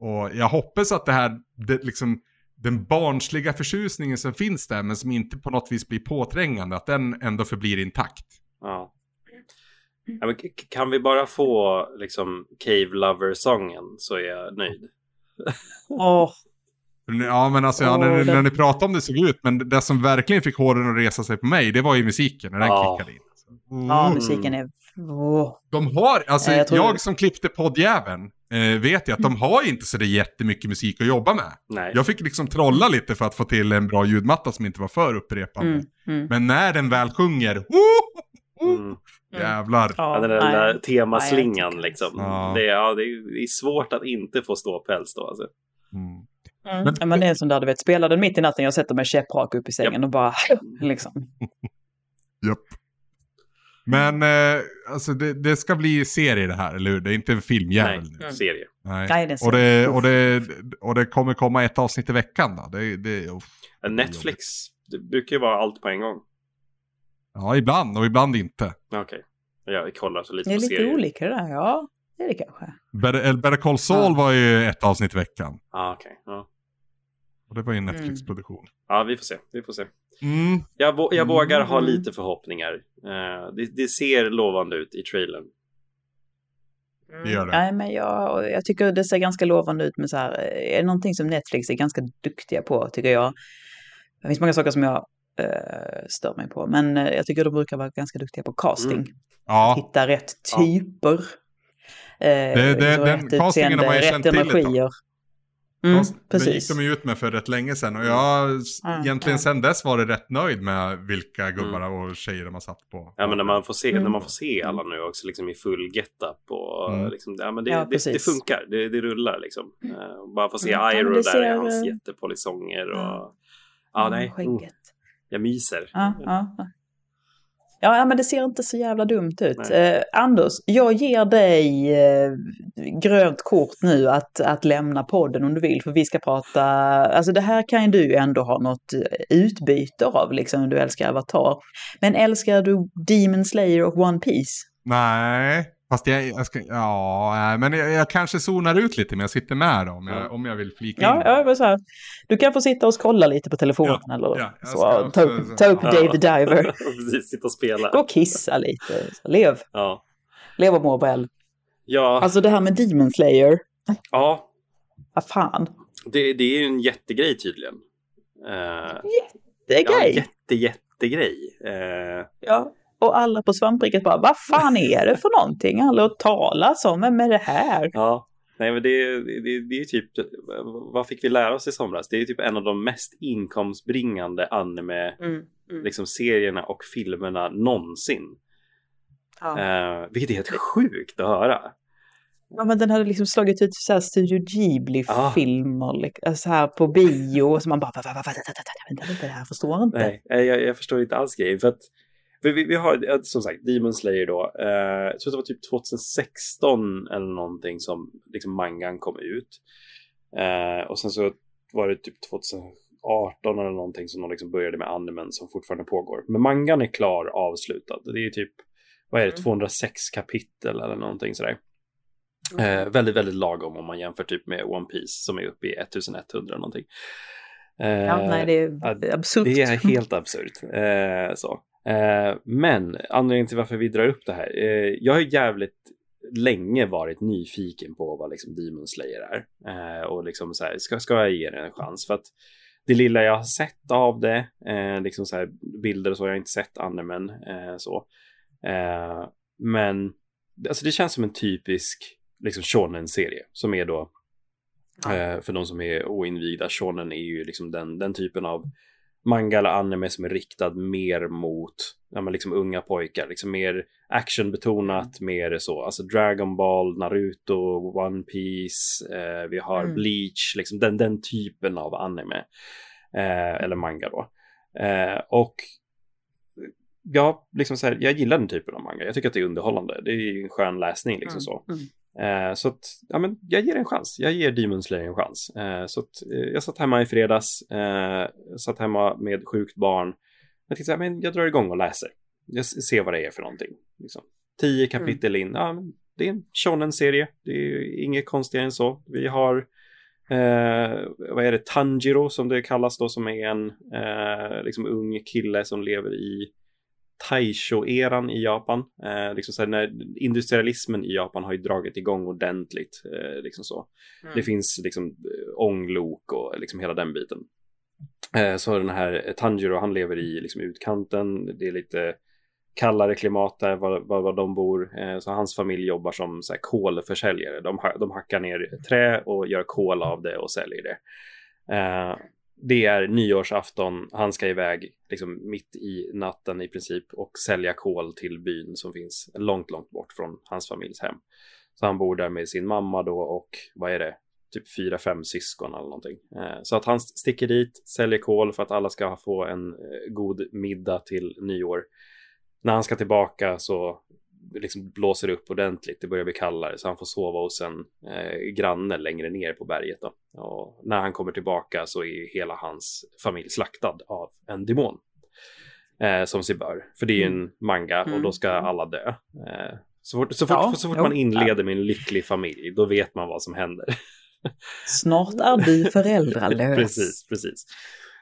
[0.00, 2.18] och jag hoppas att det här, det, liksom,
[2.62, 6.86] den barnsliga förtjusningen som finns där, men som inte på något vis blir påträngande, att
[6.86, 8.24] den ändå förblir intakt.
[8.60, 8.92] Ja.
[10.20, 10.34] Ja,
[10.68, 14.80] kan vi bara få liksom Cave Lover-sången så är jag nöjd.
[15.88, 16.30] Åh,
[17.28, 19.80] Ja men alltså, ja, när, det- när ni pratade om det såg ut, men det
[19.82, 22.68] som verkligen fick håren att resa sig på mig, det var ju musiken, när den
[22.68, 22.96] Ja.
[22.98, 23.22] kickade in.
[23.30, 23.46] Alltså.
[23.88, 24.14] ja, Mm.
[24.14, 24.70] musiken är...
[25.70, 29.68] De har, alltså Ja, jag jag, som klippte poddjäveln, eh, vet ju att de har
[29.68, 31.52] inte så det jättemycket musik att jobba med.
[31.68, 31.92] Nej.
[31.94, 34.88] Jag fick liksom trolla lite för att få till en bra ljudmatta som inte var
[34.88, 35.72] för upprepande.
[35.72, 36.26] Mm, mm.
[36.30, 38.96] Men när den väl sjunger, oh, oh, Mm.
[39.32, 39.92] jävlar.
[39.96, 42.08] Ja, den där, där temaslingan liksom.
[42.16, 42.52] Ja.
[42.56, 45.26] Det, är, ja, det, är, svårt att inte få ståpäls då.
[45.28, 45.46] Alltså.
[45.92, 46.06] Mm.
[46.74, 46.84] Mm.
[46.84, 48.74] Men- ja, men det är som där, du vet, spelar den mitt i natten, jag
[48.74, 50.32] sätter mig käpprak upp i sängen och bara
[50.80, 51.12] liksom.
[52.46, 52.58] Japp.
[53.90, 57.00] Men eh, alltså det, det ska bli serie det här, eller hur?
[57.00, 58.32] Det är inte en filmjävel Nej, nu.
[58.32, 58.66] serie.
[58.84, 59.08] Nej.
[59.10, 59.88] Nej, det är och, det, serie.
[59.88, 60.42] och, det,
[60.80, 62.78] och det kommer komma ett avsnitt i veckan då?
[62.78, 63.44] Det, det, uff.
[63.88, 64.36] Netflix,
[64.90, 66.20] det brukar ju vara allt på en gång.
[67.34, 68.74] Ja, ibland och ibland inte.
[68.94, 69.22] Okej.
[69.64, 70.94] Jag kollar så lite Det är på lite serier.
[70.94, 71.88] olika det där, ja.
[72.16, 72.72] Det är det kanske.
[72.92, 74.14] Better, Better Call Saul Ja.
[74.18, 75.58] var ju ett avsnitt i veckan.
[75.70, 76.12] Ah, okej.
[76.26, 76.48] Ja.
[77.48, 77.94] Och det var ju en Mm.
[77.96, 78.66] Netflix-produktion.
[78.88, 79.36] ja, vi får se.
[79.52, 79.84] Vi får se.
[80.22, 80.60] Mm.
[80.76, 81.90] Jag, jag vågar ha Mm.
[81.90, 82.72] lite förhoppningar.
[83.04, 85.44] Eh, det, det ser lovande ut i trailern.
[87.24, 87.52] Det gör det.
[87.52, 90.80] Nej, men jag, jag tycker det ser ganska lovande ut med så här, eh, är
[90.80, 93.32] det någonting som Netflix är ganska duktiga på, tycker jag.
[94.22, 95.06] Det finns många saker som jag
[95.38, 98.92] eh, stör mig på, men jag tycker de brukar vara ganska duktiga på casting.
[98.92, 99.06] Mm.
[99.46, 101.14] Ja, Hitta rätt typer.
[102.20, 104.76] Eh, det- liksom den rätt castingen har man ju utseende, känt rätt till ett tag.
[104.76, 104.88] energier.
[105.84, 107.96] Mm, det gick de ju ut med för rätt länge sedan.
[107.96, 109.38] Och jag har s- Ja, egentligen ja.
[109.42, 113.14] sen dess varit rätt nöjd med vilka gubbar och tjejer de har satt på.
[113.16, 114.02] Ja, men när man får se, Mm.
[114.02, 117.10] när man får se alla nu också liksom i full getup och Mm.
[117.10, 118.64] liksom, ja, men det, Ja, det, det funkar.
[118.70, 119.72] Det, det rullar liksom.
[119.84, 120.96] Eh, bara få se Mm.
[120.96, 123.34] Ja, där i hans jättepolisonger och ja.
[123.92, 124.46] ja, Mm, nej.
[124.46, 124.62] Oh,
[125.28, 125.90] jag myser.
[125.92, 126.56] Ja, ja.
[127.80, 128.04] Ja.
[128.04, 129.70] Men det ser inte så jävla dumt ut.
[129.70, 132.32] Eh, Anders, jag ger dig eh,
[133.02, 137.32] grönt kort nu att, att lämna podden om du vill, för vi ska prata, alltså
[137.32, 141.08] det här kan ju du ändå ha något eh, utbyte av, liksom, om du älskar
[141.08, 141.56] Avatar.
[142.00, 144.64] Men älskar du Demon Slayer och One Piece?
[144.84, 149.30] Nej, Fast jag, jag ska, ja, men jag, jag kanske zonar ut lite men jag
[149.30, 150.28] sitter med då, om jag, Ja.
[150.28, 151.22] om jag vill flika Ja, in.
[151.24, 151.78] ja men så här.
[152.28, 154.80] Du kan få sitta och kolla lite på telefonen Ja, eller ja, så.
[154.80, 155.90] Ta också- upp, ta upp Ja.
[155.92, 156.62] Dave the Diver.
[157.12, 157.90] Precis, sitta och spela.
[157.90, 159.04] Gå och kissa lite.
[159.24, 159.58] Lev.
[159.72, 160.04] Ja.
[160.58, 161.28] Lev och må väl.
[161.84, 163.58] Ja, Alltså det här med Demon Slayer.
[164.10, 164.48] ja
[165.14, 165.66] Vad fan.
[166.04, 167.74] det, det är ju en jättegrej tydligen.
[169.68, 171.36] Det är ja, jätte, jättegrej.
[171.66, 172.72] Uh, Ja.
[173.00, 175.80] Och alla på svampriket bara, vad fan är det för någonting?
[175.80, 177.90] Alla har talas om, vem är det här?
[177.92, 180.10] ja, nej men det, det, det är ju typ,
[180.92, 182.08] vad fick vi lära oss i somras?
[182.08, 185.14] Det är ju typ en av de mest inkomstbringande anime
[185.70, 185.84] Mm.
[185.84, 188.22] liksom serierna och filmerna någonsin.
[189.40, 189.58] Ja.
[189.60, 191.60] Eh, vilket är helt sjukt att höra.
[192.56, 196.86] ja, men den hade liksom slagit ut så här Studio Ghibli-filmer liksom, alltså här på
[196.88, 197.60] bio.
[197.60, 198.40] Så man bara, "Va, va, va, va, vänta,
[198.88, 199.98] vänta, vänta, det här förstår jag inte.
[199.98, 201.58] Nej, eh, jag, jag förstår inte alls grejen.
[201.58, 201.78] För att
[202.42, 204.52] för vi, vi har eh, som sagt Demon Slayer då.
[204.58, 209.48] Eh, jag tror det var typ 2016 eller någonting som liksom mangan kom ut.
[210.36, 211.32] Eh, och sen så
[211.72, 216.24] var det typ 2018 eller någonting som de liksom började med animen som fortfarande pågår.
[216.28, 218.00] Men mangan är klar, avslutad.
[218.04, 218.52] Det är typ,
[219.10, 221.58] vad är det, 206 kapitel eller någonting sådär.
[222.58, 225.72] Eh, väldigt, väldigt lagom om man jämför typ med One Piece som är uppe i
[225.72, 226.84] 1100 någonting.
[227.82, 229.44] Eh, Ja, nej, det är ja, absurt.
[229.44, 230.62] det är helt absurt.
[230.62, 231.62] Eh, så.
[231.88, 234.58] Eh, men anledningen till varför vi drar upp det här.
[234.58, 235.92] Eh, jag har jävligt
[236.36, 239.46] länge varit nyfiken på vad liksom Demon Slayer är.
[239.68, 242.06] Eh, och liksom så här, ska, ska jag ge det en chans?
[242.06, 242.26] För att
[242.86, 244.48] det lilla jag har sett av det,
[245.02, 245.48] liksom så här,
[245.82, 247.32] bilder och så, jag har inte sett animen.
[247.78, 248.06] Så.
[249.58, 250.12] Men
[250.68, 254.10] alltså det känns som en typisk liksom shonen-serie som är då
[255.42, 258.64] för de som är oinvigda, shonen är ju liksom den, den typen av
[259.24, 261.74] manga eller anime som är riktad mer mot
[262.10, 263.28] ja, men liksom unga pojkar.
[263.28, 265.82] Liksom mer actionbetonat, mer så.
[265.82, 269.94] Alltså Dragon Ball, Naruto, One Piece, eh, vi har Mm.
[269.94, 272.44] Bleach, liksom den, den typen av anime.
[273.14, 274.30] Eh, eller manga då.
[274.80, 275.54] Eh, och
[277.02, 279.04] ja, liksom så här, jag gillar den typen av manga.
[279.04, 280.00] Jag tycker att det är underhållande.
[280.04, 281.64] Det är ju en skön läsning liksom så.
[282.18, 282.48] Mm.
[282.48, 284.16] Eh, så att, ja men jag ger en chans.
[284.18, 285.50] Jag ger Demon Slayer en chans.
[285.56, 287.62] Eh, så att, eh, jag satt hemma i fredags,
[288.58, 290.14] satt hemma med sjukt barn.
[290.68, 292.08] Jag tänkte så men jag drar igång och läser.
[292.46, 293.70] Jag ser vad det är för någonting.
[293.98, 294.22] Liksom.
[294.60, 297.28] Tio kapitel in, ja, men det är en shonen-serie.
[297.44, 299.02] Det är inget konstigare än så.
[299.06, 299.56] Vi har,
[300.30, 305.20] eh, vad är det, Tanjiro som det kallas då, som är en eh, liksom ung
[305.24, 306.52] kille som lever i
[307.18, 308.84] Taisho-eran i Japan.
[309.02, 313.02] Eh, liksom så när industrialismen i Japan har ju dragit igång ordentligt.
[313.04, 313.86] Eh, liksom så.
[314.34, 317.38] Det finns liksom eh, ånglok och liksom hela den biten.
[318.36, 321.58] Eh, så den här eh, Tanjiro, han lever i liksom utkanten.
[321.58, 322.14] Det är lite
[322.74, 324.98] kallare klimat där var, var, var de bor.
[324.98, 327.60] Eh, så hans familj jobbar som så här, kolförsäljare.
[327.60, 330.98] De, de hackar ner trä och gör kol av det och säljer det.
[332.62, 338.14] Det är nyårsafton, han ska iväg liksom mitt i natten i princip och sälja kol
[338.14, 341.14] till byn som finns långt, långt bort från hans familjs hem.
[341.74, 344.16] Så han bor där med sin mamma då och vad är det?
[344.50, 346.18] Typ fyra, fem syskon eller någonting.
[346.36, 350.12] Eh, så att han sticker dit, säljer kol för att alla ska få en eh,
[350.12, 351.84] god middag till nyår.
[352.62, 354.02] När han ska tillbaka så
[354.54, 356.00] liksom blåser upp ordentligt.
[356.00, 359.64] Det börjar bli kallare så han får sova hos en eh, granne längre ner på
[359.64, 359.98] berget.
[360.00, 360.40] Då.
[360.40, 364.98] Och när han kommer tillbaka så är hela hans familj slaktad av en demon.
[366.00, 366.84] Eh, som sig bör.
[366.98, 369.08] För det är ju en manga och då ska alla dö.
[369.46, 371.02] Eh, så fort, så fort, Ja, så fort jo.
[371.02, 373.86] man inleder med en lycklig familj, då vet man vad som händer.
[374.86, 376.76] Snart är du föräldralös.
[376.76, 377.66] precis, precis.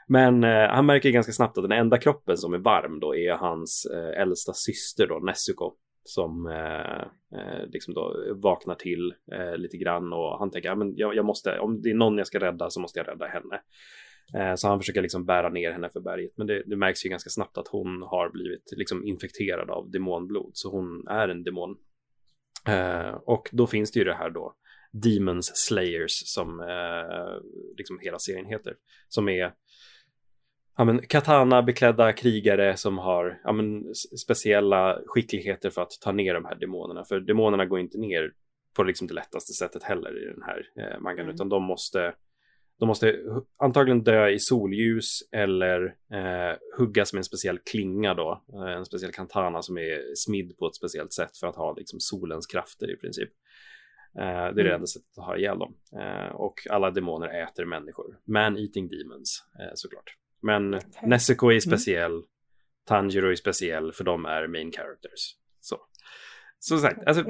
[0.08, 3.32] Men eh, han märker ganska snabbt att den enda kroppen som är varm då är
[3.32, 5.72] hans eh, äldsta syster då, Nezuko.
[6.08, 7.02] Som eh,
[7.40, 11.24] eh, liksom då vaknar till eh, lite grann och han tänker, ja, men jag, jag
[11.24, 13.60] måste, om det är någon jag ska rädda så måste jag rädda henne.
[14.34, 16.32] Eh, så han försöker liksom bära ner henne för berget.
[16.36, 20.50] Men det, det märks ju ganska snabbt att hon har blivit liksom infekterad av demonblod.
[20.54, 21.76] Så hon är en demon.
[22.68, 24.56] Eh, och då finns det ju det här då,
[24.92, 27.42] Demons Slayers som eh,
[27.76, 28.74] liksom hela serien heter.
[29.08, 29.52] Som är
[30.76, 36.34] ja, men, katana beklädda krigare som har ja, men, speciella skickligheter för att ta ner
[36.34, 37.04] de här demonerna.
[37.04, 38.32] För demonerna går inte ner
[38.76, 41.34] på liksom det lättaste sättet heller i den här eh, mangan, Mm.
[41.34, 42.14] utan de måste
[42.78, 43.16] de måste
[43.58, 48.44] antagligen dö i solljus eller eh, huggas med en speciell klinga då.
[48.54, 52.00] Eh, en speciell kantana som är smidd på ett speciellt sätt för att ha liksom,
[52.00, 53.28] solens krafter i princip.
[54.18, 54.74] Eh, det är det Mm.
[54.74, 55.74] enda sättet att ha ihjäl dem.
[56.00, 58.18] Eh, och alla demoner äter människor.
[58.24, 59.44] Man-eating demons,
[59.74, 60.16] såklart.
[60.42, 62.22] Men Nezuko är speciell,
[62.84, 65.34] Tanjiro är speciell, för de är main characters.
[65.60, 65.76] Så,
[66.58, 67.22] som sagt, alltså,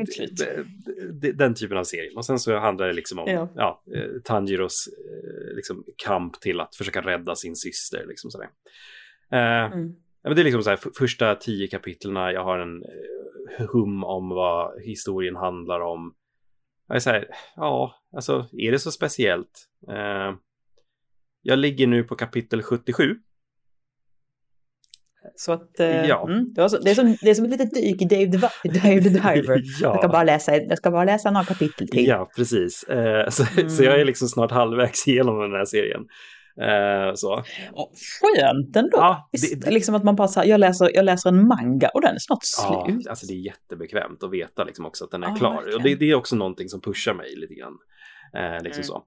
[1.35, 2.11] den typen av serie.
[2.17, 3.49] Och sen så handlar det liksom om Ja.
[3.55, 3.83] ja.
[3.97, 8.07] eh, Tanjiros eh, liksom, kamp till att försöka rädda sin syster.
[8.07, 8.49] Liksom sådär.
[9.33, 9.89] Eh, Mm.
[10.23, 12.83] ja, men det är liksom så här, första tio kapitlerna, jag har en
[13.73, 16.15] hum om vad historien handlar om.
[16.89, 19.69] Jag är så här, ja, alltså är det så speciellt?
[19.89, 20.35] Eh,
[21.49, 23.15] jag ligger nu på kapitel 77.
[25.37, 26.29] Så att, eh, Ja.
[26.31, 28.69] mm, det, så, det, är som, det är som ett litet dyk i Dave the,
[28.69, 29.63] Dave the Diver.
[29.83, 32.07] Jag, ska bara läsa, jag ska bara läsa några kapitel till.
[32.07, 32.83] Ja, precis.
[32.83, 33.71] Eh, så, Mm.
[33.71, 36.01] så jag är liksom snart halvvägs igenom den här serien.
[36.61, 37.33] Eh, så.
[37.73, 38.91] Och skönt ändå.
[38.99, 41.47] Ja, Visst, det- det- liksom att man bara så här, jag läser, jag läser en
[41.49, 43.07] manga och den är snart Ja, slut.
[43.09, 45.55] alltså det är jättebekvämt att veta liksom också att den är Ja, klar.
[45.55, 45.77] verkligen.
[45.77, 47.75] Och det, det är också någonting som pushar mig lite grann.
[48.37, 48.85] Eh, liksom Mm.
[48.85, 49.03] så.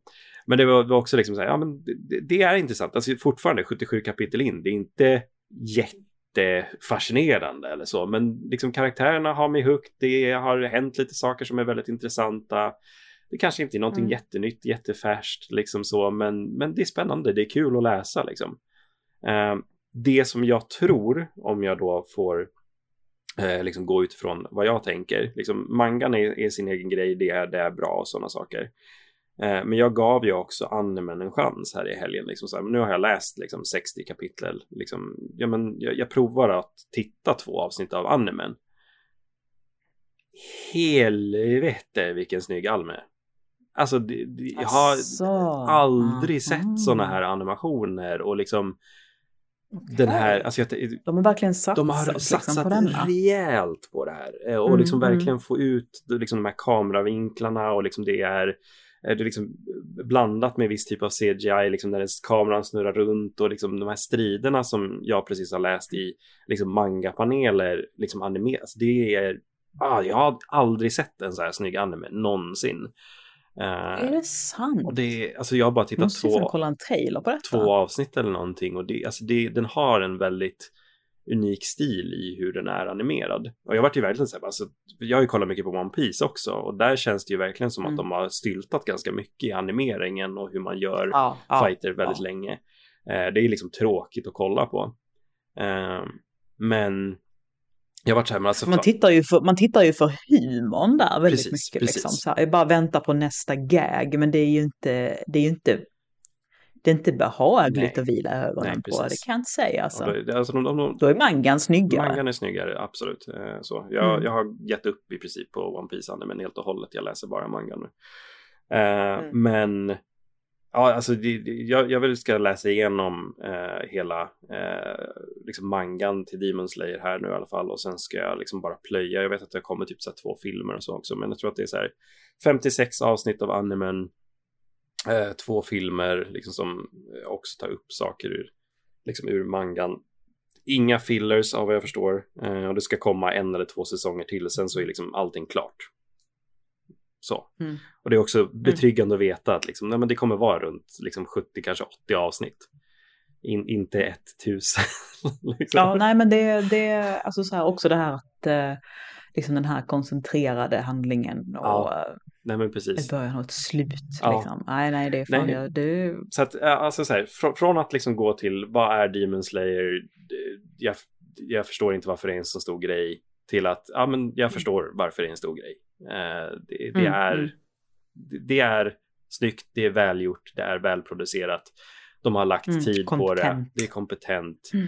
[0.50, 2.96] Men det var, var också liksom så här, ja men det, det är intressant.
[2.96, 5.24] Alltså fortfarande 77 kapitel in, det är inte
[6.36, 8.06] jättefascinerande eller så.
[8.06, 12.74] Men liksom karaktärerna har mig hooked, det har hänt lite saker som är väldigt intressanta.
[13.30, 14.12] Det kanske inte är någonting Mm.
[14.12, 18.60] jättenytt, jättefärskt liksom så, men, men det är spännande, det är kul att läsa liksom.
[19.28, 19.56] Eh,
[19.94, 22.48] det som jag tror, om jag då får
[23.38, 25.32] eh, liksom gå utifrån vad jag tänker.
[25.36, 28.72] Liksom, mangan är, är sin egen grej, det är, det är bra och sådana saker.
[29.42, 32.26] Eh, men jag gav ju också animen en chans här i helgen.
[32.26, 34.64] Liksom, så här, nu har jag läst liksom, 60 kapitel.
[34.70, 38.56] Liksom, ja, men jag, jag provar att titta två avsnitt av animen.
[40.74, 43.00] Helvete vilken snygg anime.
[43.74, 45.26] Alltså, det, det, jag har Asså.
[45.70, 46.40] aldrig Mhm.
[46.40, 48.78] sett sådana här animationer och liksom
[49.98, 50.70] den här, alltså jag,
[51.06, 53.06] De har verkligen satsat, de har liksom, satsat på denna.
[53.06, 55.14] rejält på det här eh, och Mm, liksom mm.
[55.14, 58.56] verkligen få ut liksom de här kameravinklarna och liksom det är
[59.02, 59.56] är det liksom
[60.06, 63.96] blandat med viss typ av CGI, liksom när kameran snurrar runt och liksom de här
[63.96, 66.14] striderna som jag precis har läst i
[66.48, 68.74] liksom manga-paneler liksom animeras.
[68.74, 69.40] Det är,
[69.80, 72.88] ah, jag har aldrig sett en så här snygg anime någonsin.
[73.60, 74.86] Eh, Är det sant?
[74.86, 77.50] och det alltså jag har bara tittat två, kolla en trailer på detta.
[77.50, 80.72] två avsnitt eller någonting och det, alltså det, den har en väldigt
[81.32, 83.52] unik stil i hur den är animerad.
[83.66, 84.64] Och jag vart ju verkligen så här, alltså,
[85.00, 87.72] jag har ju kollat mycket på One Piece också och där känns det ju verkligen
[87.72, 87.94] som Mm.
[87.94, 91.94] att de har styltat ganska mycket i animeringen och hur man gör ja, ja, fighter
[91.94, 92.24] väldigt ja.
[92.24, 92.52] länge.
[93.10, 94.96] Eh, det är liksom tråkigt att kolla på.
[95.60, 96.04] Eh,
[96.58, 97.16] men
[98.06, 100.98] jag vart så här, men alltså, Man tittar, ju för, man tittar ju för humorn
[100.98, 101.80] där väldigt Precis, mycket.
[101.88, 101.96] precis.
[101.96, 105.40] Liksom, så här, jag bara väntar på nästa gag, men det är ju inte, det
[105.40, 105.80] är ju inte,
[106.84, 107.94] det är inte behagligt Nej.
[107.98, 109.04] att vila ögonen Nej, på.
[109.04, 110.06] Det kan jag inte säga alltså.
[110.28, 112.10] då, alltså, de, de, de, Då är mangan snyggare.
[112.10, 113.28] Mangan är snyggare, absolut.
[113.28, 114.24] Eh, Så jag, Mm.
[114.24, 116.90] jag har gett upp i princip på One piece men helt och hållet.
[116.94, 117.90] Jag läser bara mangan nu.
[118.78, 119.42] Eh, Mm.
[119.44, 119.98] Men
[120.72, 125.06] ja, alltså det, det, jag, jag vill ska läsa igenom eh, hela eh,
[125.46, 128.62] liksom mangan till Demon Slayer här nu i alla fall och sen ska jag liksom
[128.62, 129.22] bara plöja.
[129.22, 131.40] Jag vet att det kommer typ så här två filmer och så också, men jag
[131.40, 131.90] tror att det är så här
[132.44, 134.10] 56 avsnitt av animen,
[135.08, 136.90] eh, två filmer liksom som
[137.26, 138.50] också tar upp saker ur,
[139.06, 140.00] liksom ur mangan
[140.66, 142.24] Inga fillers av vad jag förstår.
[142.42, 144.50] Eh, och det ska komma en eller två säsonger till.
[144.50, 145.76] Sen så är liksom allting klart.
[147.20, 147.48] Så.
[147.60, 147.78] Mm.
[148.04, 150.98] Och det är också betryggande att veta att liksom, nej, men det kommer vara runt
[151.00, 152.70] liksom 70, kanske 80 avsnitt.
[153.42, 154.84] In, inte 1000.
[155.60, 155.78] liksom.
[155.80, 158.74] Ja, nej men det, det alltså så här också det här att eh,
[159.36, 163.10] liksom den här koncentrerade handlingen och Ja, eh, Nej men precis.
[163.12, 163.94] början och ett slut.
[164.22, 164.40] Ja.
[164.40, 164.64] Liksom.
[164.68, 165.56] Nej, nej, det är fan, Nej.
[165.56, 169.08] jag, det, Så att, alltså så här, från, från att liksom gå till vad är
[169.08, 170.02] Demon Slayer?
[170.78, 170.96] Jag,
[171.36, 173.22] jag förstår inte varför det är en så stor grej.
[173.50, 175.76] Till att, ja men jag förstår varför det är en stor grej.
[176.02, 177.50] Eh, det, det Mm, är, mm.
[178.14, 178.94] det, det är
[179.30, 181.64] snyggt, det är välgjort, det är välproducerat.
[182.22, 183.72] De har lagt Mm, tid på det, kompetent.
[183.76, 184.72] det är kompetent.
[184.74, 184.86] Mm.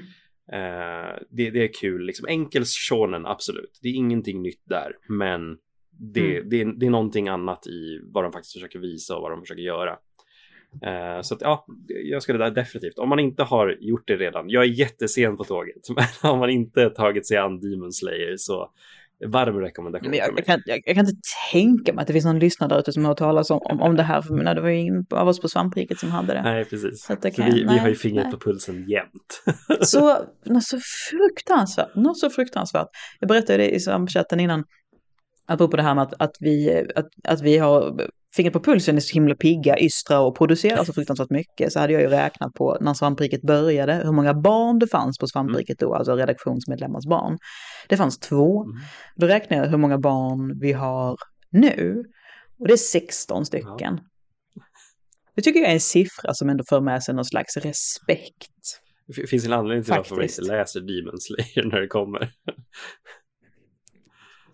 [0.53, 3.79] Eh, det, det är kul, liksom enkel shonen, absolut.
[3.81, 5.57] Det är ingenting nytt där, men
[6.13, 6.49] det, Mm.
[6.49, 9.41] det, är, det är någonting annat i vad de faktiskt försöker visa och vad de
[9.41, 9.91] försöker göra.
[10.85, 14.49] Eh, så att ja, jag skulle där definitivt, om man inte har gjort det redan,
[14.49, 15.75] jag är jättesen på tåget,
[16.23, 18.71] men om man inte tagit sig an Demon Slayer så
[19.27, 20.37] varm rekommendation Men för jag, mig.
[20.37, 21.21] jag, kan, jag, jag kan inte
[21.51, 23.95] tänka mig att det finns någon lyssnare där ute som har talas om, om, om
[23.95, 24.21] det här.
[24.21, 26.41] För menar, det var ju ingen av oss på svampriket som hade det.
[26.41, 27.03] Nej, precis.
[27.03, 28.33] Så det Så kan- vi, vi nej, har ju fingret nej.
[28.33, 29.43] på pulsen jämt.
[29.81, 30.79] Så, något så
[31.11, 32.87] fruktansvärt, något så fruktansvärt.
[33.19, 33.79] Jag berättade det i
[34.13, 34.63] chatten innan,
[35.53, 38.99] apropå det här med att, att, vi, att, att vi har fingret på pulsen är
[38.99, 41.73] så himla pigga, ystra och producerar så fruktansvärt mycket.
[41.73, 45.27] Så hade jag ju räknat på när svampriket började, hur många barn det fanns på
[45.27, 47.37] svampriket då, alltså redaktionsmedlemmars barn.
[47.89, 48.63] Det fanns två.
[48.63, 48.77] Mm.
[49.15, 51.17] Då räknar jag hur många barn vi har
[51.51, 52.03] nu.
[52.59, 53.99] Och det är 16 stycken.
[55.35, 58.81] Det tycker jag är en siffra som ändå för med sig någon slags respekt.
[59.07, 60.39] Det finns en anledning till varför man Faktiskt.
[60.39, 62.19] inte läser Demon Slayer när det kommer.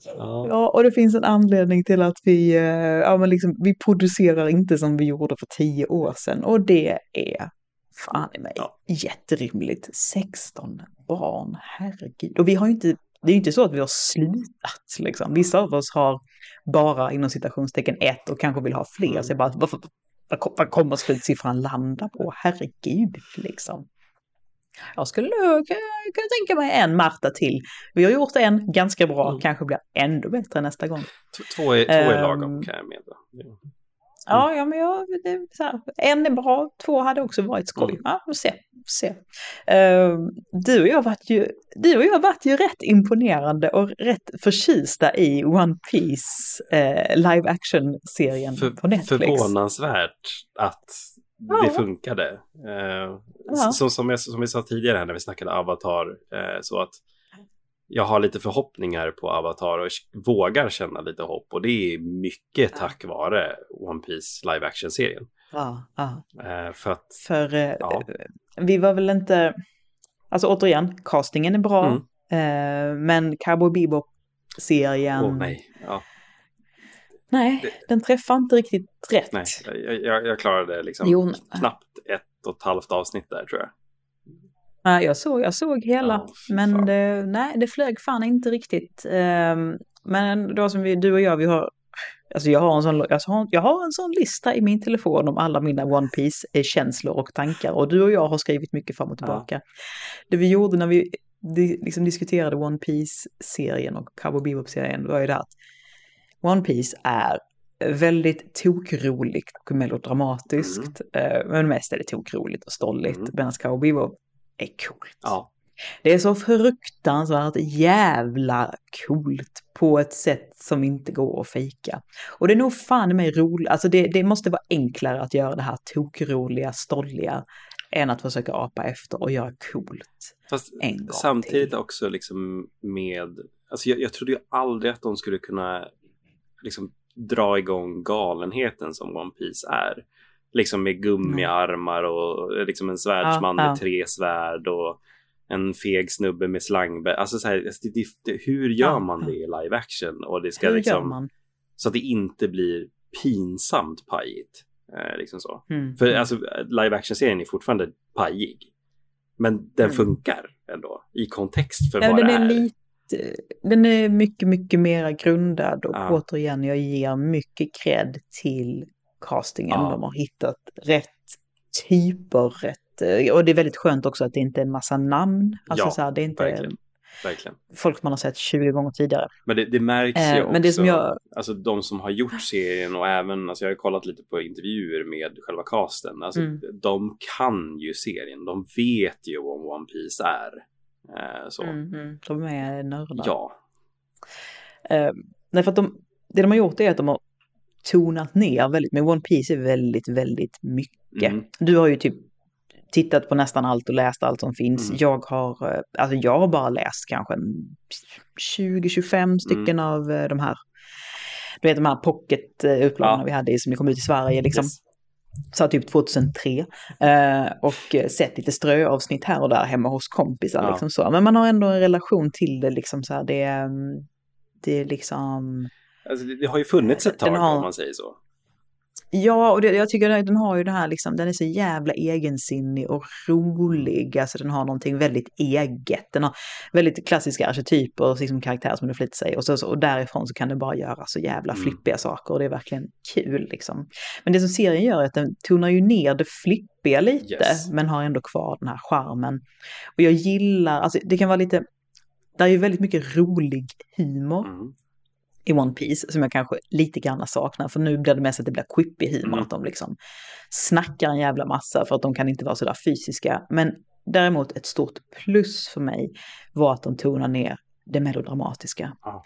[0.05, 0.47] Ja.
[0.49, 4.47] Ja, och det finns en anledning till att vi, eh, ja, men liksom, vi producerar
[4.49, 6.43] inte som vi gjorde för tio år sedan.
[6.43, 7.49] Och det är
[8.11, 8.77] fan i mig Ja.
[8.87, 9.89] jätterimligt.
[9.95, 12.39] 16 barn, herregud.
[12.39, 12.87] Och vi har ju inte,
[13.21, 15.33] det är ju inte så att vi har slutat liksom.
[15.33, 16.19] Vissa av oss har
[16.73, 19.11] bara inom citationstecken ett och kanske vill ha fler.
[19.11, 19.23] Mm.
[19.23, 19.79] Så jag bara, varför,
[20.57, 22.33] vad kommer slutsiffran landa på?
[22.35, 23.87] Herregud liksom.
[24.95, 25.79] Jag skulle nog kunna-
[26.39, 27.61] tänka mig en Marta till.
[27.93, 29.41] Vi har gjort en ganska bra, Mm.
[29.41, 31.01] kanske blir ännu bättre nästa gång.
[31.01, 33.15] T- Två är, två är Ehm, lagom kan jag medla.
[34.29, 37.89] Ja, ja men jag, det, här, en är bra, två hade också varit skoj.
[37.91, 38.01] Mm.
[38.03, 38.53] Ja, se.
[38.85, 39.13] se.
[39.67, 40.17] Ehm,
[40.65, 45.15] du och jag varit ju, du och jag varit ju rätt imponerande och rätt förtjusta
[45.15, 49.25] i One Piece eh, live action-serien För, på Netflix.
[49.25, 50.11] förvånansvärt
[50.59, 50.85] att.
[51.37, 52.31] Det funkade.
[52.67, 53.19] Eh,
[53.71, 56.89] som, som, jag, som vi sa tidigare när vi snackade Avatar, eh, så att
[57.87, 59.87] jag har lite förhoppningar på Avatar och
[60.25, 65.27] vågar känna lite hopp och det är mycket tack vare One Piece live action-serien.
[65.51, 66.23] Ja, ja.
[66.43, 68.03] Eh, för att, För eh, ja,
[68.57, 69.53] vi var väl inte,
[70.29, 72.01] alltså återigen, castingen är bra, Mm.
[72.31, 76.01] eh, men Cowboy Bebop-serien, åh nej, ja,
[77.29, 79.31] nej, Det- den träffar inte riktigt rätt.
[79.31, 83.61] nej, jag, jag, jag klarade liksom Jo, knappt ett och ett halvt avsnitt där tror
[83.61, 83.69] jag.
[84.83, 88.49] Ja, jag såg, jag såg hela, Ja, fy men det, nej, det flög fan inte
[88.49, 89.05] riktigt.
[89.09, 89.73] Ehm,
[90.03, 91.69] men då som vi, du och jag, vi har,
[92.35, 95.27] alltså jag har, en sån, jag, har, jag har en sån lista i min telefon
[95.27, 97.71] om alla mina One Piece-känslor och tankar.
[97.71, 99.61] Och du och jag har skrivit mycket fram och tillbaka.
[100.29, 101.11] Det vi gjorde när vi
[101.81, 105.49] liksom diskuterade One Piece-serien och Cowboy Bebop-serien var ju det att
[106.41, 107.39] One Piece är
[107.79, 111.01] väldigt tokroligt och melodramatiskt.
[111.13, 113.17] eh, Men mest är det tokroligt och stolligt.
[113.17, 113.29] Mm.
[113.33, 114.15] Medan Cowboy Bebop
[114.57, 115.17] är coolt.
[115.21, 115.51] Ja,
[116.03, 118.73] Det är så fruktansvärt jävla
[119.07, 122.01] coolt på ett sätt som inte går att fejka.
[122.39, 125.55] Och det är nog fan mig roligt, alltså det, det måste vara enklare att göra
[125.55, 127.45] det här tokroliga, stolliga
[127.91, 130.35] än att försöka apa efter och göra coolt.
[130.49, 131.77] Fast En gång samtidigt till.
[131.79, 133.37] också liksom med,
[133.71, 135.87] alltså jag, jag trodde ju aldrig att de skulle kunna
[136.63, 140.05] liksom dra igång galenheten som One Piece är.
[140.53, 143.69] Liksom med gummiarmar och liksom en svärdsman Ja, ja.
[143.69, 145.01] med tre svärd och
[145.49, 147.15] en feg snubbe med slangbä.
[147.15, 150.23] Alltså så här, alltså det, det, hur gör man det i live action?
[150.23, 151.29] Och det ska Hur liksom,
[151.75, 152.87] så att det inte blir
[153.23, 154.63] pinsamt pajigt.
[154.97, 155.63] Eh, liksom så.
[155.69, 155.97] Mm.
[155.97, 156.35] För alltså
[156.69, 158.57] live action-serien är fortfarande pajig.
[159.37, 159.95] Men den Mm.
[159.95, 162.45] funkar ändå i kontext för Nej, vad det är.
[162.49, 162.75] lite,
[163.63, 166.09] den är mycket, mycket mera grundad och Ja.
[166.11, 168.85] återigen, jag ger mycket cred till
[169.21, 169.79] castingen.
[169.79, 169.89] Ja.
[169.89, 171.05] De har hittat rätt
[171.89, 174.97] typer, rätt, eh, och det är väldigt skönt också att det inte är en massa
[174.97, 175.57] namn.
[175.67, 176.77] Alltså Ja, så här, det är inte verkligen.
[177.23, 177.55] Verkligen.
[177.75, 179.27] folk man har sett 20 gånger tidigare.
[179.45, 180.51] Men det, det märks Eh, ju också.
[180.53, 183.75] men det som jag- Alltså de som har gjort serien och även, alltså jag har
[183.75, 186.23] kollat lite på intervjuer med själva casten.
[186.23, 186.59] Alltså Mm.
[186.81, 188.45] de kan ju serien.
[188.45, 190.51] De vet ju vad One Piece är.
[191.09, 191.63] Eh, så.
[191.63, 193.23] Mm, mm, de är nördar.
[193.25, 193.51] Ja.
[194.89, 195.11] Eh,
[195.51, 195.97] nej, för att de,
[196.27, 197.19] det de har gjort är att de har
[197.91, 201.31] tonat ner väldigt, men One Piece är väldigt, väldigt mycket.
[201.31, 201.43] Mm.
[201.59, 202.15] Du har ju typ
[202.91, 204.89] tittat på nästan allt och läst allt som finns.
[204.89, 204.97] Mm.
[204.99, 207.75] Jag har, eh, alltså jag har bara läst kanske en
[208.57, 210.55] 20-25 stycken av eh, de här,
[211.61, 213.23] du vet de här pocket-upplagorna Ja.
[213.25, 214.63] vi hade som kom ut i Sverige liksom.
[214.63, 214.77] Yes.
[215.53, 216.65] Så typ 2003.
[216.99, 220.63] Eh, och eh, sett lite ströavsnitt här och där hemma hos kompisar.
[220.63, 220.69] Ja.
[220.69, 221.09] Liksom så.
[221.11, 223.23] Men man har ändå en relation till det liksom så här.
[223.23, 224.07] Det, är, mm,
[224.63, 225.67] det är liksom...
[226.09, 228.15] Alltså, det, har ju funnits ett tag har- om man säger så.
[229.09, 231.93] Ja, och det, jag tycker den har ju det här liksom, den är så jävla
[231.93, 234.17] egensinnig och rolig.
[234.17, 236.05] Alltså den har någonting väldigt eget.
[236.13, 236.33] Den har
[236.73, 239.37] väldigt klassiska arketyper och liksom karaktärer som du flitigt säger.
[239.37, 241.63] Och, så, och därifrån så kan den bara göra så jävla Mm.
[241.63, 242.83] flippiga saker och det är verkligen
[243.13, 243.87] kul liksom.
[244.23, 247.69] Men det som serien gör är att den tonar ju ner det flippiga lite, Yes.
[247.71, 249.33] men har ändå kvar den här charmen.
[249.97, 251.63] Och jag gillar, alltså det kan vara lite,
[252.37, 253.65] det är ju väldigt mycket rolig
[253.97, 254.73] humor Mm.
[255.49, 257.67] I One Piece som jag kanske lite grann saknar.
[257.67, 259.39] För nu blir det mest att det blir quippy humor, Mm.
[259.39, 259.95] att de liksom
[260.49, 263.41] snackar en jävla massa för att de kan inte vara sådär fysiska.
[263.49, 263.71] Men
[264.05, 264.93] däremot ett stort
[265.23, 266.11] plus för mig
[266.53, 268.97] var att de tonar ner det melodramatiska.
[269.01, 269.23] Ja.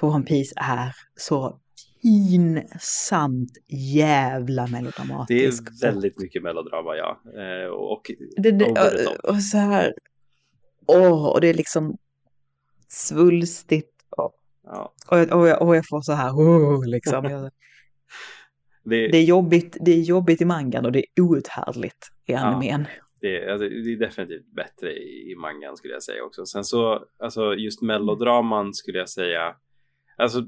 [0.00, 1.60] För One Piece är så
[2.02, 3.50] pinsamt
[3.94, 5.62] jävla melodramatisk.
[5.80, 7.20] Det är väldigt mycket melodrama ja.
[7.40, 8.02] Eh, och
[8.36, 9.94] Det, det, och, och så här,
[10.86, 11.96] åh, och det är liksom
[12.88, 13.90] svulstigt.
[14.16, 14.32] Och,
[14.64, 14.92] ja.
[15.10, 17.24] och, jag, och, jag, och jag får så här, oh, liksom.
[17.30, 17.50] Jag,
[18.84, 22.38] det, Det är jobbigt, det är jobbigt i mangan och det är outhärdligt i Ja.
[22.38, 22.86] animen.
[23.20, 26.46] Det, alltså, det är definitivt bättre i, i mangan skulle jag säga också.
[26.46, 29.56] Sen så, alltså just melodraman skulle jag säga,
[30.16, 30.42] alltså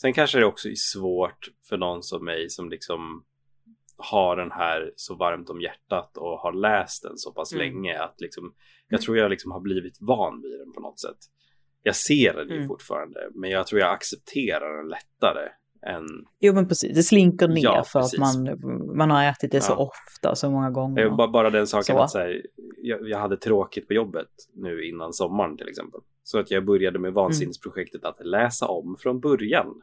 [0.00, 3.24] sen kanske det också är svårt för någon som mig som liksom
[3.96, 7.64] har den här så varmt om hjärtat och har läst den så pass Mm.
[7.66, 8.54] länge att liksom
[8.88, 11.18] jag tror jag liksom har blivit van vid den på något sätt.
[11.88, 12.68] Jag ser den ju Mm.
[12.68, 15.48] fortfarande men jag tror jag accepterar den lättare
[15.86, 16.06] än
[16.40, 18.20] Jo men precis, det slinker ner Ja, för precis.
[18.20, 19.76] att man, man har ätit det så Ja.
[19.76, 21.04] ofta så många gånger.
[21.06, 22.02] Eh, bara, bara den saken Så.
[22.02, 22.42] att så här,
[22.82, 26.00] jag, jag hade tråkigt på jobbet nu innan sommaren till exempel.
[26.22, 29.82] Så att jag började med vansinnesprojektet att läsa om från början.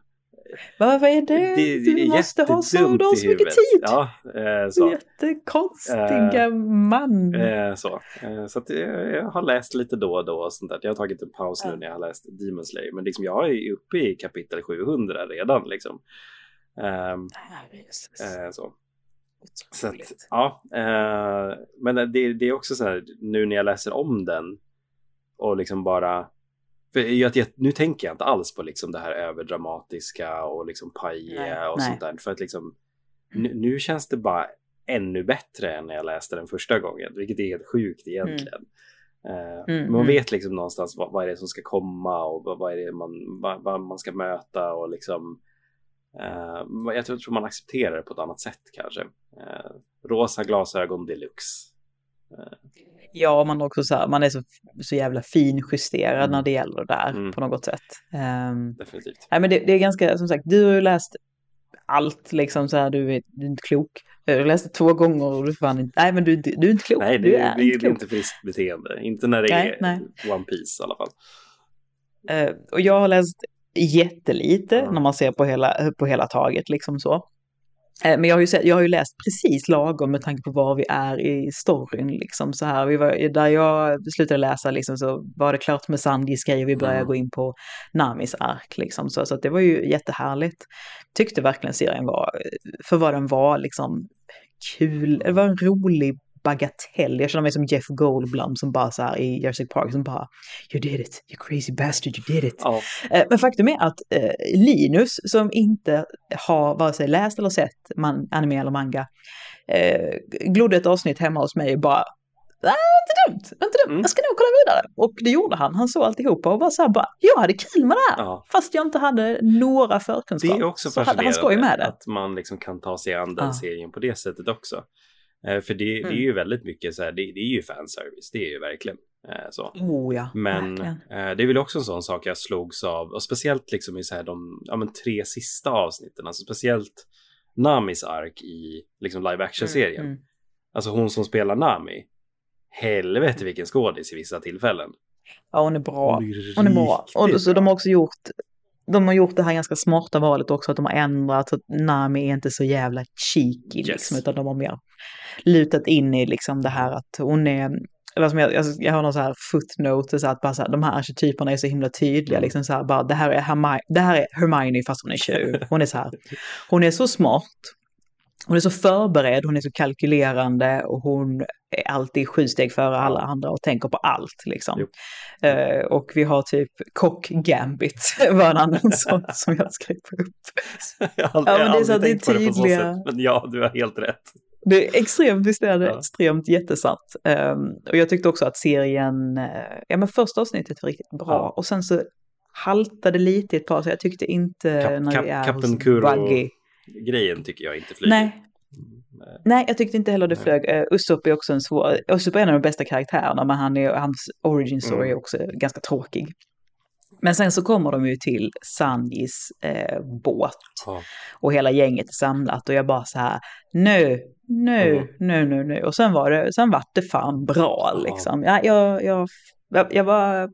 [0.79, 1.95] Vad är det?
[1.95, 3.81] du måste ha så, du har så mycket tid.
[3.81, 4.91] Ja, eh, så.
[4.91, 6.49] Jättekonstiga
[6.89, 7.35] man.
[7.35, 10.69] Eh, så eh, så att, eh, jag har läst lite då och då och sånt
[10.69, 10.79] där.
[10.81, 12.91] Jag har tagit en paus nu när jag har läst Demon Slayer.
[12.91, 16.01] Men liksom, jag är uppe i kapitel 700 redan liksom.
[16.81, 17.27] Ehm,
[18.21, 18.73] eh, så.
[19.71, 19.95] Så att,
[20.29, 24.57] ja, eh, men det, det är också så här nu när jag läser om den
[25.37, 26.29] och liksom bara
[26.99, 31.79] jag, nu tänker jag inte alls på liksom det här överdramatiska och liksom pajiga och
[31.79, 31.87] nej.
[31.87, 32.75] sånt där för att liksom
[33.33, 34.47] nu, nu känns det bara
[34.85, 38.65] ännu bättre än när jag läste den första gången, vilket är helt sjukt egentligen.
[39.27, 40.07] Eh, Mm, men man mm.
[40.07, 42.91] vet liksom någonstans vad, vad är det som ska komma och vad, vad är det
[42.91, 45.41] man, vad, vad man ska möta och liksom
[46.19, 49.01] eh, jag tror, tror man accepterar det på ett annat sätt kanske.
[49.37, 49.71] Eh,
[50.03, 51.73] rosa glasögon deluxe.
[53.17, 54.41] Ja, man är också så här, man är så,
[54.81, 56.31] så jävla finjusterad Mm.
[56.31, 57.31] när det gäller det där Mm.
[57.31, 57.81] på något sätt.
[58.13, 59.27] Ehm, Definitivt.
[59.31, 61.15] nej, men det, det är ganska, som sagt, du har ju läst
[61.85, 63.91] allt liksom så här, du är, du är inte klok.
[64.25, 66.83] Du läste två gånger och du fann inte, nej men du, du, du är inte
[66.83, 66.99] klok.
[66.99, 68.99] Nej, du det, är det, inte det är inte friskt beteende.
[69.01, 69.99] Inte när det Nej, är nej.
[70.31, 71.07] One Piece i alla fall.
[72.29, 73.37] Eh, och jag har läst
[73.75, 74.91] jättelite Ja.
[74.91, 77.27] när man ser på hela, på hela taget liksom så.
[78.03, 80.51] Eh, men jag har, ju sett, jag har ju läst precis lagom med tanke på
[80.51, 82.85] var vi är i storyn liksom så här.
[82.85, 86.69] Vi var, där jag slutade läsa liksom så var det klart med Sandys grej och
[86.69, 87.07] vi började Mm.
[87.07, 87.53] gå in på
[87.93, 89.25] Namis ark liksom så.
[89.25, 90.65] Så det var ju jättehärligt.
[91.17, 92.29] Tyckte verkligen serien var,
[92.85, 94.07] för vad den var liksom
[94.77, 97.19] kul, det var en rolig bagatell.
[97.19, 100.27] Jag känner mig som Jeff Goldblum som bara så här i Jurassic Park som bara
[100.73, 102.61] You did it, you crazy bastard, you did it.
[102.63, 102.81] Ja,
[103.11, 106.05] Eh, Men faktum är att eh, Linus som inte
[106.47, 109.05] har vare sig läst eller sett man, anime eller manga
[109.71, 110.17] eh,
[110.53, 112.03] glodde ett avsnitt hemma hos mig och bara
[112.67, 114.01] Ah, inte dumt, inte dumt, Mm.
[114.01, 114.91] jag ska nog kolla vidare.
[114.97, 117.85] Och det gjorde han, han såg alltihopa och var så här bara, jag hade kul
[117.85, 118.23] med det här.
[118.23, 118.45] ja.
[118.51, 120.59] Fast jag inte hade några Det förkunskaper.
[120.59, 121.87] är också så hade han skoj med fascinerande det.
[121.89, 123.53] att man liksom kan ta sig an den Ja.
[123.53, 124.83] serien på det sättet också.
[125.47, 126.15] Eh, för det, det är Mm.
[126.17, 128.97] ju väldigt mycket så här, det, det är ju fanservice, det är ju verkligen
[129.29, 129.63] eh, så.
[129.75, 130.91] Oh ja, Men verkligen.
[131.29, 134.03] eh, det är väl också en sån sak jag slogs av, och speciellt liksom i
[134.03, 137.07] så här de ja, tre sista avsnitten, alltså speciellt
[137.57, 140.01] Namis ark i liksom live action-serien.
[140.01, 140.23] Mm, mm.
[140.73, 142.05] Alltså hon som spelar Nami,
[142.69, 144.89] helvete vilken skådis i vissa tillfällen.
[145.51, 146.19] Ja, hon är bra.
[146.21, 147.05] är Hon är bra.
[147.15, 147.63] Och så de bra.
[147.63, 148.09] har också gjort,
[148.93, 151.61] de har gjort det här ganska smarta valet också, att de har ändrat så att
[151.67, 153.03] Nami är inte så jävla
[153.33, 153.87] cheeky Yes.
[153.87, 154.77] liksom, utan de har mer
[155.43, 157.69] lutat in i liksom det här att hon är,
[158.15, 160.69] eller som jag, jag, jag har någon så här footnote, så att bara så här,
[160.69, 163.79] de här arketyperna är så himla tydliga, liksom så här, bara det här är Hermione,
[163.87, 165.63] det här är Hermione fast hon är tjuv.
[165.69, 166.11] Hon är så här,
[166.69, 167.51] hon är så smart,
[168.47, 171.41] hon är så förberedd, hon är så kalkylerande och hon
[171.77, 174.87] är alltid sju steg före alla andra och tänker på allt liksom.
[175.41, 177.99] Eh, och vi har typ Cock Gambit
[178.31, 181.09] var en annan sån som jag skrev upp.
[181.15, 183.01] jag har aldrig, Ja, men det är så att det är på det tydliga- sätt.
[183.05, 184.21] Men ja, du har helt rätt.
[184.69, 185.97] Det är extremt, visst är det Ja.
[185.99, 187.15] extremt jättesatt.
[187.53, 189.45] Um, och jag tyckte också att serien, eh,
[189.87, 191.53] ja men första avsnittet var riktigt bra Ja.
[191.57, 192.01] och sen så
[192.53, 196.49] haltade lite ett par så jag tyckte inte Kap- när vi är hos Buggy.
[197.07, 198.09] Grejen tycker jag inte flyger.
[198.09, 198.41] Nej,
[198.77, 200.69] Mm, nej, jag tyckte inte heller det flög.
[200.69, 203.77] Uh, Usopp är också en svår, Usopp är en av de bästa karaktärerna men han
[203.77, 205.09] är, hans origin story Mm.
[205.11, 206.27] är också ganska tråkig.
[207.21, 210.55] Men sen så kommer de ju till Sanjis eh, båt
[210.85, 211.01] Ja.
[211.39, 213.39] och hela gänget är samlat och jag bara så här
[213.73, 215.07] nu, nu, Mm.
[215.19, 215.81] nu, nu, nu.
[215.83, 218.43] Och sen var det, sen var det fan bra liksom.
[218.43, 219.27] Ja, jag, jag,
[219.69, 220.49] jag, jag var,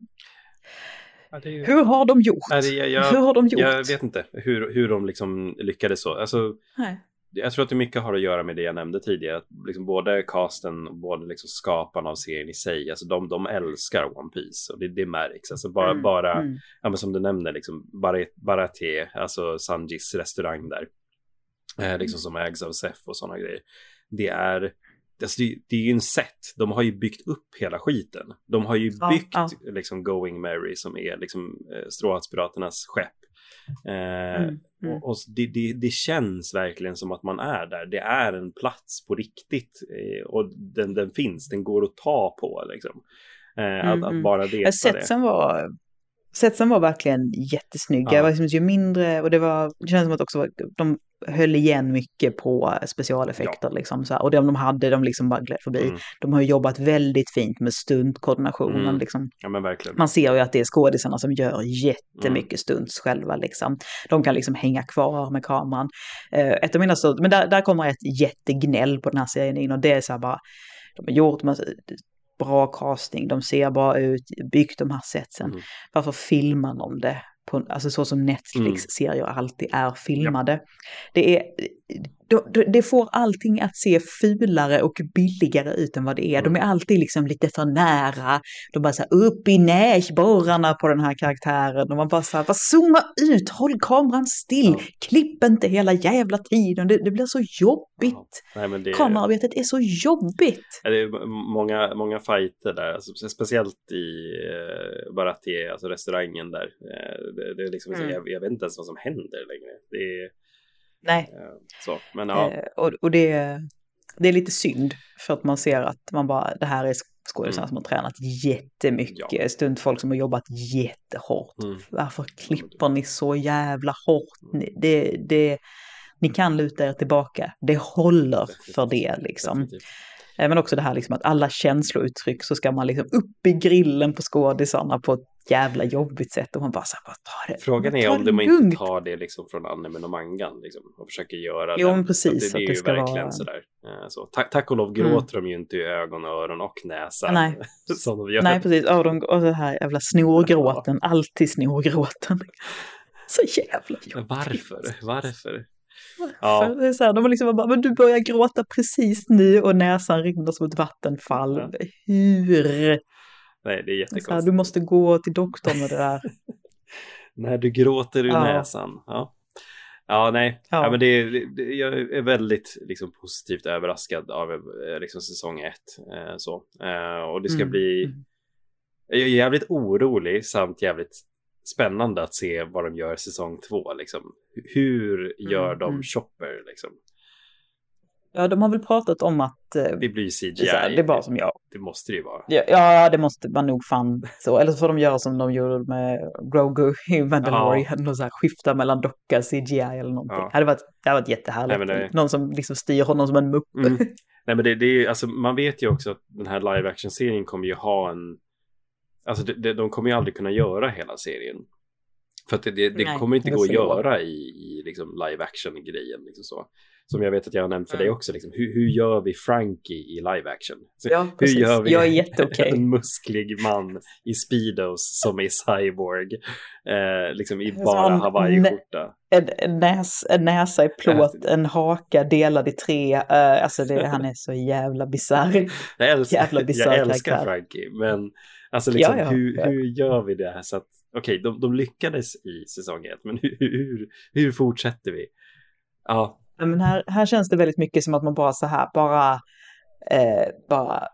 [1.32, 2.38] Ja, ju- hur har de gjort?
[2.50, 3.60] Nej, det- jag, hur har de gjort?
[3.62, 6.14] jag vet inte hur, hur de liksom lyckades så.
[6.14, 7.00] Alltså, Nej.
[7.32, 9.38] jag tror att det mycket har att göra med det jag nämnde tidigare.
[9.38, 13.48] Att liksom både casten och både liksom skaparna av serien i sig, alltså de, de
[13.48, 15.52] älskar One Piece och det, det märks.
[15.52, 16.58] Alltså bara, Mm, bara mm.
[16.82, 20.88] ja, men som du nämner, liksom, Barat- Baraté, alltså Sanjis restaurang där.
[21.82, 23.60] Eh, liksom som ägs av Sef och sådana grejer.
[24.10, 24.72] Det är,
[25.22, 26.54] alltså, det, det är ju en set.
[26.58, 28.34] De har ju byggt upp hela skiten.
[28.48, 29.50] De har ju Ja, byggt ja.
[29.62, 33.08] liksom Going Mary som är liksom eh, Stråhatspiraternas skepp.
[33.88, 34.96] Eh, Mm, mm.
[34.96, 37.86] Och, och det, det, det känns verkligen som att man är där.
[37.86, 39.80] Det är en plats på riktigt.
[39.90, 43.02] Eh, och den, den finns, den går att ta på liksom.
[43.58, 44.24] Eh, Mm, att, att mm.
[44.24, 44.74] bara Jag veta det.
[44.74, 45.70] sett sen var,
[46.34, 48.10] Setsen var verkligen jättesnygga.
[48.12, 48.18] Ja.
[48.18, 50.98] Det var liksom, ju mindre, och det var, det känns som att också var- de
[51.28, 54.22] höll igen mycket på specialeffekter liksom så här.
[54.24, 55.84] Och de de hade, de liksom bara gled förbi.
[55.84, 55.98] Mm.
[56.22, 58.98] De har ju jobbat väldigt fint med stuntkoordinationen Mm.
[58.98, 59.30] liksom.
[59.40, 59.50] Ja.
[59.98, 63.78] Man ser ju att det är skådisarna som gör jättemycket stunts själva liksom.
[64.10, 65.90] De kan liksom hänga kvar med kameran.
[66.32, 69.58] Eh, ett av mina största, men där, där kommer ett jättegnäll på den här serien
[69.58, 70.38] in och det är så här bara,
[70.96, 71.64] de har gjort massa,
[72.46, 75.50] bra casting, de ser bra ut, byggt de här setsen.
[75.50, 75.62] Mm.
[75.94, 77.22] Varför filmar de det?
[77.46, 80.60] På, alltså så som Netflix-serier alltid är filmade.
[81.14, 81.44] Det, är,
[82.32, 86.42] då- då- det får allting att se fulare och billigare ut än vad det är.
[86.42, 88.42] De är alltid liksom lite för nära.
[88.74, 91.92] De bara så här upp i näsborrarna på den här karaktären.
[91.92, 93.02] Och man bara så här, bara zooma
[93.32, 94.80] ut, håll kameran still, Ja.
[95.08, 96.88] klipp inte hela jävla tiden.
[96.88, 98.34] Det, det blir så jobbigt.
[98.56, 100.66] Nej, men det, Kamerarbetet är så jobbigt.
[100.84, 104.06] Ja, Det är många, många fighter där, alltså, speciellt i
[104.56, 106.68] uh, Baratie, alltså restaurangen där.
[106.94, 108.10] Eh, det, det är liksom, Mm.
[108.10, 109.74] jag, jag vet inte ens vad som händer längre.
[109.94, 110.30] Det är
[111.02, 111.30] Nej.
[111.34, 111.50] eh,
[111.86, 112.52] så, men ja.
[112.52, 113.60] Eh, och och det,
[114.18, 114.94] det är lite synd
[115.28, 116.94] för att man ser att man bara, det här är
[117.34, 117.68] skådisar Mm.
[117.68, 118.14] som har tränat
[118.44, 119.50] jättemycket, Ja.
[119.50, 121.64] stuntfolk som har jobbat jättehårt.
[121.64, 121.78] Mm.
[121.92, 124.54] Varför klipper ni så jävla hårt?
[124.54, 125.58] Ni, det, det,
[126.20, 129.68] ni kan luta er tillbaka, det håller för det liksom.
[130.50, 134.14] Men också det här liksom att alla känslouttryck så ska man liksom upp i grillen
[134.14, 135.20] på skådisarna på ett
[135.50, 137.62] jävla jobbigt sätt och man bara så här, bara ta det.
[137.64, 140.82] Frågan är ta om det de inte tar det liksom från animen och mangan liksom,
[140.98, 143.62] och försöker göra Jo, men precis, det, det är det ju verkligen vara- sådär.
[143.86, 144.26] Eh, Så.
[144.32, 147.32] Tack, tack och lov gråter de ju inte i ögon, öron och näsa.
[147.32, 147.60] Nej.
[147.98, 148.42] som de gör.
[148.42, 148.86] Nej, precis.
[148.90, 152.40] Och, de, och det här jävla snorgråten, alltid snorgråten.
[153.28, 154.30] Så jävla jobbigt.
[154.30, 154.82] varför?
[155.02, 155.66] Varför?
[156.42, 156.76] Ja.
[156.80, 160.24] det är så här, de liksom bara, men du börjar gråta precis nu och näsan
[160.24, 161.58] rinner som ett vattenfall.
[161.58, 161.80] Ja.
[162.06, 162.64] Hur?
[162.64, 163.00] Nej,
[163.64, 164.46] det är är så här, jättekonstigt.
[164.46, 166.22] du måste gå till doktorn med det där.
[167.36, 168.44] När du gråter ur Ja.
[168.44, 168.90] näsan.
[169.08, 169.36] Ja.
[170.08, 170.62] Ja, nej.
[170.70, 170.84] Ja.
[170.84, 170.92] Ja.
[170.92, 176.14] men det, det, det, jag är väldigt liksom, positivt överraskad av eh, liksom, säsong ett.
[176.14, 176.64] Eh, så.
[176.84, 177.72] Eh, och det ska Mm.
[177.72, 178.04] bli...
[178.04, 178.26] Mm.
[179.08, 181.20] Jag är jävligt orolig samt jävligt
[181.74, 183.94] spännande att se vad de gör säsong två.
[183.94, 184.22] Liksom.
[184.74, 186.04] Hur gör Mm, de mm.
[186.04, 186.64] Chopper?
[186.68, 186.90] Liksom?
[188.34, 190.66] Ja, de har väl pratat om att eh, Det blir CGI.
[190.68, 191.52] här, det är bara som jag.
[191.72, 192.44] Det måste det ju vara.
[192.48, 194.58] Ja, ja, det måste man nog fan så.
[194.60, 196.20] Eller så får de göra som de gjorde med
[196.54, 200.38] Grogu i Mandalorian och så här, skifta mellan docka, CGI eller någonting.
[200.38, 200.44] Ja.
[200.44, 201.80] Det hade varit, det hade varit jättehärligt.
[201.88, 203.76] Nej, det- Någon som liksom styr honom som en mupp.
[203.78, 203.98] Mm.
[204.46, 206.90] Nej men det, det är ju, alltså man vet ju också att den här live
[206.90, 208.38] action serien kommer ju ha en
[209.26, 211.56] Alltså de, de, de kommer ju aldrig kunna göra hela serien
[212.50, 215.16] För att det, det, det Nej, kommer inte det gå att göra i, i liksom
[215.30, 216.68] live action grejen liksom så
[217.06, 218.06] Som jag vet att jag har nämnt för Mm.
[218.06, 220.78] dig också liksom, hur, hur gör vi Frankie i live action?
[220.98, 221.58] Så, Ja, hur precis.
[221.60, 222.70] gör vi Jag är jätteokej.
[222.76, 226.30] en musklig man i speedos som är cyborg
[226.90, 232.24] eh, Liksom i Så bara hawaiiskjorta En, en, näs, en näsa i plåt, en haka
[232.24, 233.14] delad i tre.
[233.14, 235.68] eh, alltså det, han är så jävla bisarr.
[235.98, 236.20] Jag
[236.66, 237.44] bisarr jag älskar.
[237.44, 238.32] Frankie, men
[238.72, 240.88] alltså liksom, Ja, ja, hur, hur gör vi det här så att,
[241.18, 245.26] okej, de, de lyckades i säsong ett, men hur, hur, hur fortsätter vi?
[246.08, 248.90] Ja, Ja, Men här, här känns det väldigt mycket som att man bara så här,
[248.94, 249.34] bara,
[250.12, 251.08] eh, bara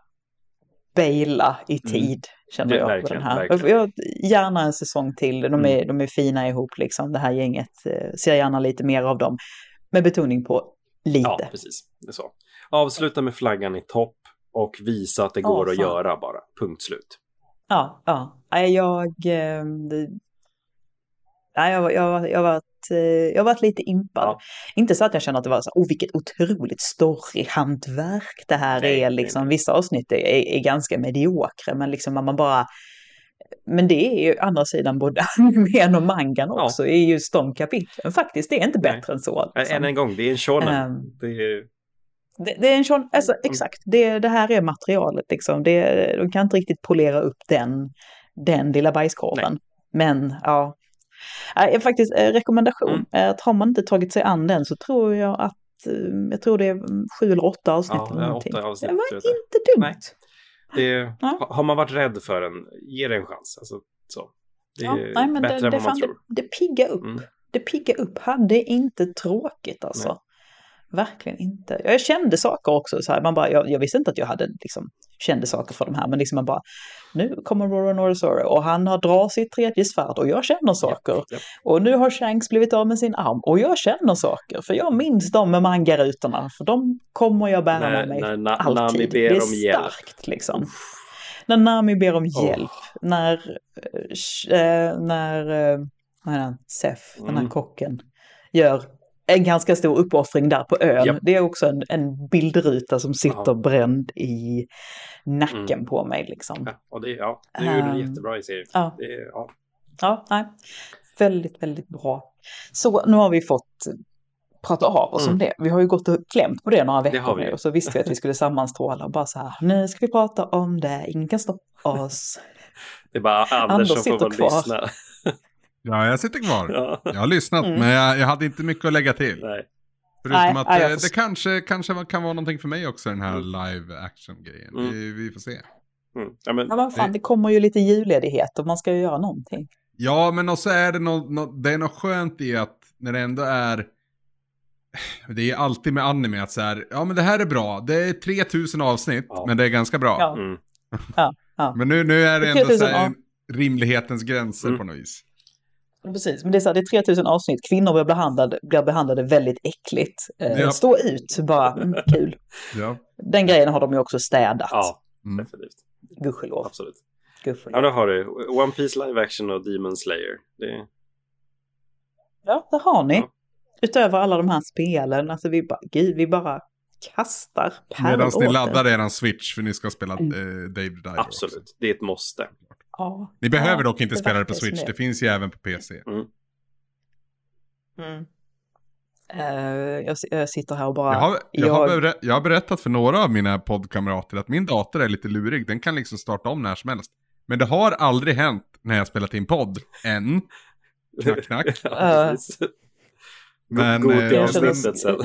[0.96, 2.26] baila i tid.
[2.52, 2.86] Kände Mm.
[2.88, 3.48] Det- jag på verkligen, den här.
[3.48, 3.76] verkligen.
[3.78, 3.92] Jag,
[4.30, 5.40] gärna en säsong till.
[5.40, 7.12] De är, de är fina ihop liksom.
[7.12, 7.68] Det här gänget.
[7.86, 9.36] Eh, ser gärna lite mer av dem.
[9.90, 10.74] Med betoning på
[11.04, 11.20] lite.
[11.28, 11.80] ja, precis.
[12.00, 12.32] Det är så.
[12.70, 14.16] Avsluta med flaggan i topp
[14.52, 15.84] och visa att det går att fan.
[15.84, 16.38] göra bara.
[16.60, 17.18] Punkt slut.
[17.68, 18.34] Ja, ja.
[18.52, 19.06] Nej, jag...
[19.26, 19.64] eh,
[21.56, 22.98] Nej, jag, jag, jag, har varit, eh,
[23.36, 24.24] jag varit lite impad.
[24.28, 24.38] Ja.
[24.76, 28.80] Inte så att jag känner att det var så, oh vilket otroligt storyhantverk det här
[28.80, 29.10] Nej, är.
[29.10, 29.42] nej, Liksom.
[29.42, 29.48] nej.
[29.48, 30.16] Vissa avsnitt är,
[30.56, 32.66] är ganska mediokra, men liksom man bara...
[33.66, 36.64] Men det är ju andra sidan både animen och mangan Ja.
[36.64, 38.12] också, i just de kapitlen.
[38.12, 38.92] Faktiskt, det är inte Nej.
[38.92, 39.52] bättre än så.
[39.56, 39.76] Liksom.
[39.76, 40.68] Än en gång, det är en shonen.
[40.74, 41.62] Ehm, det är,
[42.44, 43.40] Det, det är en sån, alltså Mm.
[43.44, 45.62] exakt, det, det här är materialet liksom.
[45.62, 47.90] Det, de kan inte riktigt polera upp den,
[48.46, 49.58] den lilla bajskorven.
[49.92, 50.74] Men ja,
[51.56, 52.90] Nej, faktiskt eh, rekommendation.
[52.90, 53.06] Mm.
[53.12, 55.92] Eh, Att har man inte tagit sig an den så tror jag att, eh,
[56.30, 58.54] jag tror det är mm, sju eller åtta avsnitt Ja, eller någonting.
[58.54, 59.80] åtta avsnitt, det var inte dumt.
[59.80, 59.94] Nej.
[60.74, 61.36] det, Ja.
[61.40, 62.52] ha- Har man varit rädd för den,
[62.88, 63.58] ge det en chans.
[63.58, 64.30] Alltså, så.
[64.78, 66.14] Det är Ja, nej, men bättre det, än det, vad man tror.
[66.28, 67.04] det, det piggar upp.
[67.04, 67.20] Mm.
[67.50, 68.18] Det piggar upp.
[68.18, 70.08] Hade inte tråkigt alltså.
[70.08, 70.18] Nej.
[70.92, 71.80] Verkligen inte.
[71.84, 73.02] Jag kände saker också.
[73.02, 74.88] Så här, man bara, jag, jag visste inte att jag hade liksom,
[75.18, 76.08] kände saker för de här.
[76.08, 76.60] Men liksom man bara,
[77.14, 81.12] nu kommer Roro Norisoro och han har drar sitt tredje svärd och jag känner saker.
[81.14, 81.40] Japp, japp.
[81.64, 84.60] Och nu har Shanks blivit av med sin arm och jag känner saker.
[84.62, 86.48] För jag minns dem med mangarutorna.
[86.58, 88.74] För de kommer jag bära med mig när Na- alltid.
[88.82, 89.78] Nami ber det är om hjälp.
[89.92, 90.66] starkt liksom.
[91.46, 92.46] när Nami ber om Åh.
[92.46, 92.70] hjälp,
[93.02, 93.58] när,
[94.50, 95.78] eh, eh, när eh,
[96.24, 97.48] vad heter han, Sef, den här Mm.
[97.50, 98.00] kocken,
[98.52, 98.82] gör
[99.28, 101.04] en ganska stor uppoffring där på ön.
[101.06, 101.18] Japp.
[101.22, 103.54] Det är också en, en bildruta som sitter Ja.
[103.54, 104.66] bränd i
[105.24, 105.86] nacken Mm.
[105.86, 106.62] på mig liksom.
[106.66, 108.66] Ja, och det, ja, det gjorde det Ehm, jättebra i serien.
[108.72, 108.94] ja.
[108.98, 109.48] Det, ja.
[110.00, 110.44] Ja, nej.
[111.18, 112.32] Väldigt, väldigt bra.
[112.72, 113.66] Så nu har vi fått
[114.66, 115.38] prata av oss om Mm.
[115.38, 115.54] det.
[115.58, 117.44] Vi har ju gått och klämt på det några Det veckor vi.
[117.44, 120.06] nu och så visste vi att vi skulle sammanstråla och bara så här, nu ska
[120.06, 121.60] vi prata om det, ingen kan stoppa
[122.02, 122.40] oss.
[123.12, 124.88] det är bara Anders, Anders som får vara lyssna.
[125.82, 126.68] Ja, jag sitter kvar.
[126.72, 127.00] Ja.
[127.04, 127.78] Jag har lyssnat, Mm.
[127.80, 129.40] men jag, jag hade inte mycket att lägga till.
[129.42, 129.64] Nej.
[130.22, 131.08] Förutom Nej, att nej, eh, förstår.
[131.08, 133.44] det kanske, kanske kan vara någonting för mig också, den här Mm.
[133.44, 134.68] live action-grejen.
[134.78, 134.90] Mm.
[134.90, 135.50] Vi, vi får se.
[135.50, 136.28] Mm.
[136.44, 139.18] Ja, men, Ja, men fan, det kommer ju lite julledighet och man ska ju göra
[139.18, 139.68] någonting.
[139.96, 143.18] Ja, men också är det något, något, det är något skönt i att när det
[143.20, 143.86] ändå är...
[145.28, 147.94] Det är alltid med anime att så här, ja men det här är bra, det
[147.94, 149.44] är 3000 avsnitt, Ja.
[149.46, 150.16] men det är ganska bra.
[150.20, 150.36] Ja.
[150.36, 150.58] mm.
[151.78, 153.04] Men nu, nu är det Det ändå så 3000, här,
[153.48, 153.54] ja.
[153.54, 154.78] rimlighetens gränser Mm.
[154.78, 155.22] på något vis.
[156.12, 159.22] Precis, men det är så här, det är 3000 avsnitt, kvinnor blir behandlade, blir behandlade
[159.22, 160.22] väldigt äckligt.
[160.38, 160.70] Eh, Ja.
[160.70, 162.36] Stå ut, bara, mm, kul.
[162.76, 162.96] Ja.
[163.32, 164.68] Den grejen har de ju också städat.
[164.72, 165.44] ja, Mm.
[165.44, 165.76] definitivt.
[166.24, 166.66] Gudskelov.
[166.66, 166.94] Absolut.
[167.44, 167.76] Gudskelov.
[167.76, 170.36] Ja, då har du One Piece live action och Demon Slayer.
[170.58, 170.86] Det,
[172.46, 173.14] Ja, där har ni.
[173.16, 173.30] Ja.
[173.82, 176.60] Utöver alla de här spelen, alltså vi bara, gud, vi bara
[177.14, 179.08] kastar Medan ni laddar er.
[179.08, 180.32] switch för ni ska spela Mm.
[180.32, 181.56] eh, Dave Diver absolut.
[181.56, 181.74] också.
[181.80, 182.48] Det är ett måste.
[182.98, 183.32] Ja.
[183.40, 184.94] Ni behöver Ja, dock inte det spela det på switch, det.
[184.94, 185.94] finns ju även på PC.
[186.06, 186.26] Mm.
[189.34, 191.12] Eh, jag, jag sitter här och bara...
[191.14, 194.48] Jag har, jag, har jag- berä- jag har berättat för några av mina poddkamrater att
[194.48, 197.10] min dator är lite lurig, den kan liksom starta om när som helst.
[197.46, 200.40] Men det har aldrig hänt när jag spelat in podd, än.
[201.22, 201.66] Knack, knack.
[201.84, 202.58] ja, precis.
[203.68, 205.16] Men, God eh, till jag känner- avsnittet sen.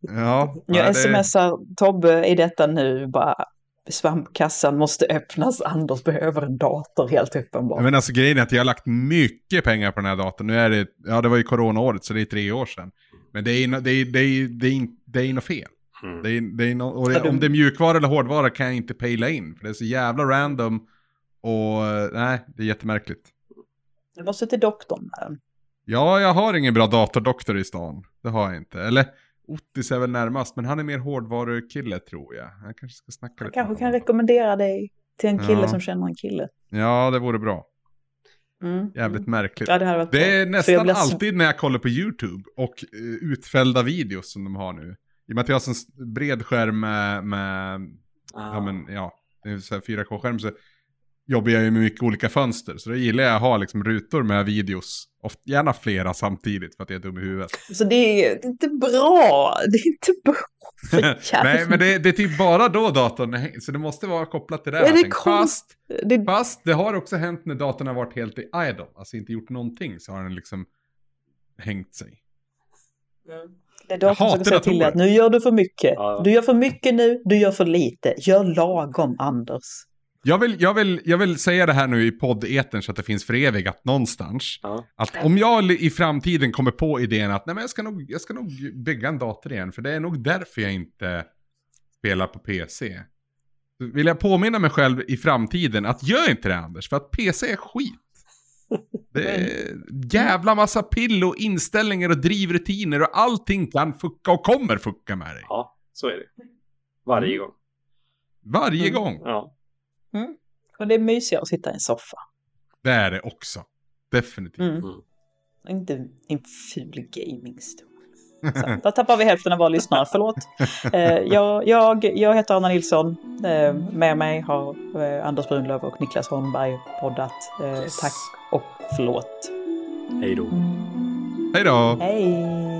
[0.00, 3.44] Ja, Jag det- smsar Tobbe i detta nu, bara
[3.90, 7.82] svampkassan måste öppnas, Anders behöver en dator helt uppenbart.
[7.82, 10.46] Men alltså grejen är att jag har lagt mycket pengar på den här datorn.
[10.46, 12.90] Nu är det, ja det var ju coronaåret så det är tre år sedan.
[13.32, 15.68] Men det är, det är, det är, det är, det är något fel.
[16.02, 16.22] Mm.
[16.22, 18.74] Det är, det är no, och det, om det är mjukvara eller hårdvara kan jag
[18.74, 19.56] inte pejla in.
[19.56, 20.86] För det är så jävla random.
[21.40, 21.82] Och
[22.12, 23.28] nej, det är jättemärkligt.
[24.16, 25.10] Du måste till doktorn.
[25.18, 25.38] Där.
[25.84, 28.04] Ja, jag har ingen bra datordoktor i stan.
[28.22, 28.80] Det har jag inte.
[28.80, 29.06] Eller
[29.46, 32.50] Ottis är väl närmast, men han är mer hårdvarukille tror jag.
[32.64, 35.68] Jag kanske ska snacka Jag lite kanske kan rekommendera dig till en kille Ja.
[35.68, 36.48] som känner en kille.
[36.70, 37.66] Ja, det vore bra.
[38.62, 38.90] Mm.
[38.94, 39.68] Jävligt märkligt.
[39.68, 44.32] Ja, det Det är nästan alltid när jag kollar på YouTube och uh, utfällda videos
[44.32, 44.96] som de har nu.
[45.28, 47.80] I och med att jag har s- bred skärm med, med
[48.36, 48.54] Ah.
[48.54, 50.50] ja men ja, det är så här 4K-skärm så
[51.26, 52.76] jobbar jag ju med mycket olika fönster.
[52.76, 56.82] Så då gillar jag att ha liksom rutor med videos, oft, gärna flera samtidigt för
[56.82, 57.50] att jag är dum i huvudet.
[57.72, 59.54] Så det är, det är inte bra.
[59.72, 60.34] Det är inte bra.
[61.44, 64.64] Nej men det, det är typ bara då datorn, är- så det måste vara kopplat
[64.64, 64.78] till det.
[64.78, 68.38] Det är konst- fast, det, fast det har också hänt när datorn har varit helt
[68.38, 70.66] i idle, alltså inte gjort någonting så har den liksom
[71.58, 72.20] hängt sig.
[73.88, 75.92] det är datorn som hatar ska säga till dig att nu gör du för mycket.
[75.96, 76.20] Ja.
[76.24, 78.14] Du gör för mycket nu, du gör för lite.
[78.18, 79.62] Gör lagom, Anders.
[80.24, 83.02] Jag vill, jag, vill, jag vill säga det här nu i podd-etern så att det
[83.02, 84.58] finns förevigat någonstans.
[84.62, 84.86] Ja.
[84.96, 88.20] Att om jag i framtiden kommer på idén att nej, men jag, ska nog, jag
[88.20, 88.50] ska nog
[88.84, 91.24] bygga en dator igen, för det är nog därför jag inte
[91.98, 93.00] spelar på PC.
[93.78, 97.10] Så vill jag påminna mig själv i framtiden att gör inte det Anders, för att
[97.10, 97.94] PC är skit.
[99.14, 99.76] Det är
[100.14, 105.34] jävla massa pill och inställningar och drivrutiner och allting kan fucka och kommer fucka med
[105.34, 105.44] dig.
[105.48, 106.44] ja, så är det.
[107.06, 107.50] Varje gång.
[108.44, 108.94] Varje Mm.
[109.02, 109.20] gång.
[109.24, 109.56] Ja.
[110.78, 112.16] Och det är mysigare att sitta i en soffa.
[112.82, 113.62] Det är det också.
[114.12, 114.58] Definitivt.
[114.60, 114.76] Mm.
[114.76, 115.00] Mm.
[115.68, 116.40] Inte en
[116.74, 117.88] ful gamingstol.
[118.42, 118.50] Så,
[118.82, 120.36] Där tappar vi hälften av våra lyssnare, förlåt.
[120.92, 123.16] Eh, jag, jag, jag heter Anna Nilsson.
[123.44, 127.32] Eh, med mig har eh, Anders Brunlöv och Niklas Holmberg poddat.
[127.62, 128.00] Eh, Yes.
[128.00, 128.12] Tack
[128.52, 128.62] och
[128.96, 129.50] förlåt.
[130.20, 130.46] Hej då.
[131.54, 131.96] Hej då!
[132.00, 132.73] Hej!